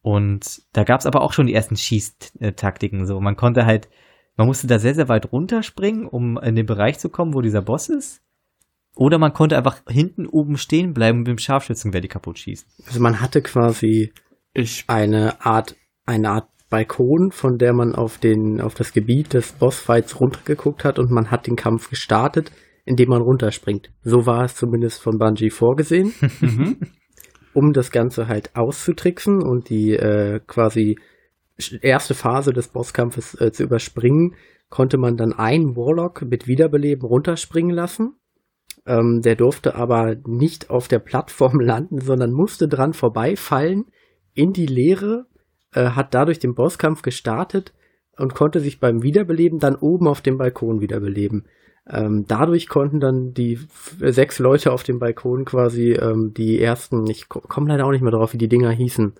[0.00, 3.06] Und da gab es aber auch schon die ersten Schießtaktiken.
[3.06, 3.88] So, man konnte halt,
[4.36, 7.62] man musste da sehr, sehr weit runterspringen, um in den Bereich zu kommen, wo dieser
[7.62, 8.22] Boss ist.
[8.96, 12.68] Oder man konnte einfach hinten oben stehen bleiben und mit dem Scharfschützengewehr die kaputt schießen.
[12.86, 14.12] Also man hatte quasi
[14.54, 19.52] ich, eine Art, eine Art Balkon, von der man auf den, auf das Gebiet des
[19.52, 22.52] Bossfights runtergeguckt hat und man hat den Kampf gestartet,
[22.88, 23.90] indem man runterspringt.
[24.02, 26.14] So war es zumindest von Bungie vorgesehen.
[26.40, 26.78] mhm.
[27.52, 30.98] um das Ganze halt auszutricksen und die äh, quasi
[31.82, 34.36] erste Phase des Bosskampfes äh, zu überspringen,
[34.70, 38.14] konnte man dann einen Warlock mit Wiederbeleben runterspringen lassen.
[38.86, 43.84] Ähm, der durfte aber nicht auf der Plattform landen, sondern musste dran vorbeifallen
[44.32, 45.26] in die Leere,
[45.74, 47.74] äh, hat dadurch den Bosskampf gestartet
[48.16, 51.48] und konnte sich beim Wiederbeleben dann oben auf dem Balkon wiederbeleben.
[51.90, 53.58] Ähm, dadurch konnten dann die
[53.98, 58.02] sechs Leute auf dem Balkon quasi ähm, die ersten, ich ko- komme leider auch nicht
[58.02, 59.14] mehr drauf, wie die Dinger hießen,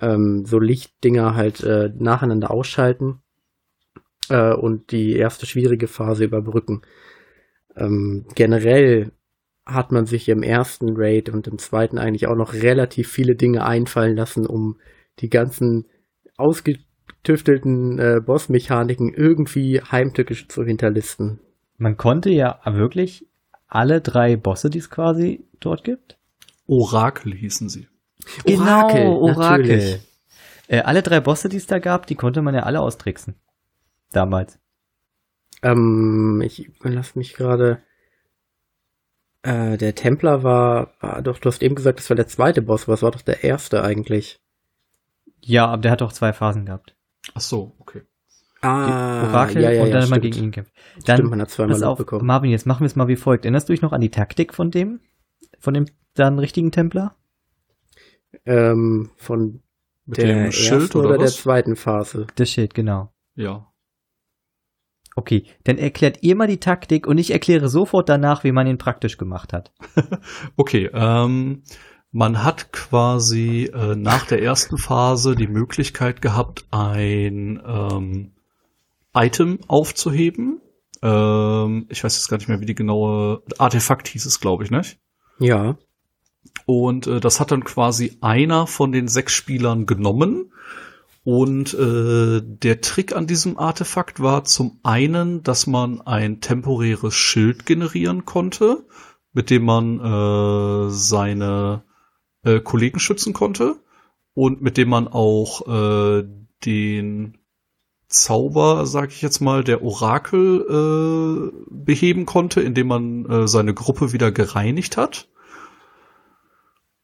[0.00, 3.20] ähm, so Lichtdinger halt äh, nacheinander ausschalten
[4.30, 6.80] äh, und die erste schwierige Phase überbrücken.
[7.76, 9.12] Ähm, generell
[9.66, 13.66] hat man sich im ersten Raid und im zweiten eigentlich auch noch relativ viele Dinge
[13.66, 14.78] einfallen lassen, um
[15.18, 15.84] die ganzen
[16.38, 21.40] ausgetüftelten äh, Bossmechaniken irgendwie heimtückisch zu hinterlisten.
[21.78, 23.26] Man konnte ja wirklich
[23.68, 26.18] alle drei Bosse, die es quasi dort gibt.
[26.66, 27.88] Orakel hießen sie.
[28.46, 29.76] Orakel, genau, Orakel.
[29.76, 30.00] natürlich.
[30.66, 33.36] Äh, alle drei Bosse, die es da gab, die konnte man ja alle austricksen.
[34.12, 34.58] Damals.
[35.62, 37.82] Ähm, ich lass mich gerade.
[39.42, 42.84] Äh, der Templer war, war doch, du hast eben gesagt, das war der zweite Boss,
[42.84, 44.40] aber es war doch der erste eigentlich.
[45.40, 46.96] Ja, aber der hat auch zwei Phasen gehabt.
[47.34, 48.02] Ach so, okay.
[48.60, 50.34] Ah, Orakel ja, ja, und ja, dann man stimmt.
[50.34, 50.72] gegen ihn gekämpft.
[51.04, 52.26] Dann, Stimmt, man hat zweimal auf, bekommen.
[52.26, 53.44] Marvin, jetzt machen wir es mal wie folgt.
[53.44, 55.00] Erinnerst du dich noch an die Taktik von dem,
[55.60, 57.14] von dem dann richtigen Templer?
[58.44, 59.62] Ähm, von
[60.06, 62.26] Mit der dem ersten Schild oder, oder der zweiten Phase.
[62.34, 63.12] Das Schild, genau.
[63.36, 63.72] Ja.
[65.14, 68.78] Okay, dann erklärt ihr mal die Taktik und ich erkläre sofort danach, wie man ihn
[68.78, 69.72] praktisch gemacht hat.
[70.56, 71.62] Okay, ähm,
[72.10, 78.32] man hat quasi äh, nach der ersten Phase die Möglichkeit gehabt, ein ähm,
[79.18, 80.60] Item aufzuheben.
[81.02, 84.70] Ähm, ich weiß jetzt gar nicht mehr, wie die genaue Artefakt hieß es, glaube ich,
[84.70, 84.98] nicht?
[85.38, 85.76] Ja.
[86.66, 90.52] Und äh, das hat dann quasi einer von den sechs Spielern genommen.
[91.24, 97.66] Und äh, der Trick an diesem Artefakt war zum einen, dass man ein temporäres Schild
[97.66, 98.86] generieren konnte,
[99.32, 101.82] mit dem man äh, seine
[102.44, 103.76] äh, Kollegen schützen konnte.
[104.38, 106.24] und mit dem man auch äh,
[106.64, 107.37] den
[108.08, 114.12] Zauber, sag ich jetzt mal, der Orakel äh, beheben konnte, indem man äh, seine Gruppe
[114.12, 115.28] wieder gereinigt hat.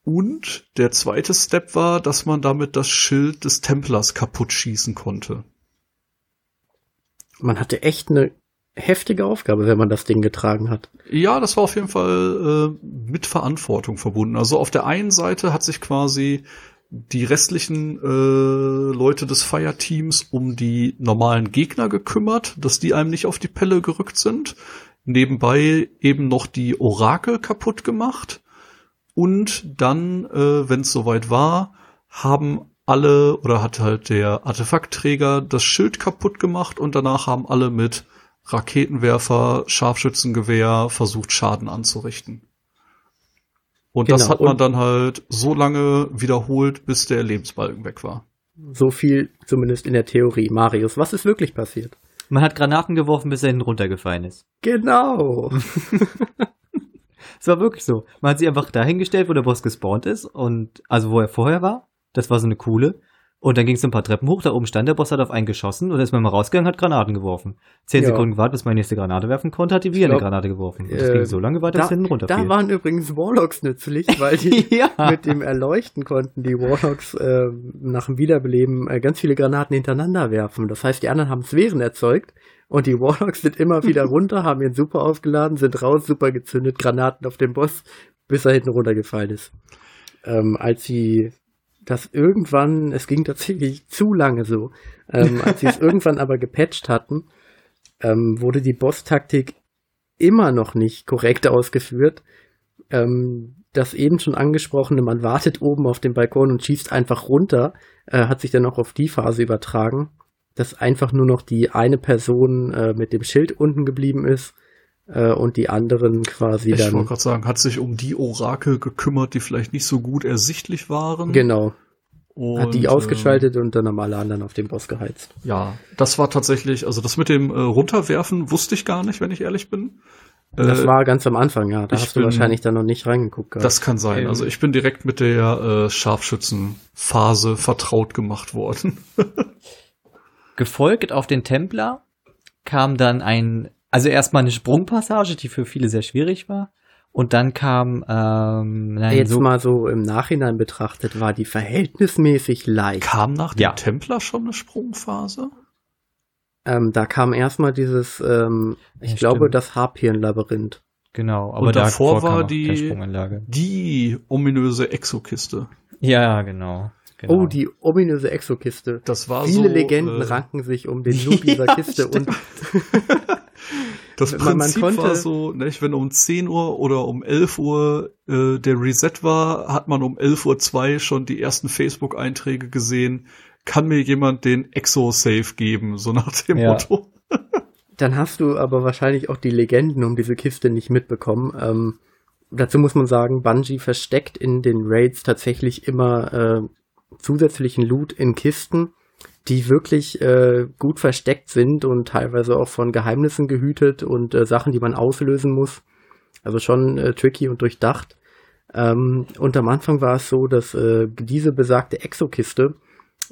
[0.04, 5.44] Und der zweite Step war, dass man damit das Schild des Templers kaputt schießen konnte.
[7.38, 8.32] Man hatte echt eine
[8.74, 10.90] heftige Aufgabe, wenn man das Ding getragen hat.
[11.08, 14.36] Ja, das war auf jeden Fall äh, mit Verantwortung verbunden.
[14.36, 16.44] Also auf der einen Seite hat sich quasi
[16.90, 23.26] die restlichen äh, Leute des Fireteams um die normalen Gegner gekümmert, dass die einem nicht
[23.26, 24.56] auf die Pelle gerückt sind.
[25.04, 28.42] Nebenbei eben noch die Orakel kaputt gemacht.
[29.14, 31.74] Und dann, äh, wenn es soweit war,
[32.08, 37.70] haben alle oder hat halt der Artefaktträger das Schild kaputt gemacht und danach haben alle
[37.70, 38.04] mit
[38.46, 42.42] Raketenwerfer, Scharfschützengewehr versucht Schaden anzurichten.
[43.94, 44.18] Und genau.
[44.18, 48.26] das hat man dann halt so lange wiederholt, bis der Lebensbalken weg war.
[48.72, 50.48] So viel zumindest in der Theorie.
[50.50, 51.96] Marius, was ist wirklich passiert?
[52.28, 54.46] Man hat Granaten geworfen, bis er hinten runtergefallen ist.
[54.62, 55.50] Genau.
[57.40, 58.06] Es war wirklich so.
[58.22, 61.60] Man hat sie einfach dahingestellt, wo der Boss gespawnt ist und also wo er vorher
[61.60, 61.88] war.
[62.14, 63.00] Das war so eine coole.
[63.44, 65.30] Und dann ging es ein paar Treppen hoch, da oben stand der Boss, hat auf
[65.30, 67.58] einen geschossen und ist man mal rausgegangen, hat Granaten geworfen.
[67.84, 68.08] Zehn ja.
[68.08, 70.86] Sekunden gewartet, bis man die nächste Granate werfen konnte, hat die wieder eine Granate geworfen.
[70.86, 72.26] Und das äh, ging so lange weiter, bis hinten runter.
[72.26, 75.10] Da waren übrigens Warlocks nützlich, weil die ja.
[75.10, 77.50] mit dem Erleuchten konnten die Warlocks äh,
[77.82, 80.66] nach dem Wiederbeleben äh, ganz viele Granaten hintereinander werfen.
[80.66, 82.32] Das heißt, die anderen haben Sphären erzeugt
[82.68, 86.78] und die Warlocks sind immer wieder runter, haben ihren Super aufgeladen, sind raus, Super gezündet,
[86.78, 87.84] Granaten auf den Boss,
[88.26, 89.52] bis er hinten runtergefallen ist.
[90.24, 91.34] Ähm, als sie
[91.84, 94.70] dass irgendwann, es ging tatsächlich zu lange so,
[95.12, 97.24] ähm, als sie es irgendwann aber gepatcht hatten,
[98.00, 99.54] ähm, wurde die Boss-Taktik
[100.18, 102.22] immer noch nicht korrekt ausgeführt.
[102.90, 107.74] Ähm, das eben schon angesprochene, man wartet oben auf dem Balkon und schießt einfach runter,
[108.06, 110.10] äh, hat sich dann auch auf die Phase übertragen,
[110.54, 114.54] dass einfach nur noch die eine Person äh, mit dem Schild unten geblieben ist
[115.06, 116.88] äh, und die anderen quasi ich dann.
[116.88, 120.24] Ich wollte gerade sagen, hat sich um die Orakel gekümmert, die vielleicht nicht so gut
[120.24, 121.32] ersichtlich waren.
[121.32, 121.74] Genau.
[122.34, 125.32] Und, hat die ausgeschaltet äh, und dann haben alle anderen auf den Boss geheizt.
[125.44, 129.30] Ja, das war tatsächlich, also das mit dem äh, Runterwerfen wusste ich gar nicht, wenn
[129.30, 130.00] ich ehrlich bin.
[130.56, 131.86] Das äh, war ganz am Anfang, ja.
[131.86, 133.52] Da hast bin, du wahrscheinlich dann noch nicht reingeguckt.
[133.52, 133.64] Gehabt.
[133.64, 134.26] Das kann sein.
[134.26, 138.98] Also ich bin direkt mit der äh, Scharfschützenphase vertraut gemacht worden.
[140.56, 142.02] Gefolgt auf den Templer
[142.64, 146.72] kam dann ein also erstmal eine Sprungpassage, die für viele sehr schwierig war.
[147.12, 152.66] Und dann kam ähm, nein, jetzt so mal so im Nachhinein betrachtet, war die verhältnismäßig
[152.66, 153.02] leicht.
[153.04, 153.70] Kam nach dem ja.
[153.70, 155.50] Templer schon eine Sprungphase?
[156.64, 159.54] Ähm, da kam erstmal dieses, ähm, ich ja, glaube, stimmt.
[159.54, 160.82] das Harpien-Labyrinth.
[161.12, 162.96] Genau, aber Und davor, davor war die,
[163.46, 165.68] die ominöse Exokiste.
[166.00, 166.90] Ja, genau.
[167.26, 167.42] Genau.
[167.42, 169.02] Oh, die ominöse Exokiste.
[169.04, 172.28] Das war Viele so, Legenden äh, ranken sich um den Loop dieser ja, Kiste stimmt.
[172.28, 172.36] und
[174.16, 178.14] Das man, Prinzip man war so, nicht, wenn um 10 Uhr oder um 11 Uhr
[178.28, 183.26] äh, der Reset war, hat man um 11 Uhr 2 schon die ersten Facebook-Einträge gesehen.
[183.64, 185.98] Kann mir jemand den Exo-Safe geben?
[185.98, 186.72] So nach dem ja.
[186.72, 187.10] Motto.
[187.96, 191.52] Dann hast du aber wahrscheinlich auch die Legenden um diese Kiste nicht mitbekommen.
[191.60, 191.98] Ähm,
[192.50, 196.62] dazu muss man sagen, Bungie versteckt in den Raids tatsächlich immer äh,
[197.24, 198.92] zusätzlichen Loot in Kisten
[199.48, 204.72] die wirklich äh, gut versteckt sind und teilweise auch von Geheimnissen gehütet und äh, Sachen,
[204.72, 205.82] die man auslösen muss.
[206.42, 208.16] Also schon äh, tricky und durchdacht.
[208.72, 212.74] Ähm, und am Anfang war es so, dass äh, diese besagte Exokiste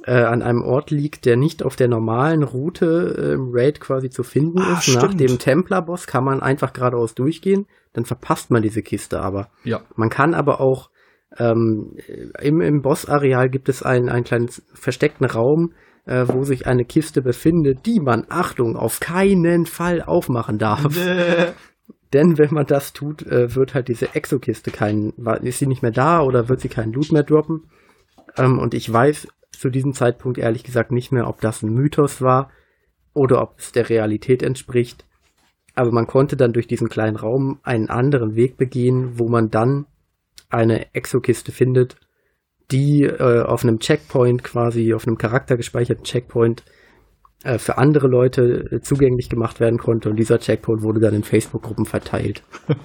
[0.05, 4.11] äh, an einem Ort liegt, der nicht auf der normalen Route äh, im Raid quasi
[4.11, 4.85] zu finden ah, ist.
[4.85, 5.03] Stimmt.
[5.03, 9.49] Nach dem Templar-Boss kann man einfach geradeaus durchgehen, dann verpasst man diese Kiste aber.
[9.65, 9.81] Ja.
[9.97, 10.91] Man kann aber auch
[11.39, 11.97] ähm,
[12.41, 15.73] im, im Boss-Areal gibt es einen, einen kleinen versteckten Raum,
[16.05, 20.85] äh, wo sich eine Kiste befindet, die man, Achtung, auf keinen Fall aufmachen darf.
[20.95, 21.53] Nee.
[22.13, 25.93] Denn wenn man das tut, äh, wird halt diese Exokiste kein, ist sie nicht mehr
[25.93, 27.71] da oder wird sie keinen Loot mehr droppen.
[28.37, 32.21] Ähm, und ich weiß zu diesem Zeitpunkt ehrlich gesagt nicht mehr, ob das ein Mythos
[32.21, 32.51] war
[33.15, 35.07] oder ob es der Realität entspricht.
[35.75, 39.87] Aber man konnte dann durch diesen kleinen Raum einen anderen Weg begehen, wo man dann
[40.53, 41.97] eine Exokiste findet
[42.73, 46.65] die äh, auf einem Checkpoint quasi, auf einem charaktergespeicherten Checkpoint
[47.45, 51.23] äh, für andere Leute äh, zugänglich gemacht werden konnte und dieser Checkpoint wurde dann in
[51.23, 52.43] Facebook-Gruppen verteilt.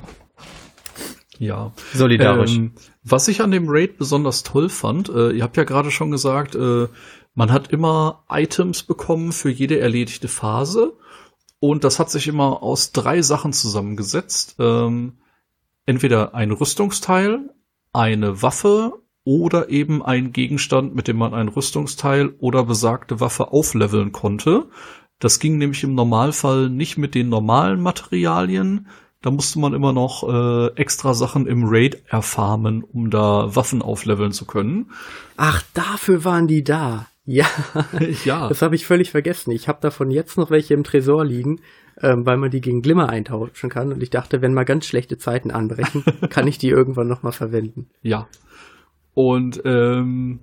[1.39, 1.71] ja.
[1.93, 2.57] Solidarisch.
[2.57, 2.73] Ähm,
[3.03, 6.55] was ich an dem Raid besonders toll fand, äh, ihr habt ja gerade schon gesagt,
[6.55, 6.87] äh,
[7.33, 10.93] man hat immer Items bekommen für jede erledigte Phase
[11.59, 14.55] und das hat sich immer aus drei Sachen zusammengesetzt.
[14.59, 15.13] Ähm,
[15.85, 17.49] entweder ein Rüstungsteil,
[17.93, 18.93] eine Waffe
[19.23, 24.69] oder eben ein Gegenstand, mit dem man ein Rüstungsteil oder besagte Waffe aufleveln konnte.
[25.19, 28.87] Das ging nämlich im Normalfall nicht mit den normalen Materialien.
[29.21, 34.31] Da musste man immer noch äh, extra Sachen im Raid erfarmen, um da Waffen aufleveln
[34.31, 34.91] zu können.
[35.35, 37.07] Ach, dafür waren die da.
[37.25, 37.47] Ja,
[38.23, 38.47] ja.
[38.47, 39.51] das habe ich völlig vergessen.
[39.51, 41.59] Ich habe davon jetzt noch welche im Tresor liegen,
[42.01, 43.91] ähm, weil man die gegen Glimmer eintauschen kann.
[43.91, 47.31] Und ich dachte, wenn mal ganz schlechte Zeiten anbrechen, kann ich die irgendwann noch mal
[47.31, 47.89] verwenden.
[48.01, 48.27] Ja.
[49.13, 50.39] Und ähm,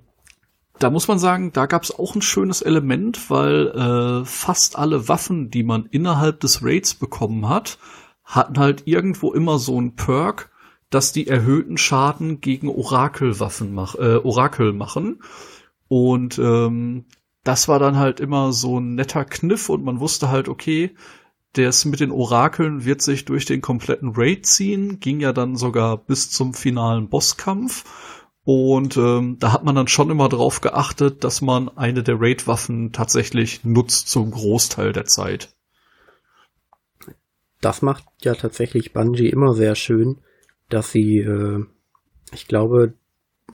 [0.79, 5.07] da muss man sagen, da gab es auch ein schönes Element, weil äh, fast alle
[5.07, 7.77] Waffen, die man innerhalb des Raids bekommen hat,
[8.25, 10.51] hatten halt irgendwo immer so ein Perk,
[10.89, 15.21] dass die erhöhten Schaden gegen Orakelwaffen mach, äh, Orakel machen.
[15.87, 17.05] Und ähm,
[17.43, 20.95] das war dann halt immer so ein netter Kniff und man wusste halt, okay,
[21.57, 25.97] das mit den Orakeln wird sich durch den kompletten Raid ziehen, ging ja dann sogar
[25.97, 27.83] bis zum finalen Bosskampf.
[28.43, 32.91] Und ähm, da hat man dann schon immer darauf geachtet, dass man eine der Raid-Waffen
[32.91, 35.55] tatsächlich nutzt zum Großteil der Zeit.
[37.59, 40.19] Das macht ja tatsächlich Bungie immer sehr schön,
[40.69, 41.65] dass sie, äh,
[42.33, 42.93] ich glaube,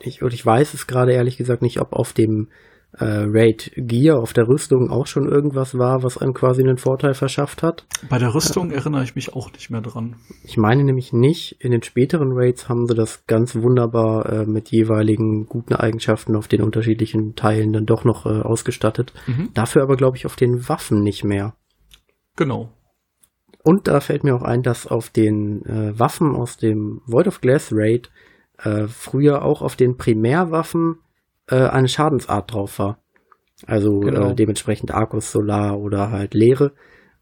[0.00, 2.50] ich, und ich weiß es gerade ehrlich gesagt nicht, ob auf dem
[2.98, 7.14] äh, Raid Gear, auf der Rüstung auch schon irgendwas war, was einem quasi einen Vorteil
[7.14, 7.86] verschafft hat.
[8.08, 8.76] Bei der Rüstung ja.
[8.76, 10.16] erinnere ich mich auch nicht mehr dran.
[10.44, 14.70] Ich meine nämlich nicht, in den späteren Raids haben sie das ganz wunderbar äh, mit
[14.70, 19.12] jeweiligen guten Eigenschaften auf den unterschiedlichen Teilen dann doch noch äh, ausgestattet.
[19.26, 19.50] Mhm.
[19.54, 21.54] Dafür aber, glaube ich, auf den Waffen nicht mehr.
[22.36, 22.70] Genau.
[23.64, 27.40] Und da fällt mir auch ein, dass auf den äh, Waffen aus dem Void of
[27.40, 28.10] Glass Raid
[28.58, 30.96] äh, früher auch auf den Primärwaffen
[31.48, 32.98] äh, eine Schadensart drauf war.
[33.66, 34.30] Also genau.
[34.30, 36.72] äh, dementsprechend Arcus Solar oder halt Leere,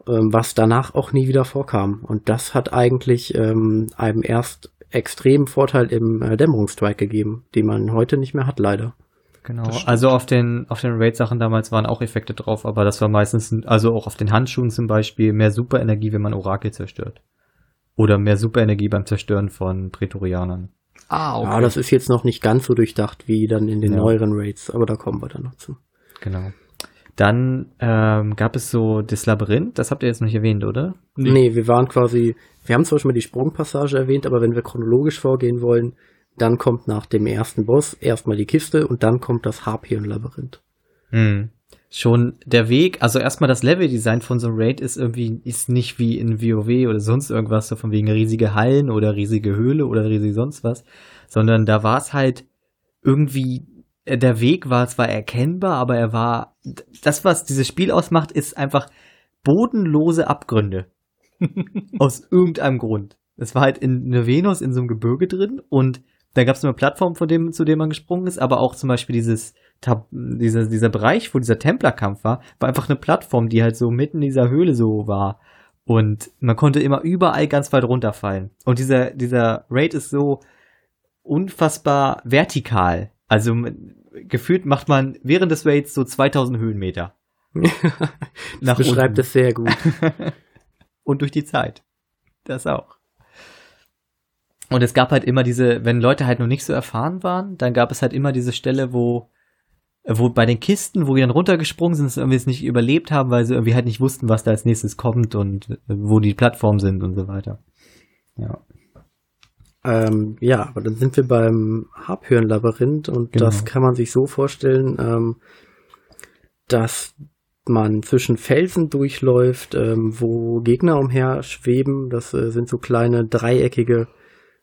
[0.07, 2.05] ähm, was danach auch nie wieder vorkam.
[2.05, 7.93] Und das hat eigentlich ähm, einem erst extremen Vorteil im äh, Dämmerungsstrike gegeben, den man
[7.93, 8.95] heute nicht mehr hat, leider.
[9.43, 9.71] Genau.
[9.87, 13.55] Also auf den, auf den Raid-Sachen damals waren auch Effekte drauf, aber das war meistens,
[13.65, 17.23] also auch auf den Handschuhen zum Beispiel, mehr Superenergie, wenn man Orakel zerstört.
[17.97, 20.71] Oder mehr Superenergie beim Zerstören von Prätorianern.
[21.11, 21.51] Ah, okay.
[21.51, 23.99] Ja, das ist jetzt noch nicht ganz so durchdacht wie dann in den ja.
[23.99, 25.77] neueren Raids, aber da kommen wir dann noch zu.
[26.21, 26.53] Genau.
[27.17, 30.95] Dann ähm, gab es so das Labyrinth, das habt ihr jetzt noch nicht erwähnt, oder?
[31.17, 31.33] Nee.
[31.33, 34.63] nee, wir waren quasi, wir haben zwar schon mal die Sprungpassage erwähnt, aber wenn wir
[34.63, 35.95] chronologisch vorgehen wollen,
[36.39, 40.63] dann kommt nach dem ersten Boss erstmal die Kiste und dann kommt das Harpion-Labyrinth.
[41.11, 41.51] Hm.
[41.93, 45.99] Schon der Weg, also erstmal das Leveldesign von so einem Raid ist irgendwie, ist nicht
[45.99, 50.05] wie in WoW oder sonst irgendwas, so von wegen riesige Hallen oder riesige Höhle oder
[50.05, 50.85] riesig sonst was,
[51.27, 52.45] sondern da war es halt
[53.03, 53.67] irgendwie,
[54.05, 56.57] äh, der Weg war zwar erkennbar, aber er war,
[57.03, 58.87] das, was dieses Spiel ausmacht, ist einfach
[59.43, 60.87] bodenlose Abgründe.
[61.99, 63.17] Aus irgendeinem Grund.
[63.37, 66.03] Es war halt in eine Venus in so einem Gebirge drin und
[66.35, 68.89] da gab es eine Plattform, von dem, zu dem man gesprungen ist, aber auch zum
[68.89, 69.55] Beispiel dieses,
[70.11, 74.19] dieser, dieser Bereich, wo dieser Templerkampf war, war einfach eine Plattform, die halt so mitten
[74.19, 75.41] in dieser Höhle so war.
[75.85, 78.51] Und man konnte immer überall ganz weit runterfallen.
[78.65, 80.41] Und dieser, dieser Raid ist so
[81.23, 83.11] unfassbar vertikal.
[83.27, 83.57] Also
[84.13, 87.15] gefühlt macht man während des Raids so 2000 Höhenmeter.
[88.61, 89.71] das beschreibt es sehr gut.
[91.03, 91.83] Und durch die Zeit.
[92.45, 92.97] Das auch.
[94.69, 97.75] Und es gab halt immer diese, wenn Leute halt noch nicht so erfahren waren, dann
[97.75, 99.29] gab es halt immer diese Stelle, wo,
[100.19, 103.45] wo bei den Kisten, wo die dann runtergesprungen sind, irgendwie es nicht überlebt haben, weil
[103.45, 107.03] sie irgendwie halt nicht wussten, was da als nächstes kommt und wo die Plattformen sind
[107.03, 107.61] und so weiter.
[108.37, 108.59] Ja.
[109.85, 113.47] Ähm, ja, aber dann sind wir beim Harphirn-Labyrinth und genau.
[113.47, 115.37] das kann man sich so vorstellen, ähm,
[116.69, 117.15] dass
[117.67, 122.09] man zwischen Felsen durchläuft, ähm, wo Gegner umher schweben.
[122.11, 124.09] Das äh, sind so kleine dreieckige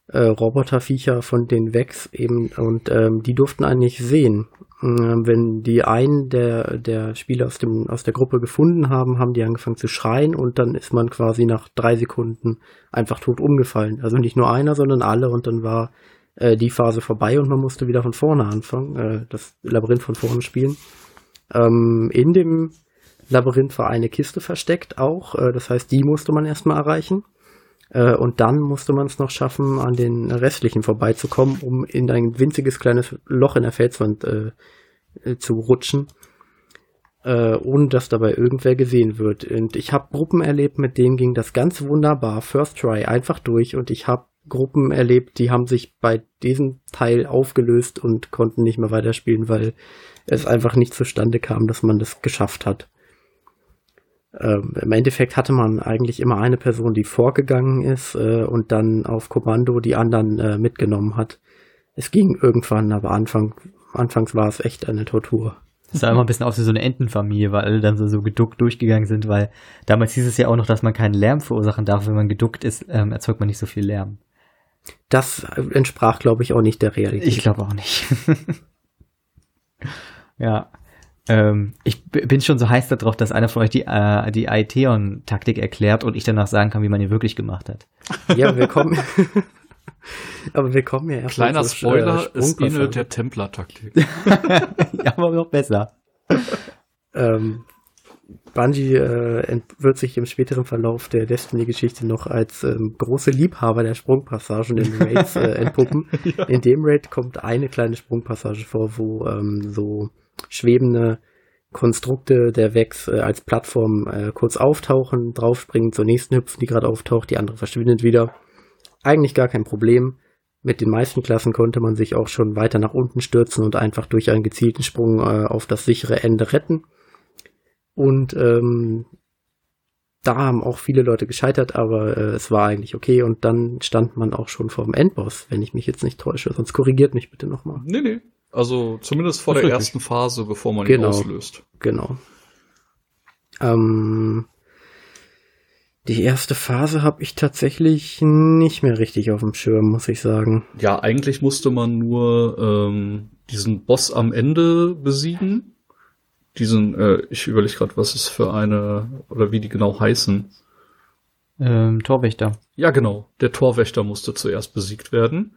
[0.08, 4.48] äh, Roboterviecher von den Vex eben und ähm, die durften einen nicht sehen.
[4.82, 9.34] Ähm, wenn die einen der, der Spieler aus, dem, aus der Gruppe gefunden haben, haben
[9.34, 12.60] die angefangen zu schreien und dann ist man quasi nach drei Sekunden
[12.92, 14.02] einfach tot umgefallen.
[14.02, 15.92] Also nicht nur einer, sondern alle und dann war
[16.36, 20.16] äh, die Phase vorbei und man musste wieder von vorne anfangen, äh, das Labyrinth von
[20.16, 20.78] vorne spielen.
[21.54, 22.72] Ähm, in dem
[23.30, 27.24] Labyrinth war eine Kiste versteckt auch, äh, das heißt, die musste man erstmal erreichen.
[27.90, 32.40] Äh, und dann musste man es noch schaffen, an den restlichen vorbeizukommen, um in ein
[32.40, 34.52] winziges kleines Loch in der Felswand äh,
[35.24, 36.08] äh, zu rutschen,
[37.24, 39.46] äh, ohne dass dabei irgendwer gesehen wird.
[39.46, 43.76] Und ich habe Gruppen erlebt, mit denen ging das ganz wunderbar, First Try, einfach durch.
[43.76, 48.78] Und ich habe Gruppen erlebt, die haben sich bei diesem Teil aufgelöst und konnten nicht
[48.78, 49.74] mehr weiterspielen, weil
[50.26, 52.90] es einfach nicht zustande kam, dass man das geschafft hat
[54.40, 59.06] ähm, im Endeffekt hatte man eigentlich immer eine Person, die vorgegangen ist äh, und dann
[59.06, 61.40] auf Kommando die anderen äh, mitgenommen hat.
[61.96, 63.56] Es ging irgendwann, aber Anfang,
[63.94, 65.58] anfangs war es echt eine Tortur.
[65.92, 68.22] Das sah immer ein bisschen aus wie so eine Entenfamilie, weil alle dann so, so
[68.22, 69.50] geduckt durchgegangen sind, weil
[69.86, 72.06] damals hieß es ja auch noch, dass man keinen Lärm verursachen darf.
[72.08, 74.18] Wenn man geduckt ist, ähm, erzeugt man nicht so viel Lärm.
[75.10, 77.28] Das entsprach, glaube ich, auch nicht der Realität.
[77.28, 78.06] Ich glaube auch nicht.
[80.38, 80.72] ja.
[81.30, 85.58] Ähm, ich bin schon so heiß darauf, dass einer von euch die, äh, die Aetheon-Taktik
[85.58, 87.88] erklärt und ich danach sagen kann, wie man die wirklich gemacht hat.
[88.36, 88.98] Ja, wir kommen.
[90.54, 93.94] aber wir kommen ja erst Kleiner Spoiler, äh, ist inne der Templar-Taktik.
[94.26, 95.94] ja, aber noch besser.
[97.14, 97.66] ähm,
[98.54, 103.94] Bungie äh, wird sich im späteren Verlauf der Destiny-Geschichte noch als ähm, große Liebhaber der
[103.94, 106.10] Sprungpassagen in Raids äh, entpuppen.
[106.24, 106.46] ja.
[106.46, 110.10] In dem Raid kommt eine kleine Sprungpassage vor, wo ähm, so
[110.50, 111.20] schwebende
[111.72, 116.88] Konstrukte der Vex äh, als Plattform äh, kurz auftauchen, draufspringen, zur nächsten hüpfen, die gerade
[116.88, 118.34] auftaucht, die andere verschwindet wieder.
[119.04, 120.18] Eigentlich gar kein Problem.
[120.64, 124.06] Mit den meisten Klassen konnte man sich auch schon weiter nach unten stürzen und einfach
[124.06, 126.84] durch einen gezielten Sprung äh, auf das sichere Ende retten.
[127.94, 129.06] Und ähm,
[130.24, 133.22] da haben auch viele Leute gescheitert, aber äh, es war eigentlich okay.
[133.22, 136.52] Und dann stand man auch schon vor dem Endboss, wenn ich mich jetzt nicht täusche.
[136.54, 137.82] Sonst korrigiert mich bitte nochmal.
[137.86, 138.20] Nee, nee.
[138.58, 139.78] Also zumindest vor der richtig.
[139.78, 141.62] ersten Phase, bevor man genau, ihn auslöst.
[141.78, 142.18] Genau.
[143.62, 144.48] Ähm,
[146.08, 150.66] die erste Phase habe ich tatsächlich nicht mehr richtig auf dem Schirm, muss ich sagen.
[150.80, 155.76] Ja, eigentlich musste man nur ähm, diesen Boss am Ende besiegen.
[156.58, 160.50] Diesen, äh, ich überlege gerade, was es für eine, oder wie die genau heißen.
[161.60, 162.54] Ähm, Torwächter.
[162.76, 163.30] Ja, genau.
[163.40, 165.56] Der Torwächter musste zuerst besiegt werden.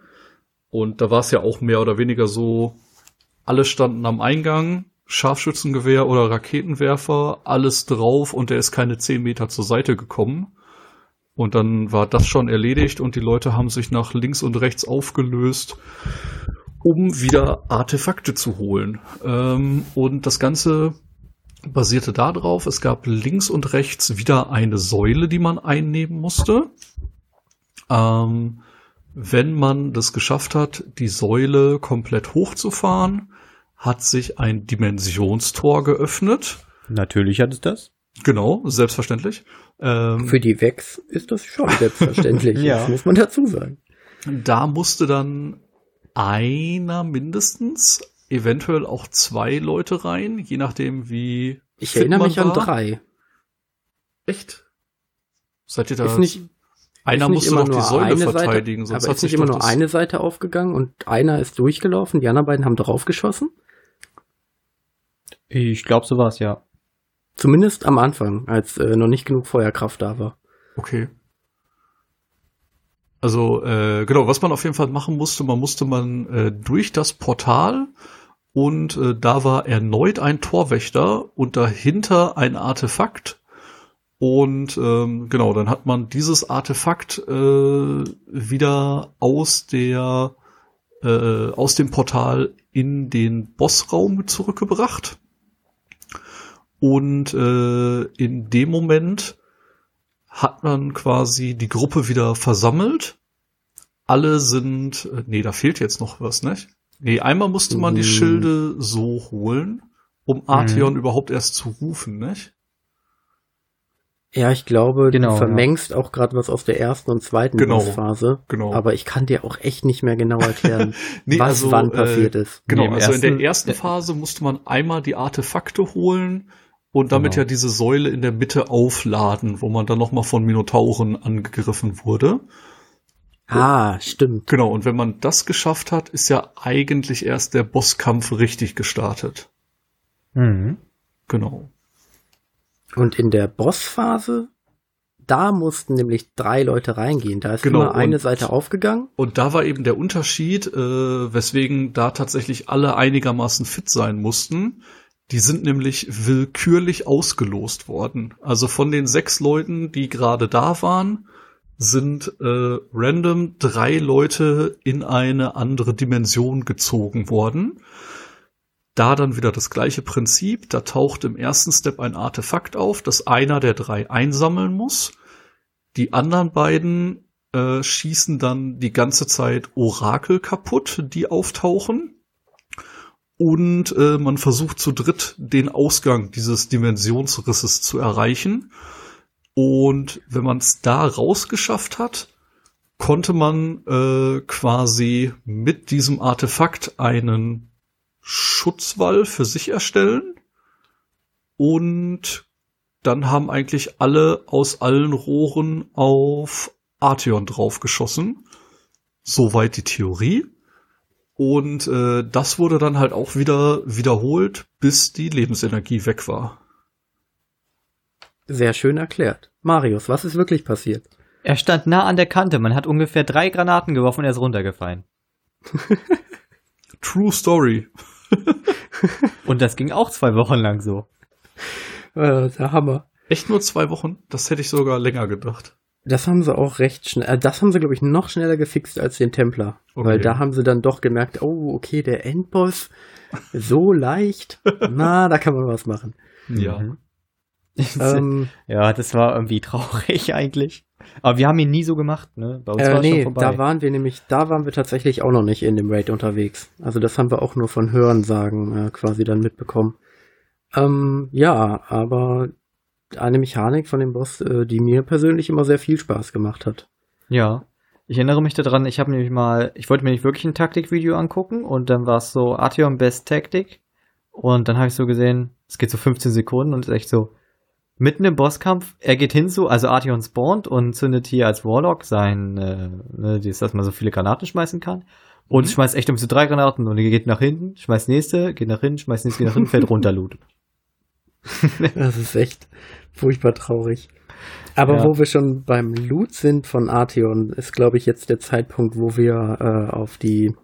[0.68, 2.76] Und da war es ja auch mehr oder weniger so,
[3.50, 9.48] alle standen am Eingang, Scharfschützengewehr oder Raketenwerfer, alles drauf und der ist keine zehn Meter
[9.48, 10.52] zur Seite gekommen.
[11.34, 14.86] Und dann war das schon erledigt und die Leute haben sich nach links und rechts
[14.86, 15.78] aufgelöst,
[16.78, 19.00] um wieder Artefakte zu holen.
[19.24, 20.94] Ähm, und das Ganze
[21.66, 26.70] basierte darauf, es gab links und rechts wieder eine Säule, die man einnehmen musste.
[27.90, 28.60] Ähm,
[29.12, 33.29] wenn man das geschafft hat, die Säule komplett hochzufahren,
[33.80, 36.58] hat sich ein Dimensionstor geöffnet.
[36.88, 37.92] Natürlich hat es das.
[38.22, 39.44] Genau, selbstverständlich.
[39.80, 42.58] Ähm, Für die Vex ist das schon selbstverständlich.
[42.62, 42.80] ja.
[42.80, 43.78] Das muss man dazu sagen.
[44.26, 45.60] Da musste dann
[46.12, 51.62] einer mindestens, eventuell auch zwei Leute rein, je nachdem wie.
[51.78, 52.44] Ich erinnere mich war.
[52.44, 53.00] an drei.
[54.26, 54.66] Echt?
[55.64, 56.04] Seid ihr da?
[56.04, 56.42] Ist nicht,
[57.04, 59.88] einer ist musste noch die Säule verteidigen, Seite, sonst aber ist nicht immer nur eine
[59.88, 63.50] Seite aufgegangen und einer ist durchgelaufen, die anderen beiden haben draufgeschossen?
[65.50, 66.62] Ich glaube, so war es, ja.
[67.34, 70.38] Zumindest am Anfang, als äh, noch nicht genug Feuerkraft da war.
[70.76, 71.08] Okay.
[73.20, 76.92] Also, äh, genau, was man auf jeden Fall machen musste, man musste man äh, durch
[76.92, 77.88] das Portal
[78.52, 83.40] und äh, da war erneut ein Torwächter und dahinter ein Artefakt.
[84.18, 90.34] Und ähm, genau, dann hat man dieses Artefakt äh, wieder aus der
[91.02, 95.18] äh, aus dem Portal in den Bossraum zurückgebracht.
[96.80, 99.36] Und äh, in dem Moment
[100.28, 103.18] hat man quasi die Gruppe wieder versammelt.
[104.06, 106.68] Alle sind, äh, nee, da fehlt jetzt noch was, nicht?
[106.98, 108.06] Nee, einmal musste man die mhm.
[108.06, 109.82] Schilde so holen,
[110.24, 110.98] um Artheon mhm.
[110.98, 112.54] überhaupt erst zu rufen, nicht?
[114.32, 115.96] Ja, ich glaube, genau, du vermengst ja.
[115.96, 118.44] auch gerade was aus der ersten und zweiten genau, Phase.
[118.46, 118.72] Genau.
[118.72, 120.94] Aber ich kann dir auch echt nicht mehr genau erklären,
[121.26, 122.62] nee, was also, wann passiert äh, ist.
[122.68, 126.50] Genau, nee, also ersten, in der ersten Phase musste man einmal die Artefakte holen
[126.92, 127.42] und damit genau.
[127.42, 132.40] ja diese Säule in der Mitte aufladen, wo man dann nochmal von Minotauren angegriffen wurde.
[133.46, 134.46] Ah, stimmt.
[134.46, 139.48] Genau, und wenn man das geschafft hat, ist ja eigentlich erst der Bosskampf richtig gestartet.
[140.34, 140.76] Mhm.
[141.26, 141.68] Genau.
[142.94, 144.48] Und in der Bossphase,
[145.18, 147.40] da mussten nämlich drei Leute reingehen.
[147.40, 149.08] Da ist genau, nur eine und, Seite aufgegangen.
[149.16, 154.82] Und da war eben der Unterschied, äh, weswegen da tatsächlich alle einigermaßen fit sein mussten.
[155.30, 158.34] Die sind nämlich willkürlich ausgelost worden.
[158.40, 161.28] Also von den sechs Leuten, die gerade da waren,
[161.78, 167.80] sind äh, random drei Leute in eine andere Dimension gezogen worden.
[168.94, 170.68] Da dann wieder das gleiche Prinzip.
[170.68, 175.12] Da taucht im ersten Step ein Artefakt auf, das einer der drei einsammeln muss.
[175.96, 182.19] Die anderen beiden äh, schießen dann die ganze Zeit Orakel kaputt, die auftauchen
[183.40, 188.70] und äh, man versucht zu dritt den Ausgang dieses Dimensionsrisses zu erreichen.
[189.54, 192.28] Und wenn man es da rausgeschafft hat,
[192.98, 197.70] konnte man äh, quasi mit diesem Artefakt einen
[198.20, 200.34] Schutzwall für sich erstellen
[201.56, 202.44] und
[203.02, 208.44] dann haben eigentlich alle aus allen Rohren auf Arteon draufgeschossen.
[209.22, 210.44] Soweit die Theorie.
[211.42, 216.60] Und äh, das wurde dann halt auch wieder wiederholt, bis die Lebensenergie weg war.
[218.46, 219.50] Sehr schön erklärt.
[219.62, 221.08] Marius, was ist wirklich passiert?
[221.42, 222.58] Er stand nah an der Kante.
[222.58, 225.04] Man hat ungefähr drei Granaten geworfen und er ist runtergefallen.
[227.00, 227.88] True Story.
[229.46, 231.06] und das ging auch zwei Wochen lang so.
[232.14, 233.08] Äh, der Hammer.
[233.30, 234.18] Echt nur zwei Wochen?
[234.28, 235.74] Das hätte ich sogar länger gedacht.
[236.04, 238.98] Das haben sie auch recht schnell, äh, das haben sie, glaube ich, noch schneller gefixt
[238.98, 239.80] als den Templer.
[239.94, 240.08] Okay.
[240.08, 242.88] Weil da haben sie dann doch gemerkt, oh, okay, der Endboss,
[243.52, 244.60] so leicht,
[244.90, 246.14] na, da kann man was machen.
[246.48, 246.78] Ja.
[246.78, 246.98] Mhm.
[248.00, 250.84] ähm, ja, das war irgendwie traurig eigentlich.
[251.22, 252.60] Aber wir haben ihn nie so gemacht, ne?
[252.64, 253.40] Bei uns äh, war nee, schon vorbei.
[253.40, 256.70] da waren wir nämlich, da waren wir tatsächlich auch noch nicht in dem Raid unterwegs.
[256.80, 259.96] Also das haben wir auch nur von Hörensagen äh, quasi dann mitbekommen.
[260.74, 262.48] Ähm, ja, aber
[263.16, 266.88] eine Mechanik von dem Boss, äh, die mir persönlich immer sehr viel Spaß gemacht hat.
[267.28, 267.64] Ja.
[268.06, 271.16] Ich erinnere mich daran, ich habe nämlich mal, ich wollte mir nicht wirklich ein Taktikvideo
[271.16, 273.80] angucken und dann war es so Artyom Best Tactic
[274.32, 277.34] und dann habe ich so gesehen, es geht so 15 Sekunden und ist echt so,
[278.00, 282.04] mitten im Bosskampf, er geht hin zu, also Artyom spawnt und zündet hier als Warlock
[282.04, 285.04] sein, äh, ne, dass man so viele Granaten schmeißen kann.
[285.48, 285.70] Und mhm.
[285.70, 288.80] schmeißt echt um so drei Granaten und er geht nach hinten, schmeißt nächste, geht nach
[288.80, 290.38] hinten, schmeißt nächste, geht nach hinten, fällt runter, loot.
[291.94, 292.68] das ist echt
[293.20, 294.08] furchtbar traurig.
[294.74, 295.04] Aber ja.
[295.04, 299.16] wo wir schon beim Loot sind von Arteon, ist, glaube ich, jetzt der Zeitpunkt, wo
[299.16, 300.54] wir äh, auf die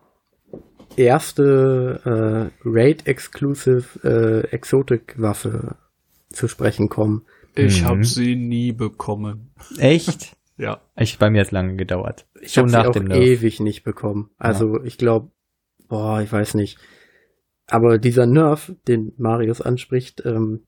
[0.96, 5.76] erste äh, Raid-Exclusive äh, Exotic-Waffe
[6.30, 7.26] zu sprechen kommen.
[7.54, 7.86] Ich mhm.
[7.86, 9.50] habe sie nie bekommen.
[9.78, 10.36] Echt?
[10.56, 10.80] ja.
[10.96, 12.26] Ich bei mir hat lange gedauert.
[12.40, 14.30] Ich habe sie auch ewig nicht bekommen.
[14.38, 14.84] Also ja.
[14.84, 15.30] ich glaube,
[15.88, 16.78] boah, ich weiß nicht.
[17.68, 20.65] Aber dieser Nerf, den Marius anspricht, ähm,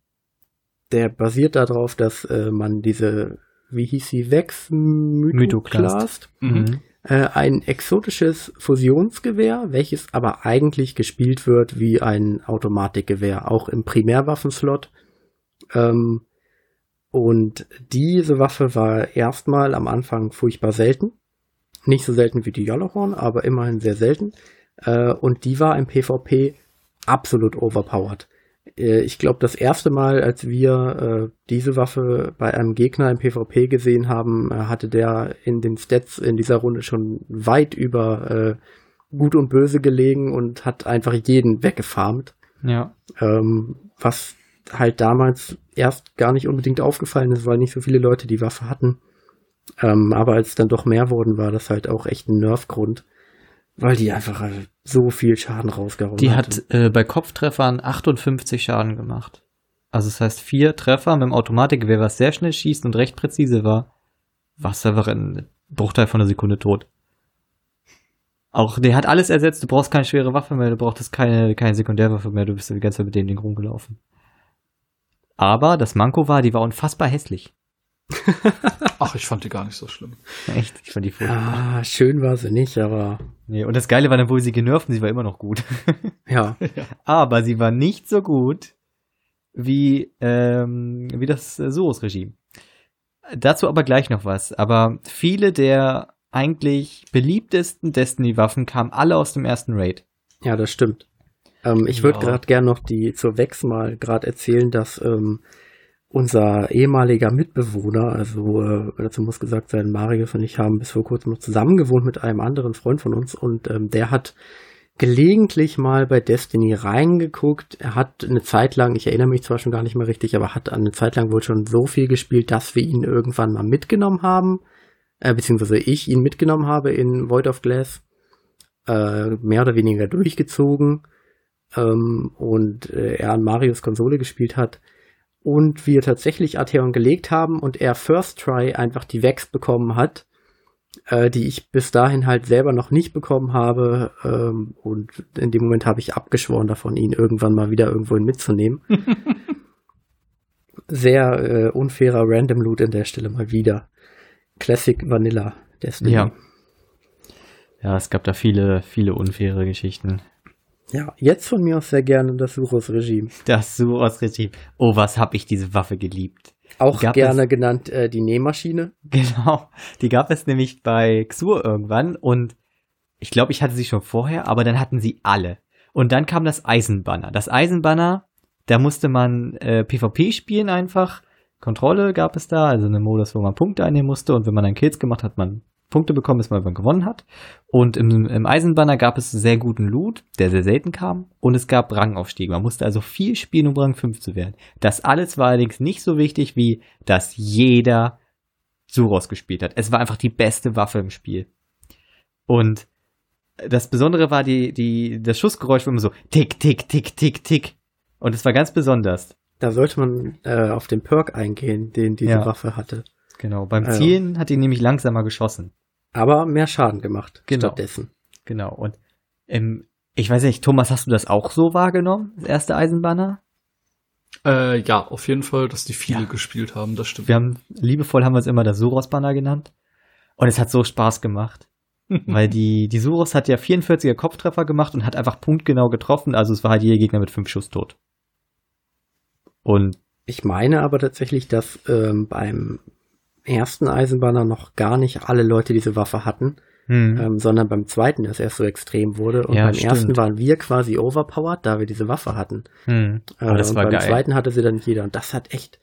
[0.93, 3.39] der basiert darauf, dass äh, man diese,
[3.70, 6.81] wie hieß sie, Vex Mythoklast, mhm.
[7.02, 14.90] äh, ein exotisches Fusionsgewehr, welches aber eigentlich gespielt wird wie ein Automatikgewehr, auch im Primärwaffenslot.
[15.74, 16.23] Ähm,
[17.10, 21.12] und diese Waffe war erstmal am Anfang furchtbar selten.
[21.85, 24.32] Nicht so selten wie die Yellowhorn, aber immerhin sehr selten.
[24.77, 26.55] Äh, und die war im PvP
[27.06, 28.28] absolut overpowered.
[28.79, 33.19] Äh, ich glaube, das erste Mal, als wir äh, diese Waffe bei einem Gegner im
[33.19, 38.31] PvP gesehen haben, äh, hatte der in den Stats in dieser Runde schon weit über
[38.31, 38.55] äh,
[39.17, 42.35] Gut und Böse gelegen und hat einfach jeden weggefarmt.
[42.63, 42.95] Ja.
[43.21, 44.35] Ähm, was
[44.71, 48.69] halt damals erst gar nicht unbedingt aufgefallen ist, weil nicht so viele Leute die Waffe
[48.69, 48.99] hatten.
[49.81, 53.05] Ähm, aber als es dann doch mehr wurden, war das halt auch echt ein Nerfgrund.
[53.81, 54.45] Weil die einfach
[54.83, 59.43] so viel Schaden rausgehauen Die hat, hat äh, bei Kopftreffern 58 Schaden gemacht.
[59.91, 63.65] Also das heißt, vier Treffer mit dem Automatikgewehr, was sehr schnell schießt und recht präzise
[63.65, 63.95] war,
[64.57, 66.87] war es einfach ein Bruchteil von einer Sekunde tot.
[68.51, 71.75] Auch der hat alles ersetzt, du brauchst keine schwere Waffe mehr, du brauchst keine, keine
[71.75, 73.99] Sekundärwaffe mehr, du bist die ganze Zeit mit dem Ding rumgelaufen.
[75.37, 77.55] Aber das Manko war, die war unfassbar hässlich.
[78.99, 80.17] Ach, ich fand die gar nicht so schlimm.
[80.49, 80.81] Echt?
[80.83, 81.77] Ich fand die furchtbar.
[81.79, 83.19] Ah, schön war sie nicht, aber.
[83.49, 85.65] Nee, und das Geile war dann, wo sie genervt und sie war immer noch gut.
[86.29, 86.57] ja.
[87.05, 88.75] Aber sie war nicht so gut
[89.55, 92.35] wie, ähm, wie das äh, Suros-Regime.
[93.37, 94.55] Dazu aber gleich noch was.
[94.55, 100.07] Aber viele der eigentlich beliebtesten Destiny-Waffen kamen alle aus dem ersten Raid.
[100.43, 101.09] Ja, das stimmt.
[101.65, 105.41] Ähm, ich würde gerade gern noch die zur Vex mal gerade erzählen, dass ähm,
[106.10, 111.05] unser ehemaliger Mitbewohner, also äh, dazu muss gesagt sein, Marius und ich haben bis vor
[111.05, 114.35] kurzem noch zusammen gewohnt mit einem anderen Freund von uns und ähm, der hat
[114.97, 117.76] gelegentlich mal bei Destiny reingeguckt.
[117.80, 120.55] Er hat eine Zeit lang, ich erinnere mich zwar schon gar nicht mehr richtig, aber
[120.55, 124.22] hat eine Zeit lang wohl schon so viel gespielt, dass wir ihn irgendwann mal mitgenommen
[124.22, 124.60] haben,
[125.20, 128.02] äh, beziehungsweise ich ihn mitgenommen habe in Void of Glass,
[128.86, 131.02] äh, mehr oder weniger durchgezogen
[131.76, 134.80] ähm, und äh, er an Marius Konsole gespielt hat
[135.43, 140.27] und wir tatsächlich Arteon gelegt haben und er First Try einfach die Vex bekommen hat,
[141.06, 144.12] äh, die ich bis dahin halt selber noch nicht bekommen habe.
[144.24, 148.82] Ähm, und in dem Moment habe ich abgeschworen davon, ihn irgendwann mal wieder irgendwohin mitzunehmen.
[150.89, 153.89] Sehr äh, unfairer Random Loot an der Stelle mal wieder.
[154.59, 156.12] Classic Vanilla Destiny.
[156.12, 156.32] Ja.
[157.82, 160.20] Ja, es gab da viele, viele unfaire Geschichten.
[160.93, 163.28] Ja, jetzt von mir aus sehr gerne das Suros-Regime.
[163.44, 164.51] Das Suros-Regime.
[164.78, 166.55] Oh, was hab ich diese Waffe geliebt.
[166.78, 168.93] Auch gerne es- genannt äh, die Nähmaschine.
[169.05, 169.69] Genau.
[170.01, 172.56] Die gab es nämlich bei Xur irgendwann und
[173.19, 175.59] ich glaube, ich hatte sie schon vorher, aber dann hatten sie alle.
[175.93, 177.31] Und dann kam das Eisenbanner.
[177.32, 178.27] Das Eisenbanner,
[178.66, 181.23] da musste man äh, PvP spielen einfach.
[181.60, 184.62] Kontrolle gab es da, also einen Modus, wo man Punkte einnehmen musste und wenn man
[184.62, 187.24] dann Kills gemacht hat, man Punkte bekommen, bis man gewonnen hat.
[187.66, 191.31] Und im, im Eisenbanner gab es sehr guten Loot, der sehr selten kam.
[191.40, 192.52] Und es gab Rangaufstiege.
[192.52, 194.55] Man musste also viel spielen, um Rang 5 zu werden.
[194.81, 198.19] Das alles war allerdings nicht so wichtig, wie dass jeder
[198.86, 199.73] Suros gespielt hat.
[199.77, 201.47] Es war einfach die beste Waffe im Spiel.
[202.47, 202.86] Und
[203.56, 207.77] das Besondere war die, die, das Schussgeräusch war immer so tick, tick, tick, tick, tick.
[208.19, 209.36] Und es war ganz besonders.
[209.59, 212.47] Da sollte man äh, auf den Perk eingehen, den diese Ja.
[212.47, 213.05] Waffe hatte.
[213.39, 213.66] Genau.
[213.66, 213.93] Beim Ja.
[213.93, 215.73] Zielen hat die nämlich langsamer geschossen.
[216.12, 217.68] Aber mehr Schaden gemacht Genau.
[217.68, 218.10] stattdessen.
[218.44, 218.74] Genau.
[218.74, 218.98] Und
[219.47, 222.32] ähm, ich weiß nicht, Thomas, hast du das auch so wahrgenommen?
[222.36, 223.40] Das erste Eisenbanner?
[224.44, 226.26] Äh, ja, auf jeden Fall, dass die viele Ja.
[226.26, 227.28] gespielt haben, das stimmt.
[227.28, 229.72] Wir haben, liebevoll haben wir es immer das Suros-Banner genannt.
[230.36, 231.68] Und es hat so Spaß gemacht.
[232.26, 236.35] Weil die, die Suros hat ja 44er Kopftreffer gemacht und hat einfach punktgenau getroffen.
[236.35, 237.97] Also es war halt jeder Gegner mit fünf Schuss tot.
[239.62, 242.80] Und Ich meine aber tatsächlich, dass ähm, beim
[243.49, 246.57] ersten Eisenbanner noch gar nicht alle Leute diese Waffe hatten,
[246.87, 249.47] hm, ähm, sondern beim zweiten das erst so extrem wurde.
[249.47, 249.93] Und Ja, beim stimmt.
[249.93, 252.65] ersten waren wir quasi overpowered, da wir diese Waffe hatten.
[252.85, 253.23] hm.
[253.41, 254.03] Äh, Aber das und war beim geil.
[254.09, 255.05] zweiten hatte sie dann nicht jeder.
[255.05, 255.79] Und das hat echt,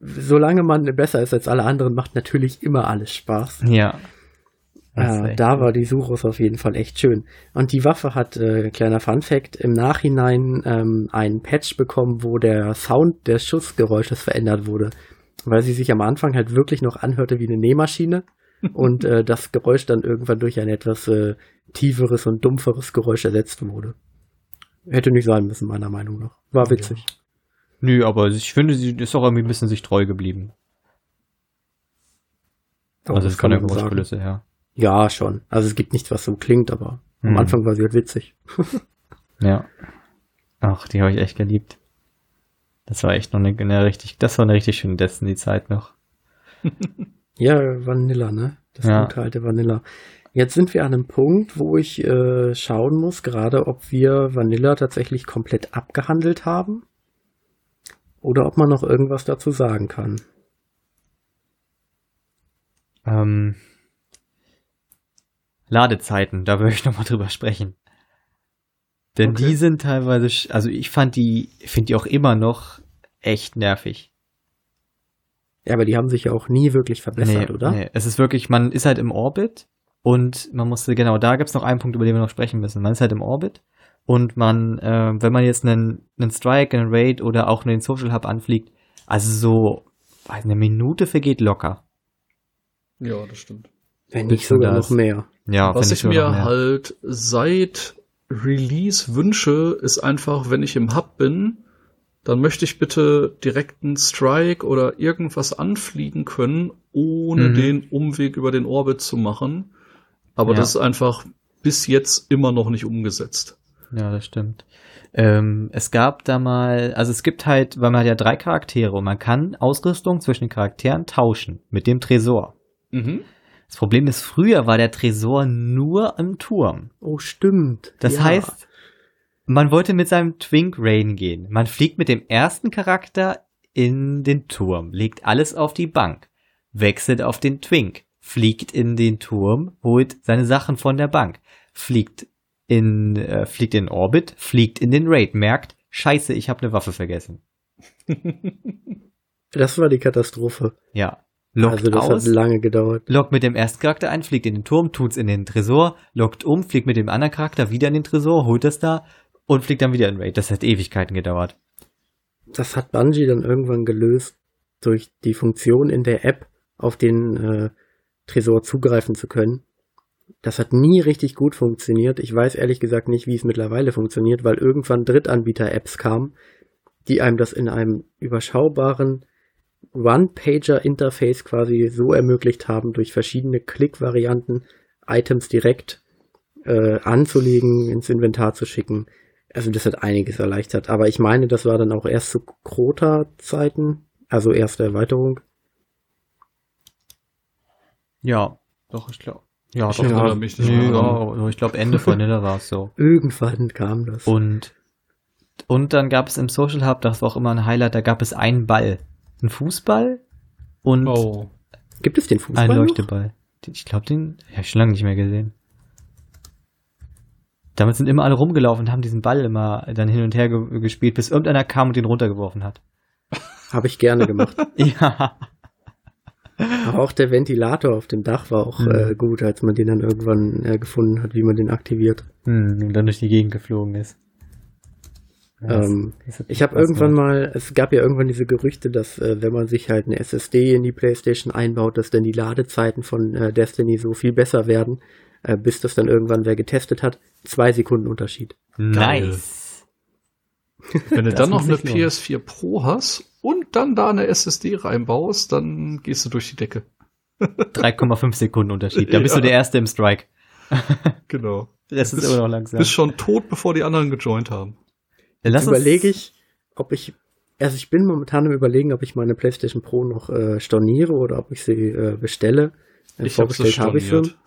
[0.00, 3.64] solange man besser ist als alle anderen, macht natürlich immer alles Spaß.
[3.66, 3.94] Ja.
[4.94, 7.24] Das Äh, da war die Suros auf jeden Fall echt schön.
[7.54, 12.36] Und die Waffe hat, äh, kleiner Fun Fact, im Nachhinein ähm, einen Patch bekommen, wo
[12.36, 14.90] der Sound des Schussgeräusches verändert wurde.
[15.44, 18.24] Weil sie sich am Anfang halt wirklich noch anhörte wie eine Nähmaschine
[18.72, 21.34] und äh, das Geräusch dann irgendwann durch ein etwas äh,
[21.72, 23.94] tieferes und dumpferes Geräusch ersetzt wurde.
[24.88, 26.36] Hätte nicht sein müssen, meiner Meinung nach.
[26.50, 27.04] War witzig.
[27.80, 30.52] Nö, aber ich finde, sie ist auch irgendwie ein bisschen sich treu geblieben.
[33.04, 33.60] Aber also von der.
[33.60, 34.44] Geräuschkulisse her.
[34.74, 35.42] Ja, schon.
[35.48, 37.36] Also es gibt nichts, was so klingt, aber am Hm.
[37.38, 38.34] Anfang war sie halt witzig.
[39.40, 39.64] Ja.
[40.60, 41.76] Ach, die habe ich echt geliebt.
[42.86, 45.92] Das war echt noch eine, eine richtig, das war eine richtig schöne Destiny-Zeit noch.
[47.38, 48.58] Ja, Vanilla, ne?
[48.74, 49.04] Das Ja.
[49.04, 49.82] gute alte Vanilla.
[50.34, 54.74] Jetzt sind wir an einem Punkt, wo ich äh, schauen muss, gerade ob wir Vanilla
[54.76, 56.84] tatsächlich komplett abgehandelt haben
[58.20, 60.20] oder ob man noch irgendwas dazu sagen kann.
[63.04, 63.56] Ähm,
[65.68, 67.74] Ladezeiten, da würde ich nochmal drüber sprechen.
[69.18, 69.46] Denn Okay.
[69.48, 72.80] die sind teilweise, also ich fand die, finde die auch immer noch
[73.20, 74.10] echt nervig.
[75.64, 77.70] Ja, aber die haben sich ja auch nie wirklich verbessert, oder?
[77.70, 79.68] Nee, es ist wirklich, man ist halt im Orbit
[80.02, 82.82] und man musste, genau, da gibt's noch einen Punkt, über den wir noch sprechen müssen.
[82.82, 83.62] Man ist halt im Orbit
[84.04, 88.12] und man, äh, wenn man jetzt einen, einen Strike, einen Raid oder auch einen Social
[88.12, 88.72] Hub anfliegt,
[89.06, 89.84] also so,
[90.26, 91.84] weiß, eine Minute vergeht locker.
[92.98, 93.68] Ja, das stimmt.
[94.08, 95.26] Wenn nicht sogar das- noch mehr.
[95.46, 97.94] Ja, Was ich sogar mir halt seit
[98.44, 101.58] Release wünsche, ist einfach, wenn ich im Hub bin,
[102.24, 107.54] dann möchte ich bitte direkt einen Strike oder irgendwas anfliegen können, ohne Mhm.
[107.54, 109.72] den Umweg über den Orbit zu machen.
[110.34, 110.58] Aber Ja.
[110.60, 111.24] das ist einfach
[111.62, 113.58] bis jetzt immer noch nicht umgesetzt.
[113.94, 114.64] Ja, das stimmt.
[115.14, 118.92] Ähm, es gab da mal, also es gibt halt, weil man hat ja drei Charaktere
[118.92, 122.54] und man kann Ausrüstung zwischen den Charakteren tauschen mit dem Tresor.
[122.90, 123.20] Mhm.
[123.72, 126.90] Das Problem ist, früher war der Tresor nur im Turm.
[127.00, 127.94] Oh, stimmt.
[128.00, 128.24] Das ja.
[128.24, 128.68] heißt,
[129.46, 131.46] man wollte mit seinem Twink Rain gehen.
[131.48, 136.28] Man fliegt mit dem ersten Charakter in den Turm, legt alles auf die Bank,
[136.72, 141.40] wechselt auf den Twink, fliegt in den Turm, holt seine Sachen von der Bank,
[141.72, 142.26] fliegt
[142.66, 146.92] in, äh, fliegt in Orbit, fliegt in den Raid, merkt, scheiße, ich habe eine Waffe
[146.92, 147.40] vergessen.
[149.54, 150.78] Das war die Katastrophe.
[150.94, 151.26] Ja.
[151.54, 153.02] Lockt also das aus, hat lange gedauert.
[153.08, 156.44] lockt mit dem ersten Charakter ein, fliegt in den Turm, tut's in den Tresor, lockt
[156.44, 159.04] um, fliegt mit dem anderen Charakter wieder in den Tresor, holt das da
[159.46, 160.38] und fliegt dann wieder in Raid.
[160.38, 161.58] Das hat Ewigkeiten gedauert.
[162.46, 164.36] Das hat Bungie dann irgendwann gelöst,
[164.80, 166.46] durch die Funktion in der App
[166.76, 167.70] auf den äh,
[168.26, 169.62] Tresor zugreifen zu können.
[170.40, 172.18] Das hat nie richtig gut funktioniert.
[172.18, 176.34] Ich weiß ehrlich gesagt nicht, wie es mittlerweile funktioniert, weil irgendwann Drittanbieter-Apps kamen,
[177.08, 179.24] die einem das in einem überschaubaren
[179.94, 184.64] One-Pager-Interface quasi so ermöglicht haben, durch verschiedene Klickvarianten
[185.06, 186.02] Items direkt
[186.64, 189.06] äh, anzulegen, ins Inventar zu schicken.
[189.52, 190.88] Also das hat einiges erleichtert.
[190.88, 195.40] Aber ich meine, das war dann auch erst zu Crota-Zeiten, also erste Erweiterung.
[198.22, 198.58] Ja,
[198.90, 199.40] doch, ich glaube.
[199.74, 200.94] Ja, Ich doch, ja, mich nicht dran.
[200.94, 202.90] ja, ich glaube Ende Vanilla war es so.
[202.96, 204.26] Irgendwann kam das.
[204.26, 204.74] Und
[205.66, 208.20] und dann gab es im Social Hub, das war auch immer ein Highlight, da gab
[208.22, 208.98] es einen Ball.
[209.42, 210.20] Ein Fußball
[210.82, 211.50] und Oh.
[212.02, 212.64] Gibt es den Fußball?
[212.64, 212.76] ein noch?
[212.76, 213.32] Leuchteball.
[213.66, 215.52] Ich glaube, den habe ich schon lange nicht mehr gesehen.
[217.76, 220.80] Damit sind immer alle rumgelaufen und haben diesen Ball immer dann hin und her ge
[220.80, 222.80] gespielt, bis irgendeiner kam und den runtergeworfen hat.
[223.72, 224.56] Habe ich gerne gemacht.
[224.76, 225.36] Ja.
[226.86, 228.90] Aber auch der Ventilator auf dem Dach war auch Mhm.
[228.90, 232.24] äh, gut, als man den dann irgendwann äh, gefunden hat, wie man den aktiviert.
[232.44, 234.18] Hm, und dann durch die Gegend geflogen ist.
[235.62, 239.40] Ja, Ähm, das Ich habe irgendwann mal, es gab ja irgendwann diese Gerüchte, dass äh,
[239.42, 243.34] wenn man sich halt eine SSD in die PlayStation einbaut, dass dann die Ladezeiten von
[243.34, 245.00] äh, Destiny so viel besser werden,
[245.42, 247.18] äh, bis das dann irgendwann wer getestet hat.
[247.44, 248.56] Zwei Sekunden Unterschied.
[248.76, 249.86] Nice.
[251.10, 252.08] Wenn du dann noch eine sich lohnen.
[252.08, 256.82] PS4 Pro hast und dann da eine SSD reinbaust, dann gehst du durch die Decke.
[257.40, 259.12] 3,5 Sekunden Unterschied.
[259.14, 259.42] Da bist du Ja.
[259.42, 260.24] der Erste im Strike.
[261.28, 261.68] Genau.
[261.88, 262.78] Das ist Bist- immer noch langsam.
[262.78, 264.78] Bist schon tot, bevor die anderen gejoint haben.
[265.42, 266.34] Lass überlege ich,
[266.76, 267.14] ob ich,
[267.60, 271.38] also ich bin momentan im Überlegen, ob ich meine PlayStation Pro noch äh, storniere oder
[271.38, 272.72] ob ich sie äh, bestelle.
[273.18, 274.08] Äh, Ich habe vorbestellt habe ich sie.
[274.10, 274.38] storniert.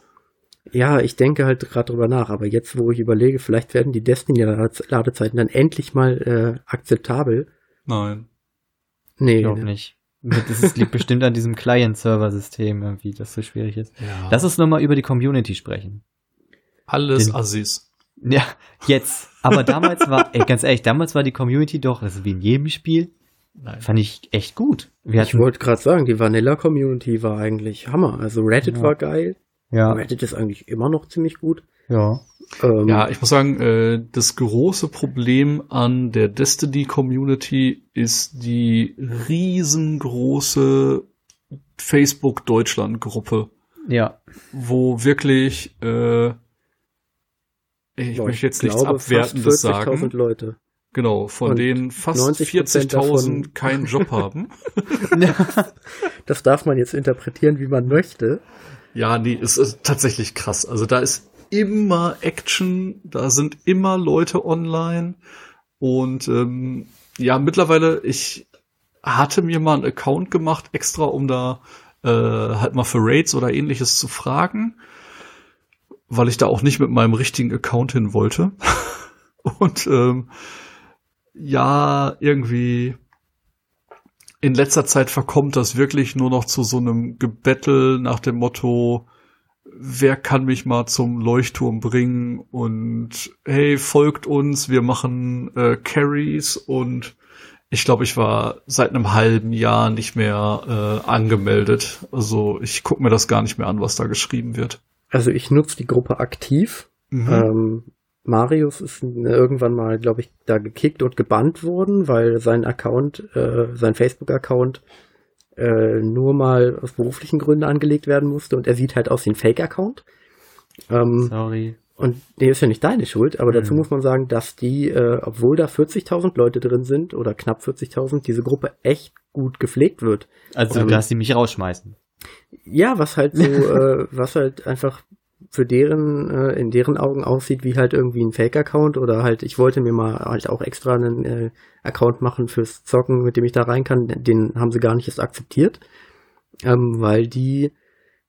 [0.72, 4.04] Ja, ich denke halt gerade drüber nach, aber jetzt, wo ich überlege, vielleicht werden die
[4.04, 6.18] Destiny-Ladezeiten dann endlich mal
[6.58, 7.48] äh, akzeptabel.
[7.86, 8.28] Nein.
[9.20, 9.96] Nee, Ich glaube nicht.
[10.24, 13.94] Das ist, liegt bestimmt an diesem Client-Server-System irgendwie, das so schwierig ist.
[14.00, 14.28] Ja.
[14.32, 16.04] Lass uns nochmal über die Community sprechen.
[16.88, 17.85] alles Den- Assis.
[18.22, 18.44] Ja,
[18.88, 19.30] jetzt.
[19.42, 22.42] Aber damals war, ey, ganz ehrlich, damals war die Community doch, das ist wie in
[22.42, 23.12] jedem Spiel,
[23.54, 23.82] Nein.
[23.82, 24.92] fand ich echt gut.
[25.04, 28.20] Wir ich wollte gerade sagen, die Vanilla-Community war eigentlich Hammer.
[28.20, 28.84] Also Reddit Ja.
[28.84, 29.36] war geil.
[29.72, 31.64] ja, Reddit ist eigentlich immer noch ziemlich gut.
[31.90, 32.22] ja.
[32.62, 38.96] Ähm, Ja, ich muss sagen, äh, das große Problem an der Destiny-Community ist die
[39.30, 41.04] riesengroße
[41.78, 43.50] Facebook-Deutschland-Gruppe,
[43.88, 44.20] Ja,
[44.52, 46.34] wo wirklich, äh,
[47.96, 50.10] ich boah, möchte jetzt nichts glaube, Abwertendes 40.000 sagen.
[50.12, 50.56] Leute.
[50.94, 54.50] Genau, von Und denen fast 90% 40.000 davon- keinen Job haben.
[56.26, 58.40] Das darf man jetzt interpretieren, wie man möchte.
[58.94, 60.66] Ja, nee, es ist tatsächlich krass.
[60.66, 65.16] Also da ist immer Action, da sind immer Leute online
[65.80, 68.48] und ähm, ja, mittlerweile, ich
[69.04, 71.62] hatte mir mal einen Account gemacht, extra um da
[72.04, 74.76] äh, halt mal für Raids oder ähnliches zu fragen,
[76.08, 78.52] weil ich da auch nicht mit meinem richtigen Account hin wollte.
[79.60, 80.30] und ähm,
[81.34, 82.96] ja, irgendwie
[84.42, 89.08] in letzter Zeit verkommt das wirklich nur noch zu so einem Gebettel nach dem Motto,
[89.66, 96.58] wer kann mich mal zum Leuchtturm bringen und hey, folgt uns, wir machen äh, Carries
[96.58, 97.16] und
[97.70, 102.00] ich glaube, ich war seit einem halben Jahr nicht mehr äh, angemeldet.
[102.12, 104.82] Also ich gucke mir das gar nicht mehr an, was da geschrieben wird.
[105.10, 106.90] Also ich nutze die Gruppe aktiv.
[107.10, 107.30] Mhm.
[107.32, 107.84] Ähm,
[108.24, 113.68] Marius ist irgendwann mal, glaube ich, da gekickt und gebannt worden, weil sein Account, äh,
[113.76, 114.82] sein Facebook-Account
[115.58, 119.30] äh, nur mal aus beruflichen Gründen angelegt werden musste und er sieht halt aus wie
[119.30, 120.04] ein Fake-Account.
[120.90, 121.76] Ähm, sorry.
[121.96, 123.78] und nee, ist ja nicht deine Schuld, aber dazu Mhm.
[123.80, 128.24] muss man sagen, dass die, äh, obwohl da 40.000 Leute drin sind oder knapp 40.000,
[128.26, 130.28] diese Gruppe echt gut gepflegt wird.
[130.56, 131.96] Also, Ähm, dass sie mich rausschmeißen.
[132.66, 135.04] Ja, was halt so, äh, was halt einfach
[135.52, 139.58] für deren, äh, in deren Augen aussieht wie halt irgendwie ein Fake-Account oder halt, ich
[139.58, 141.52] wollte mir mal halt auch extra einen äh,
[141.84, 144.08] Account machen fürs Zocken, mit dem ich da rein kann.
[144.08, 145.80] Den haben sie gar nicht erst akzeptiert,
[146.64, 147.72] ähm, weil die,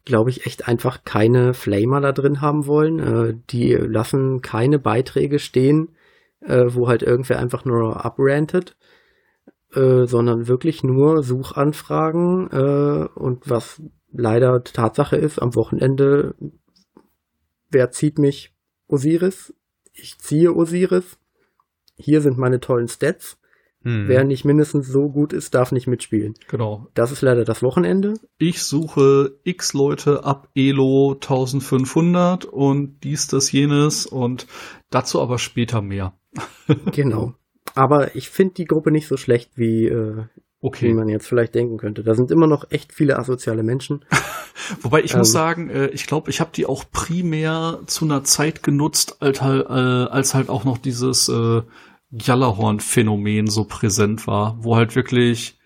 [0.05, 2.99] glaube ich, echt einfach keine Flamer da drin haben wollen.
[2.99, 5.97] Äh, die lassen keine Beiträge stehen,
[6.41, 8.77] äh, wo halt irgendwer einfach nur abrantet
[9.75, 13.83] äh, sondern wirklich nur Suchanfragen äh, und was
[14.17, 16.35] leider Tatsache ist, am Wochenende,
[17.71, 18.53] wer zieht mich?
[18.89, 19.55] Osiris.
[19.93, 21.19] Ich ziehe Osiris.
[21.97, 23.39] Hier sind meine tollen Stats.
[23.83, 24.09] Hm.
[24.09, 26.35] Wer nicht mindestens so gut ist, darf nicht mitspielen.
[26.49, 26.89] Genau.
[26.95, 28.15] Das ist leider das Wochenende.
[28.39, 34.47] Ich suche x Leute ab Elo 1500 und dies, das, jenes und
[34.91, 36.19] dazu aber später mehr.
[36.93, 37.35] Genau.
[37.75, 40.25] Aber ich finde die Gruppe nicht so schlecht, wie, äh,
[40.67, 40.95] wie Okay.
[40.95, 42.03] man jetzt vielleicht denken könnte.
[42.03, 44.05] Da sind immer noch echt viele asoziale Menschen.
[44.83, 45.19] Wobei ich Ähm.
[45.19, 49.41] muss sagen, äh, ich glaube, ich habe die auch primär zu einer Zeit genutzt, als
[49.43, 49.73] halt, äh,
[50.11, 51.63] als halt auch noch dieses äh,
[52.13, 55.59] Gjallarhorn-Phänomen so präsent war, wo halt wirklich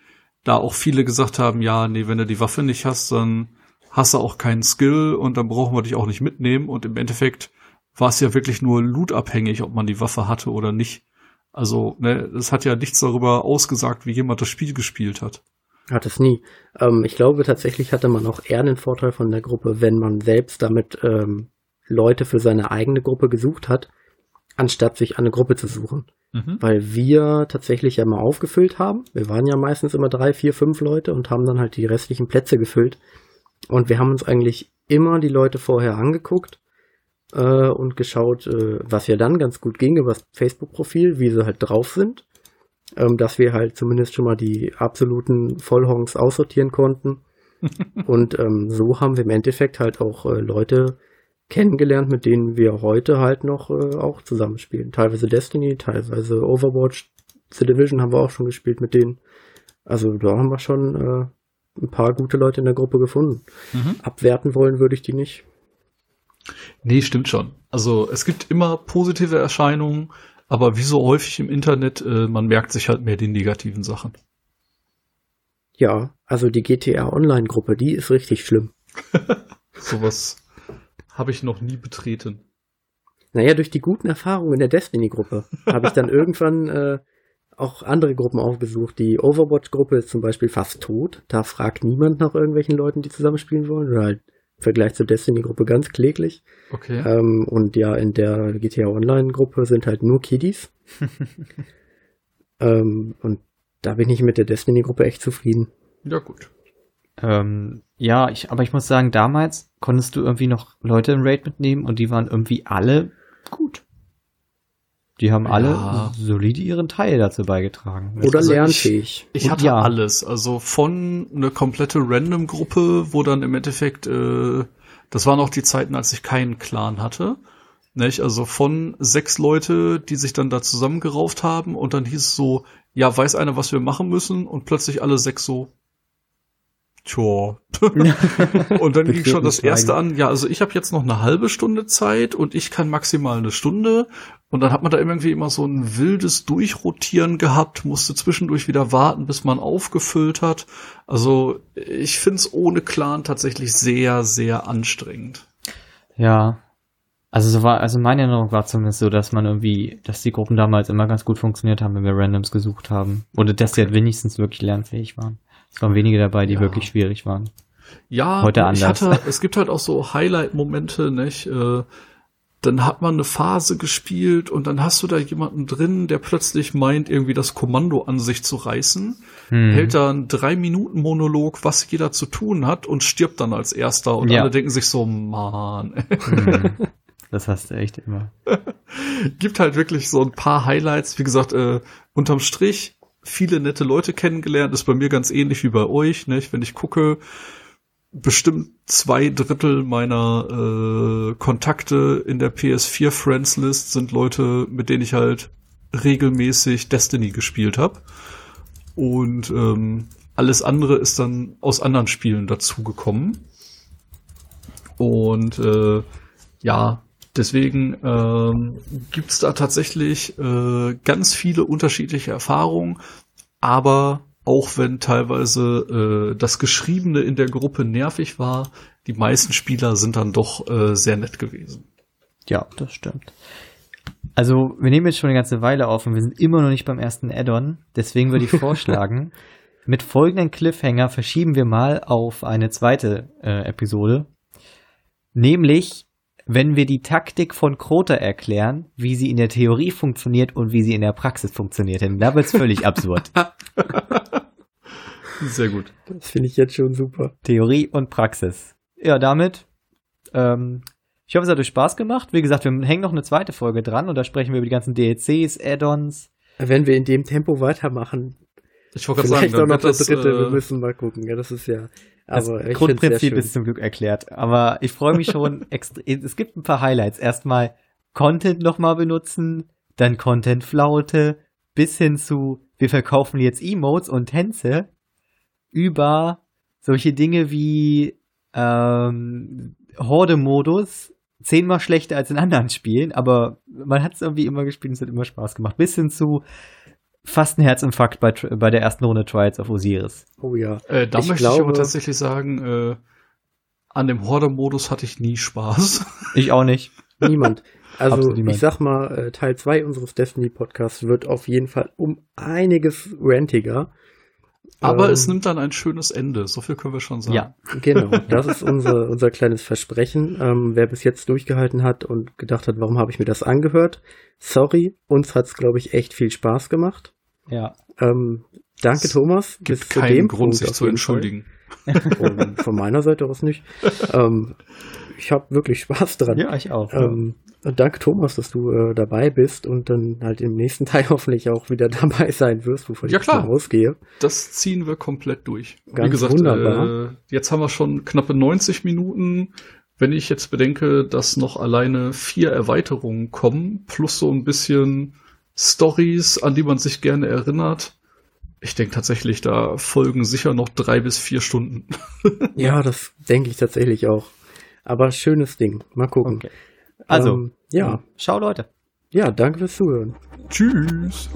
[0.44, 3.48] da auch viele gesagt haben, ja, nee, wenn du die Waffe nicht hast, dann
[3.90, 6.68] hast du auch keinen Skill und dann brauchen wir dich auch nicht mitnehmen.
[6.68, 7.50] Und im Endeffekt
[7.96, 11.04] war es ja wirklich nur lootabhängig, ob man die Waffe hatte oder nicht.
[11.52, 15.42] Also, ne, es hat ja nichts darüber ausgesagt, wie jemand das Spiel gespielt hat.
[15.90, 16.42] Hat es nie.
[16.78, 20.20] Ähm, ich glaube, tatsächlich hatte man auch eher einen Vorteil von der Gruppe, wenn man
[20.20, 21.50] selbst damit ähm,
[21.86, 23.88] Leute für seine eigene Gruppe gesucht hat,
[24.56, 26.06] anstatt sich eine Gruppe zu suchen.
[26.32, 26.58] mhm.
[26.60, 29.04] weil wir tatsächlich ja mal aufgefüllt haben.
[29.12, 32.28] Wir waren ja meistens immer drei, vier, fünf Leute und haben dann halt die restlichen
[32.28, 32.98] Plätze gefüllt.
[33.68, 36.60] Und wir haben uns eigentlich immer die Leute vorher angeguckt
[37.34, 41.44] äh, und geschaut, äh, was ja dann ganz gut ging über das Facebook-Profil, wie sie
[41.44, 42.26] halt drauf sind.
[42.96, 47.18] Ähm, dass wir halt zumindest schon mal die absoluten Vollhongs aussortieren konnten.
[48.06, 50.98] und ähm, so haben wir im Endeffekt halt auch äh, Leute
[51.48, 54.92] kennengelernt, mit denen wir heute halt noch äh, auch zusammenspielen.
[54.92, 57.12] Teilweise Destiny, teilweise Overwatch,
[57.52, 59.18] The Division haben wir auch schon gespielt mit denen.
[59.84, 61.26] Also da haben wir schon äh,
[61.80, 63.42] ein paar gute Leute in der Gruppe gefunden.
[63.72, 63.96] Mhm.
[64.02, 65.44] Abwerten wollen würde ich die nicht.
[66.82, 67.54] Nee, stimmt schon.
[67.70, 70.12] Also es gibt immer positive Erscheinungen,
[70.48, 74.12] aber wie so häufig im Internet, äh, man merkt sich halt mehr die negativen Sachen.
[75.76, 78.72] Ja, also die GTA Online-Gruppe, die ist richtig schlimm.
[79.72, 80.36] Sowas
[81.12, 82.40] habe ich noch nie betreten.
[83.32, 86.98] Naja, durch die guten Erfahrungen in der Destiny-Gruppe habe ich dann irgendwann äh,
[87.56, 88.98] auch andere Gruppen aufgesucht.
[88.98, 91.22] Die Overwatch-Gruppe ist zum Beispiel fast tot.
[91.28, 93.88] Da fragt niemand nach irgendwelchen Leuten, die zusammenspielen wollen.
[93.88, 94.22] Oder halt
[94.60, 96.44] Vergleich zur Destiny-Gruppe ganz kläglich.
[96.70, 97.02] Okay.
[97.04, 100.72] Ähm, und ja, in der GTA Online-Gruppe sind halt nur Kiddies.
[102.60, 103.40] ähm, und
[103.82, 105.68] da bin ich mit der Destiny-Gruppe echt zufrieden.
[106.04, 106.50] Ja, gut.
[107.22, 111.44] Ähm, ja, ich, aber ich muss sagen, damals konntest du irgendwie noch Leute im Raid
[111.44, 113.12] mitnehmen und die waren irgendwie alle
[113.50, 113.84] gut.
[115.20, 116.12] Die haben alle ja.
[116.18, 118.20] solide ihren Teil dazu beigetragen.
[118.22, 119.28] Oder also lernfähig.
[119.32, 119.78] Ich, ich hatte ja.
[119.78, 120.24] alles.
[120.24, 124.64] Also von eine komplette Random-Gruppe, wo dann im Endeffekt, äh,
[125.10, 127.36] das waren auch die Zeiten, als ich keinen Clan hatte.
[127.92, 128.20] Nicht?
[128.20, 132.64] Also von sechs Leute, die sich dann da zusammengerauft haben und dann hieß es so,
[132.94, 134.46] ja, weiß einer, was wir machen müssen?
[134.46, 135.72] Und plötzlich alle sechs so,
[137.10, 137.58] Tja.
[138.80, 141.48] und dann ging schon das erste an, ja, also ich habe jetzt noch eine halbe
[141.48, 144.06] Stunde Zeit und ich kann maximal eine Stunde.
[144.48, 148.92] Und dann hat man da irgendwie immer so ein wildes Durchrotieren gehabt, musste zwischendurch wieder
[148.92, 150.66] warten, bis man aufgefüllt hat.
[151.06, 155.46] Also ich find's ohne Clan tatsächlich sehr, sehr anstrengend.
[156.16, 156.58] Ja.
[157.32, 160.56] Also so war, also meine Erinnerung war zumindest so, dass man irgendwie, dass die Gruppen
[160.56, 163.24] damals immer ganz gut funktioniert haben, wenn wir Randoms gesucht haben.
[163.36, 163.82] Oder dass okay.
[163.82, 165.38] die halt wenigstens wirklich lernfähig waren.
[165.72, 166.60] Es waren wenige dabei, die ja.
[166.60, 167.50] wirklich schwierig waren.
[168.08, 169.02] Ja, heute anders.
[169.02, 171.46] Hatte, es gibt halt auch so Highlight-Momente, nicht?
[171.46, 171.82] Äh,
[172.62, 176.74] dann hat man eine Phase gespielt und dann hast du da jemanden drin, der plötzlich
[176.74, 179.16] meint, irgendwie das Kommando an sich zu reißen,
[179.48, 179.70] hm.
[179.70, 183.72] hält da einen drei Minuten Monolog, was jeder zu tun hat und stirbt dann als
[183.72, 184.42] erster und ja.
[184.42, 186.04] alle denken sich so, man.
[186.10, 186.70] Hm.
[187.30, 188.32] Das hast du echt immer.
[189.38, 191.80] Gibt halt wirklich so ein paar Highlights, wie gesagt, äh,
[192.12, 196.52] unterm Strich viele nette Leute kennengelernt, ist bei mir ganz ähnlich wie bei euch, nicht?
[196.52, 197.18] Wenn ich gucke,
[198.12, 200.46] bestimmt zwei Drittel meiner
[201.30, 205.50] äh, Kontakte in der PS4 Friends List sind Leute, mit denen ich halt
[205.92, 208.00] regelmäßig Destiny gespielt habe.
[208.96, 213.38] Und ähm, alles andere ist dann aus anderen Spielen dazugekommen.
[214.96, 216.02] Und äh,
[216.62, 217.02] ja,
[217.36, 218.78] deswegen ähm,
[219.10, 222.98] gibt da tatsächlich äh, ganz viele unterschiedliche Erfahrungen,
[223.60, 228.70] aber auch wenn teilweise äh, das Geschriebene in der Gruppe nervig war,
[229.06, 231.84] die meisten Spieler sind dann doch äh, sehr nett gewesen.
[232.48, 233.32] Ja, das stimmt.
[234.34, 236.84] Also, wir nehmen jetzt schon eine ganze Weile auf und wir sind immer noch nicht
[236.84, 237.78] beim ersten Add-on.
[237.96, 239.32] Deswegen würde ich vorschlagen,
[239.86, 244.26] mit folgenden Cliffhanger verschieben wir mal auf eine zweite äh, Episode.
[245.32, 246.06] Nämlich,
[246.52, 250.82] wenn wir die Taktik von Krota erklären, wie sie in der Theorie funktioniert und wie
[250.82, 252.00] sie in der Praxis funktioniert.
[252.00, 253.30] Denn da wird es völlig absurd.
[255.42, 255.92] Sehr gut.
[256.08, 257.36] Das finde ich jetzt schon super.
[257.44, 258.74] Theorie und Praxis.
[258.96, 259.68] Ja, damit.
[260.34, 260.82] Ähm,
[261.24, 262.32] ich hoffe, es hat euch Spaß gemacht.
[262.32, 264.70] Wie gesagt, wir hängen noch eine zweite Folge dran und da sprechen wir über die
[264.70, 266.30] ganzen DLCs, Add-ons.
[266.58, 268.34] Wenn wir in dem Tempo weitermachen.
[268.94, 270.30] Ich wollte gerade sagen, auch noch das dritte.
[270.30, 271.22] Äh, wir müssen mal gucken.
[271.22, 271.88] Ja, das ist ja.
[272.30, 274.32] Aber das Grundprinzip ist zum Glück erklärt.
[274.32, 275.66] Aber ich freue mich schon.
[275.70, 277.18] es gibt ein paar Highlights.
[277.18, 277.74] Erstmal
[278.12, 281.38] Content nochmal benutzen, dann Content Flaute,
[281.74, 284.88] bis hin zu wir verkaufen jetzt Emotes und Tänze
[285.70, 286.40] über
[286.80, 288.18] solche Dinge wie
[288.54, 291.12] ähm, Horde-Modus
[291.42, 295.00] zehnmal schlechter als in anderen Spielen, aber man hat es irgendwie immer gespielt und es
[295.02, 295.76] hat immer Spaß gemacht.
[295.76, 296.42] Bis hin zu
[297.24, 300.26] fast ein Herzinfarkt bei, bei der ersten Runde Trials of Osiris.
[300.40, 300.78] Oh ja.
[300.88, 302.96] Äh, da ich möchte glaube, ich aber tatsächlich sagen, äh,
[303.88, 306.06] an dem Horde-Modus hatte ich nie Spaß.
[306.36, 306.92] Ich auch nicht.
[307.18, 307.64] Niemand.
[307.98, 313.10] Also ich sag mal, äh, Teil 2 unseres Destiny-Podcasts wird auf jeden Fall um einiges
[313.20, 313.92] rantiger.
[314.80, 317.34] Aber Ähm, es nimmt dann ein schönes Ende, so viel können wir schon sagen.
[317.34, 317.54] Ja.
[317.82, 320.38] Genau, das ist unser, unser kleines Versprechen.
[320.40, 324.02] Ähm, wer bis jetzt durchgehalten hat und gedacht hat, warum habe ich mir das angehört?
[324.38, 327.14] Sorry, uns hat's glaube ich, echt viel Spaß gemacht.
[327.48, 327.74] Ja.
[328.00, 328.44] Ähm,
[328.82, 329.58] danke, Es Thomas.
[329.58, 331.44] Gibt bis zu keinen dem Grund, Punkt sich zu entschuldigen.
[332.16, 333.62] Von, von meiner Seite aus nicht.
[334.12, 334.54] ähm,
[335.18, 336.38] ich habe wirklich Spaß dran.
[336.38, 336.92] Ja, ich auch.
[336.92, 341.08] Ähm, und danke, Thomas, dass du äh, dabei bist und dann halt im nächsten Teil
[341.10, 343.42] hoffentlich auch wieder dabei sein wirst, bevor ich Ja, jetzt klar.
[343.42, 343.96] mal rausgehe.
[344.20, 345.76] Das ziehen wir komplett durch.
[345.86, 347.06] Wie Ganz gesagt, wunderbar.
[347.06, 349.54] Äh, jetzt haben wir schon knappe 90 Minuten.
[349.98, 355.14] Wenn ich jetzt bedenke, dass noch alleine vier Erweiterungen kommen, plus so ein bisschen
[355.56, 357.98] Stories, an die man sich gerne erinnert.
[358.62, 361.86] Ich denke tatsächlich, da folgen sicher noch drei bis vier Stunden.
[362.56, 364.26] Ja, das denke ich tatsächlich auch.
[364.84, 365.82] Aber schönes Ding.
[365.94, 366.36] Mal gucken.
[366.36, 366.50] Okay.
[367.06, 368.02] Also, Ähm, ja.
[368.16, 368.68] Ciao, Leute.
[369.10, 370.14] Ja, danke fürs Zuhören.
[370.48, 371.28] Tschüss.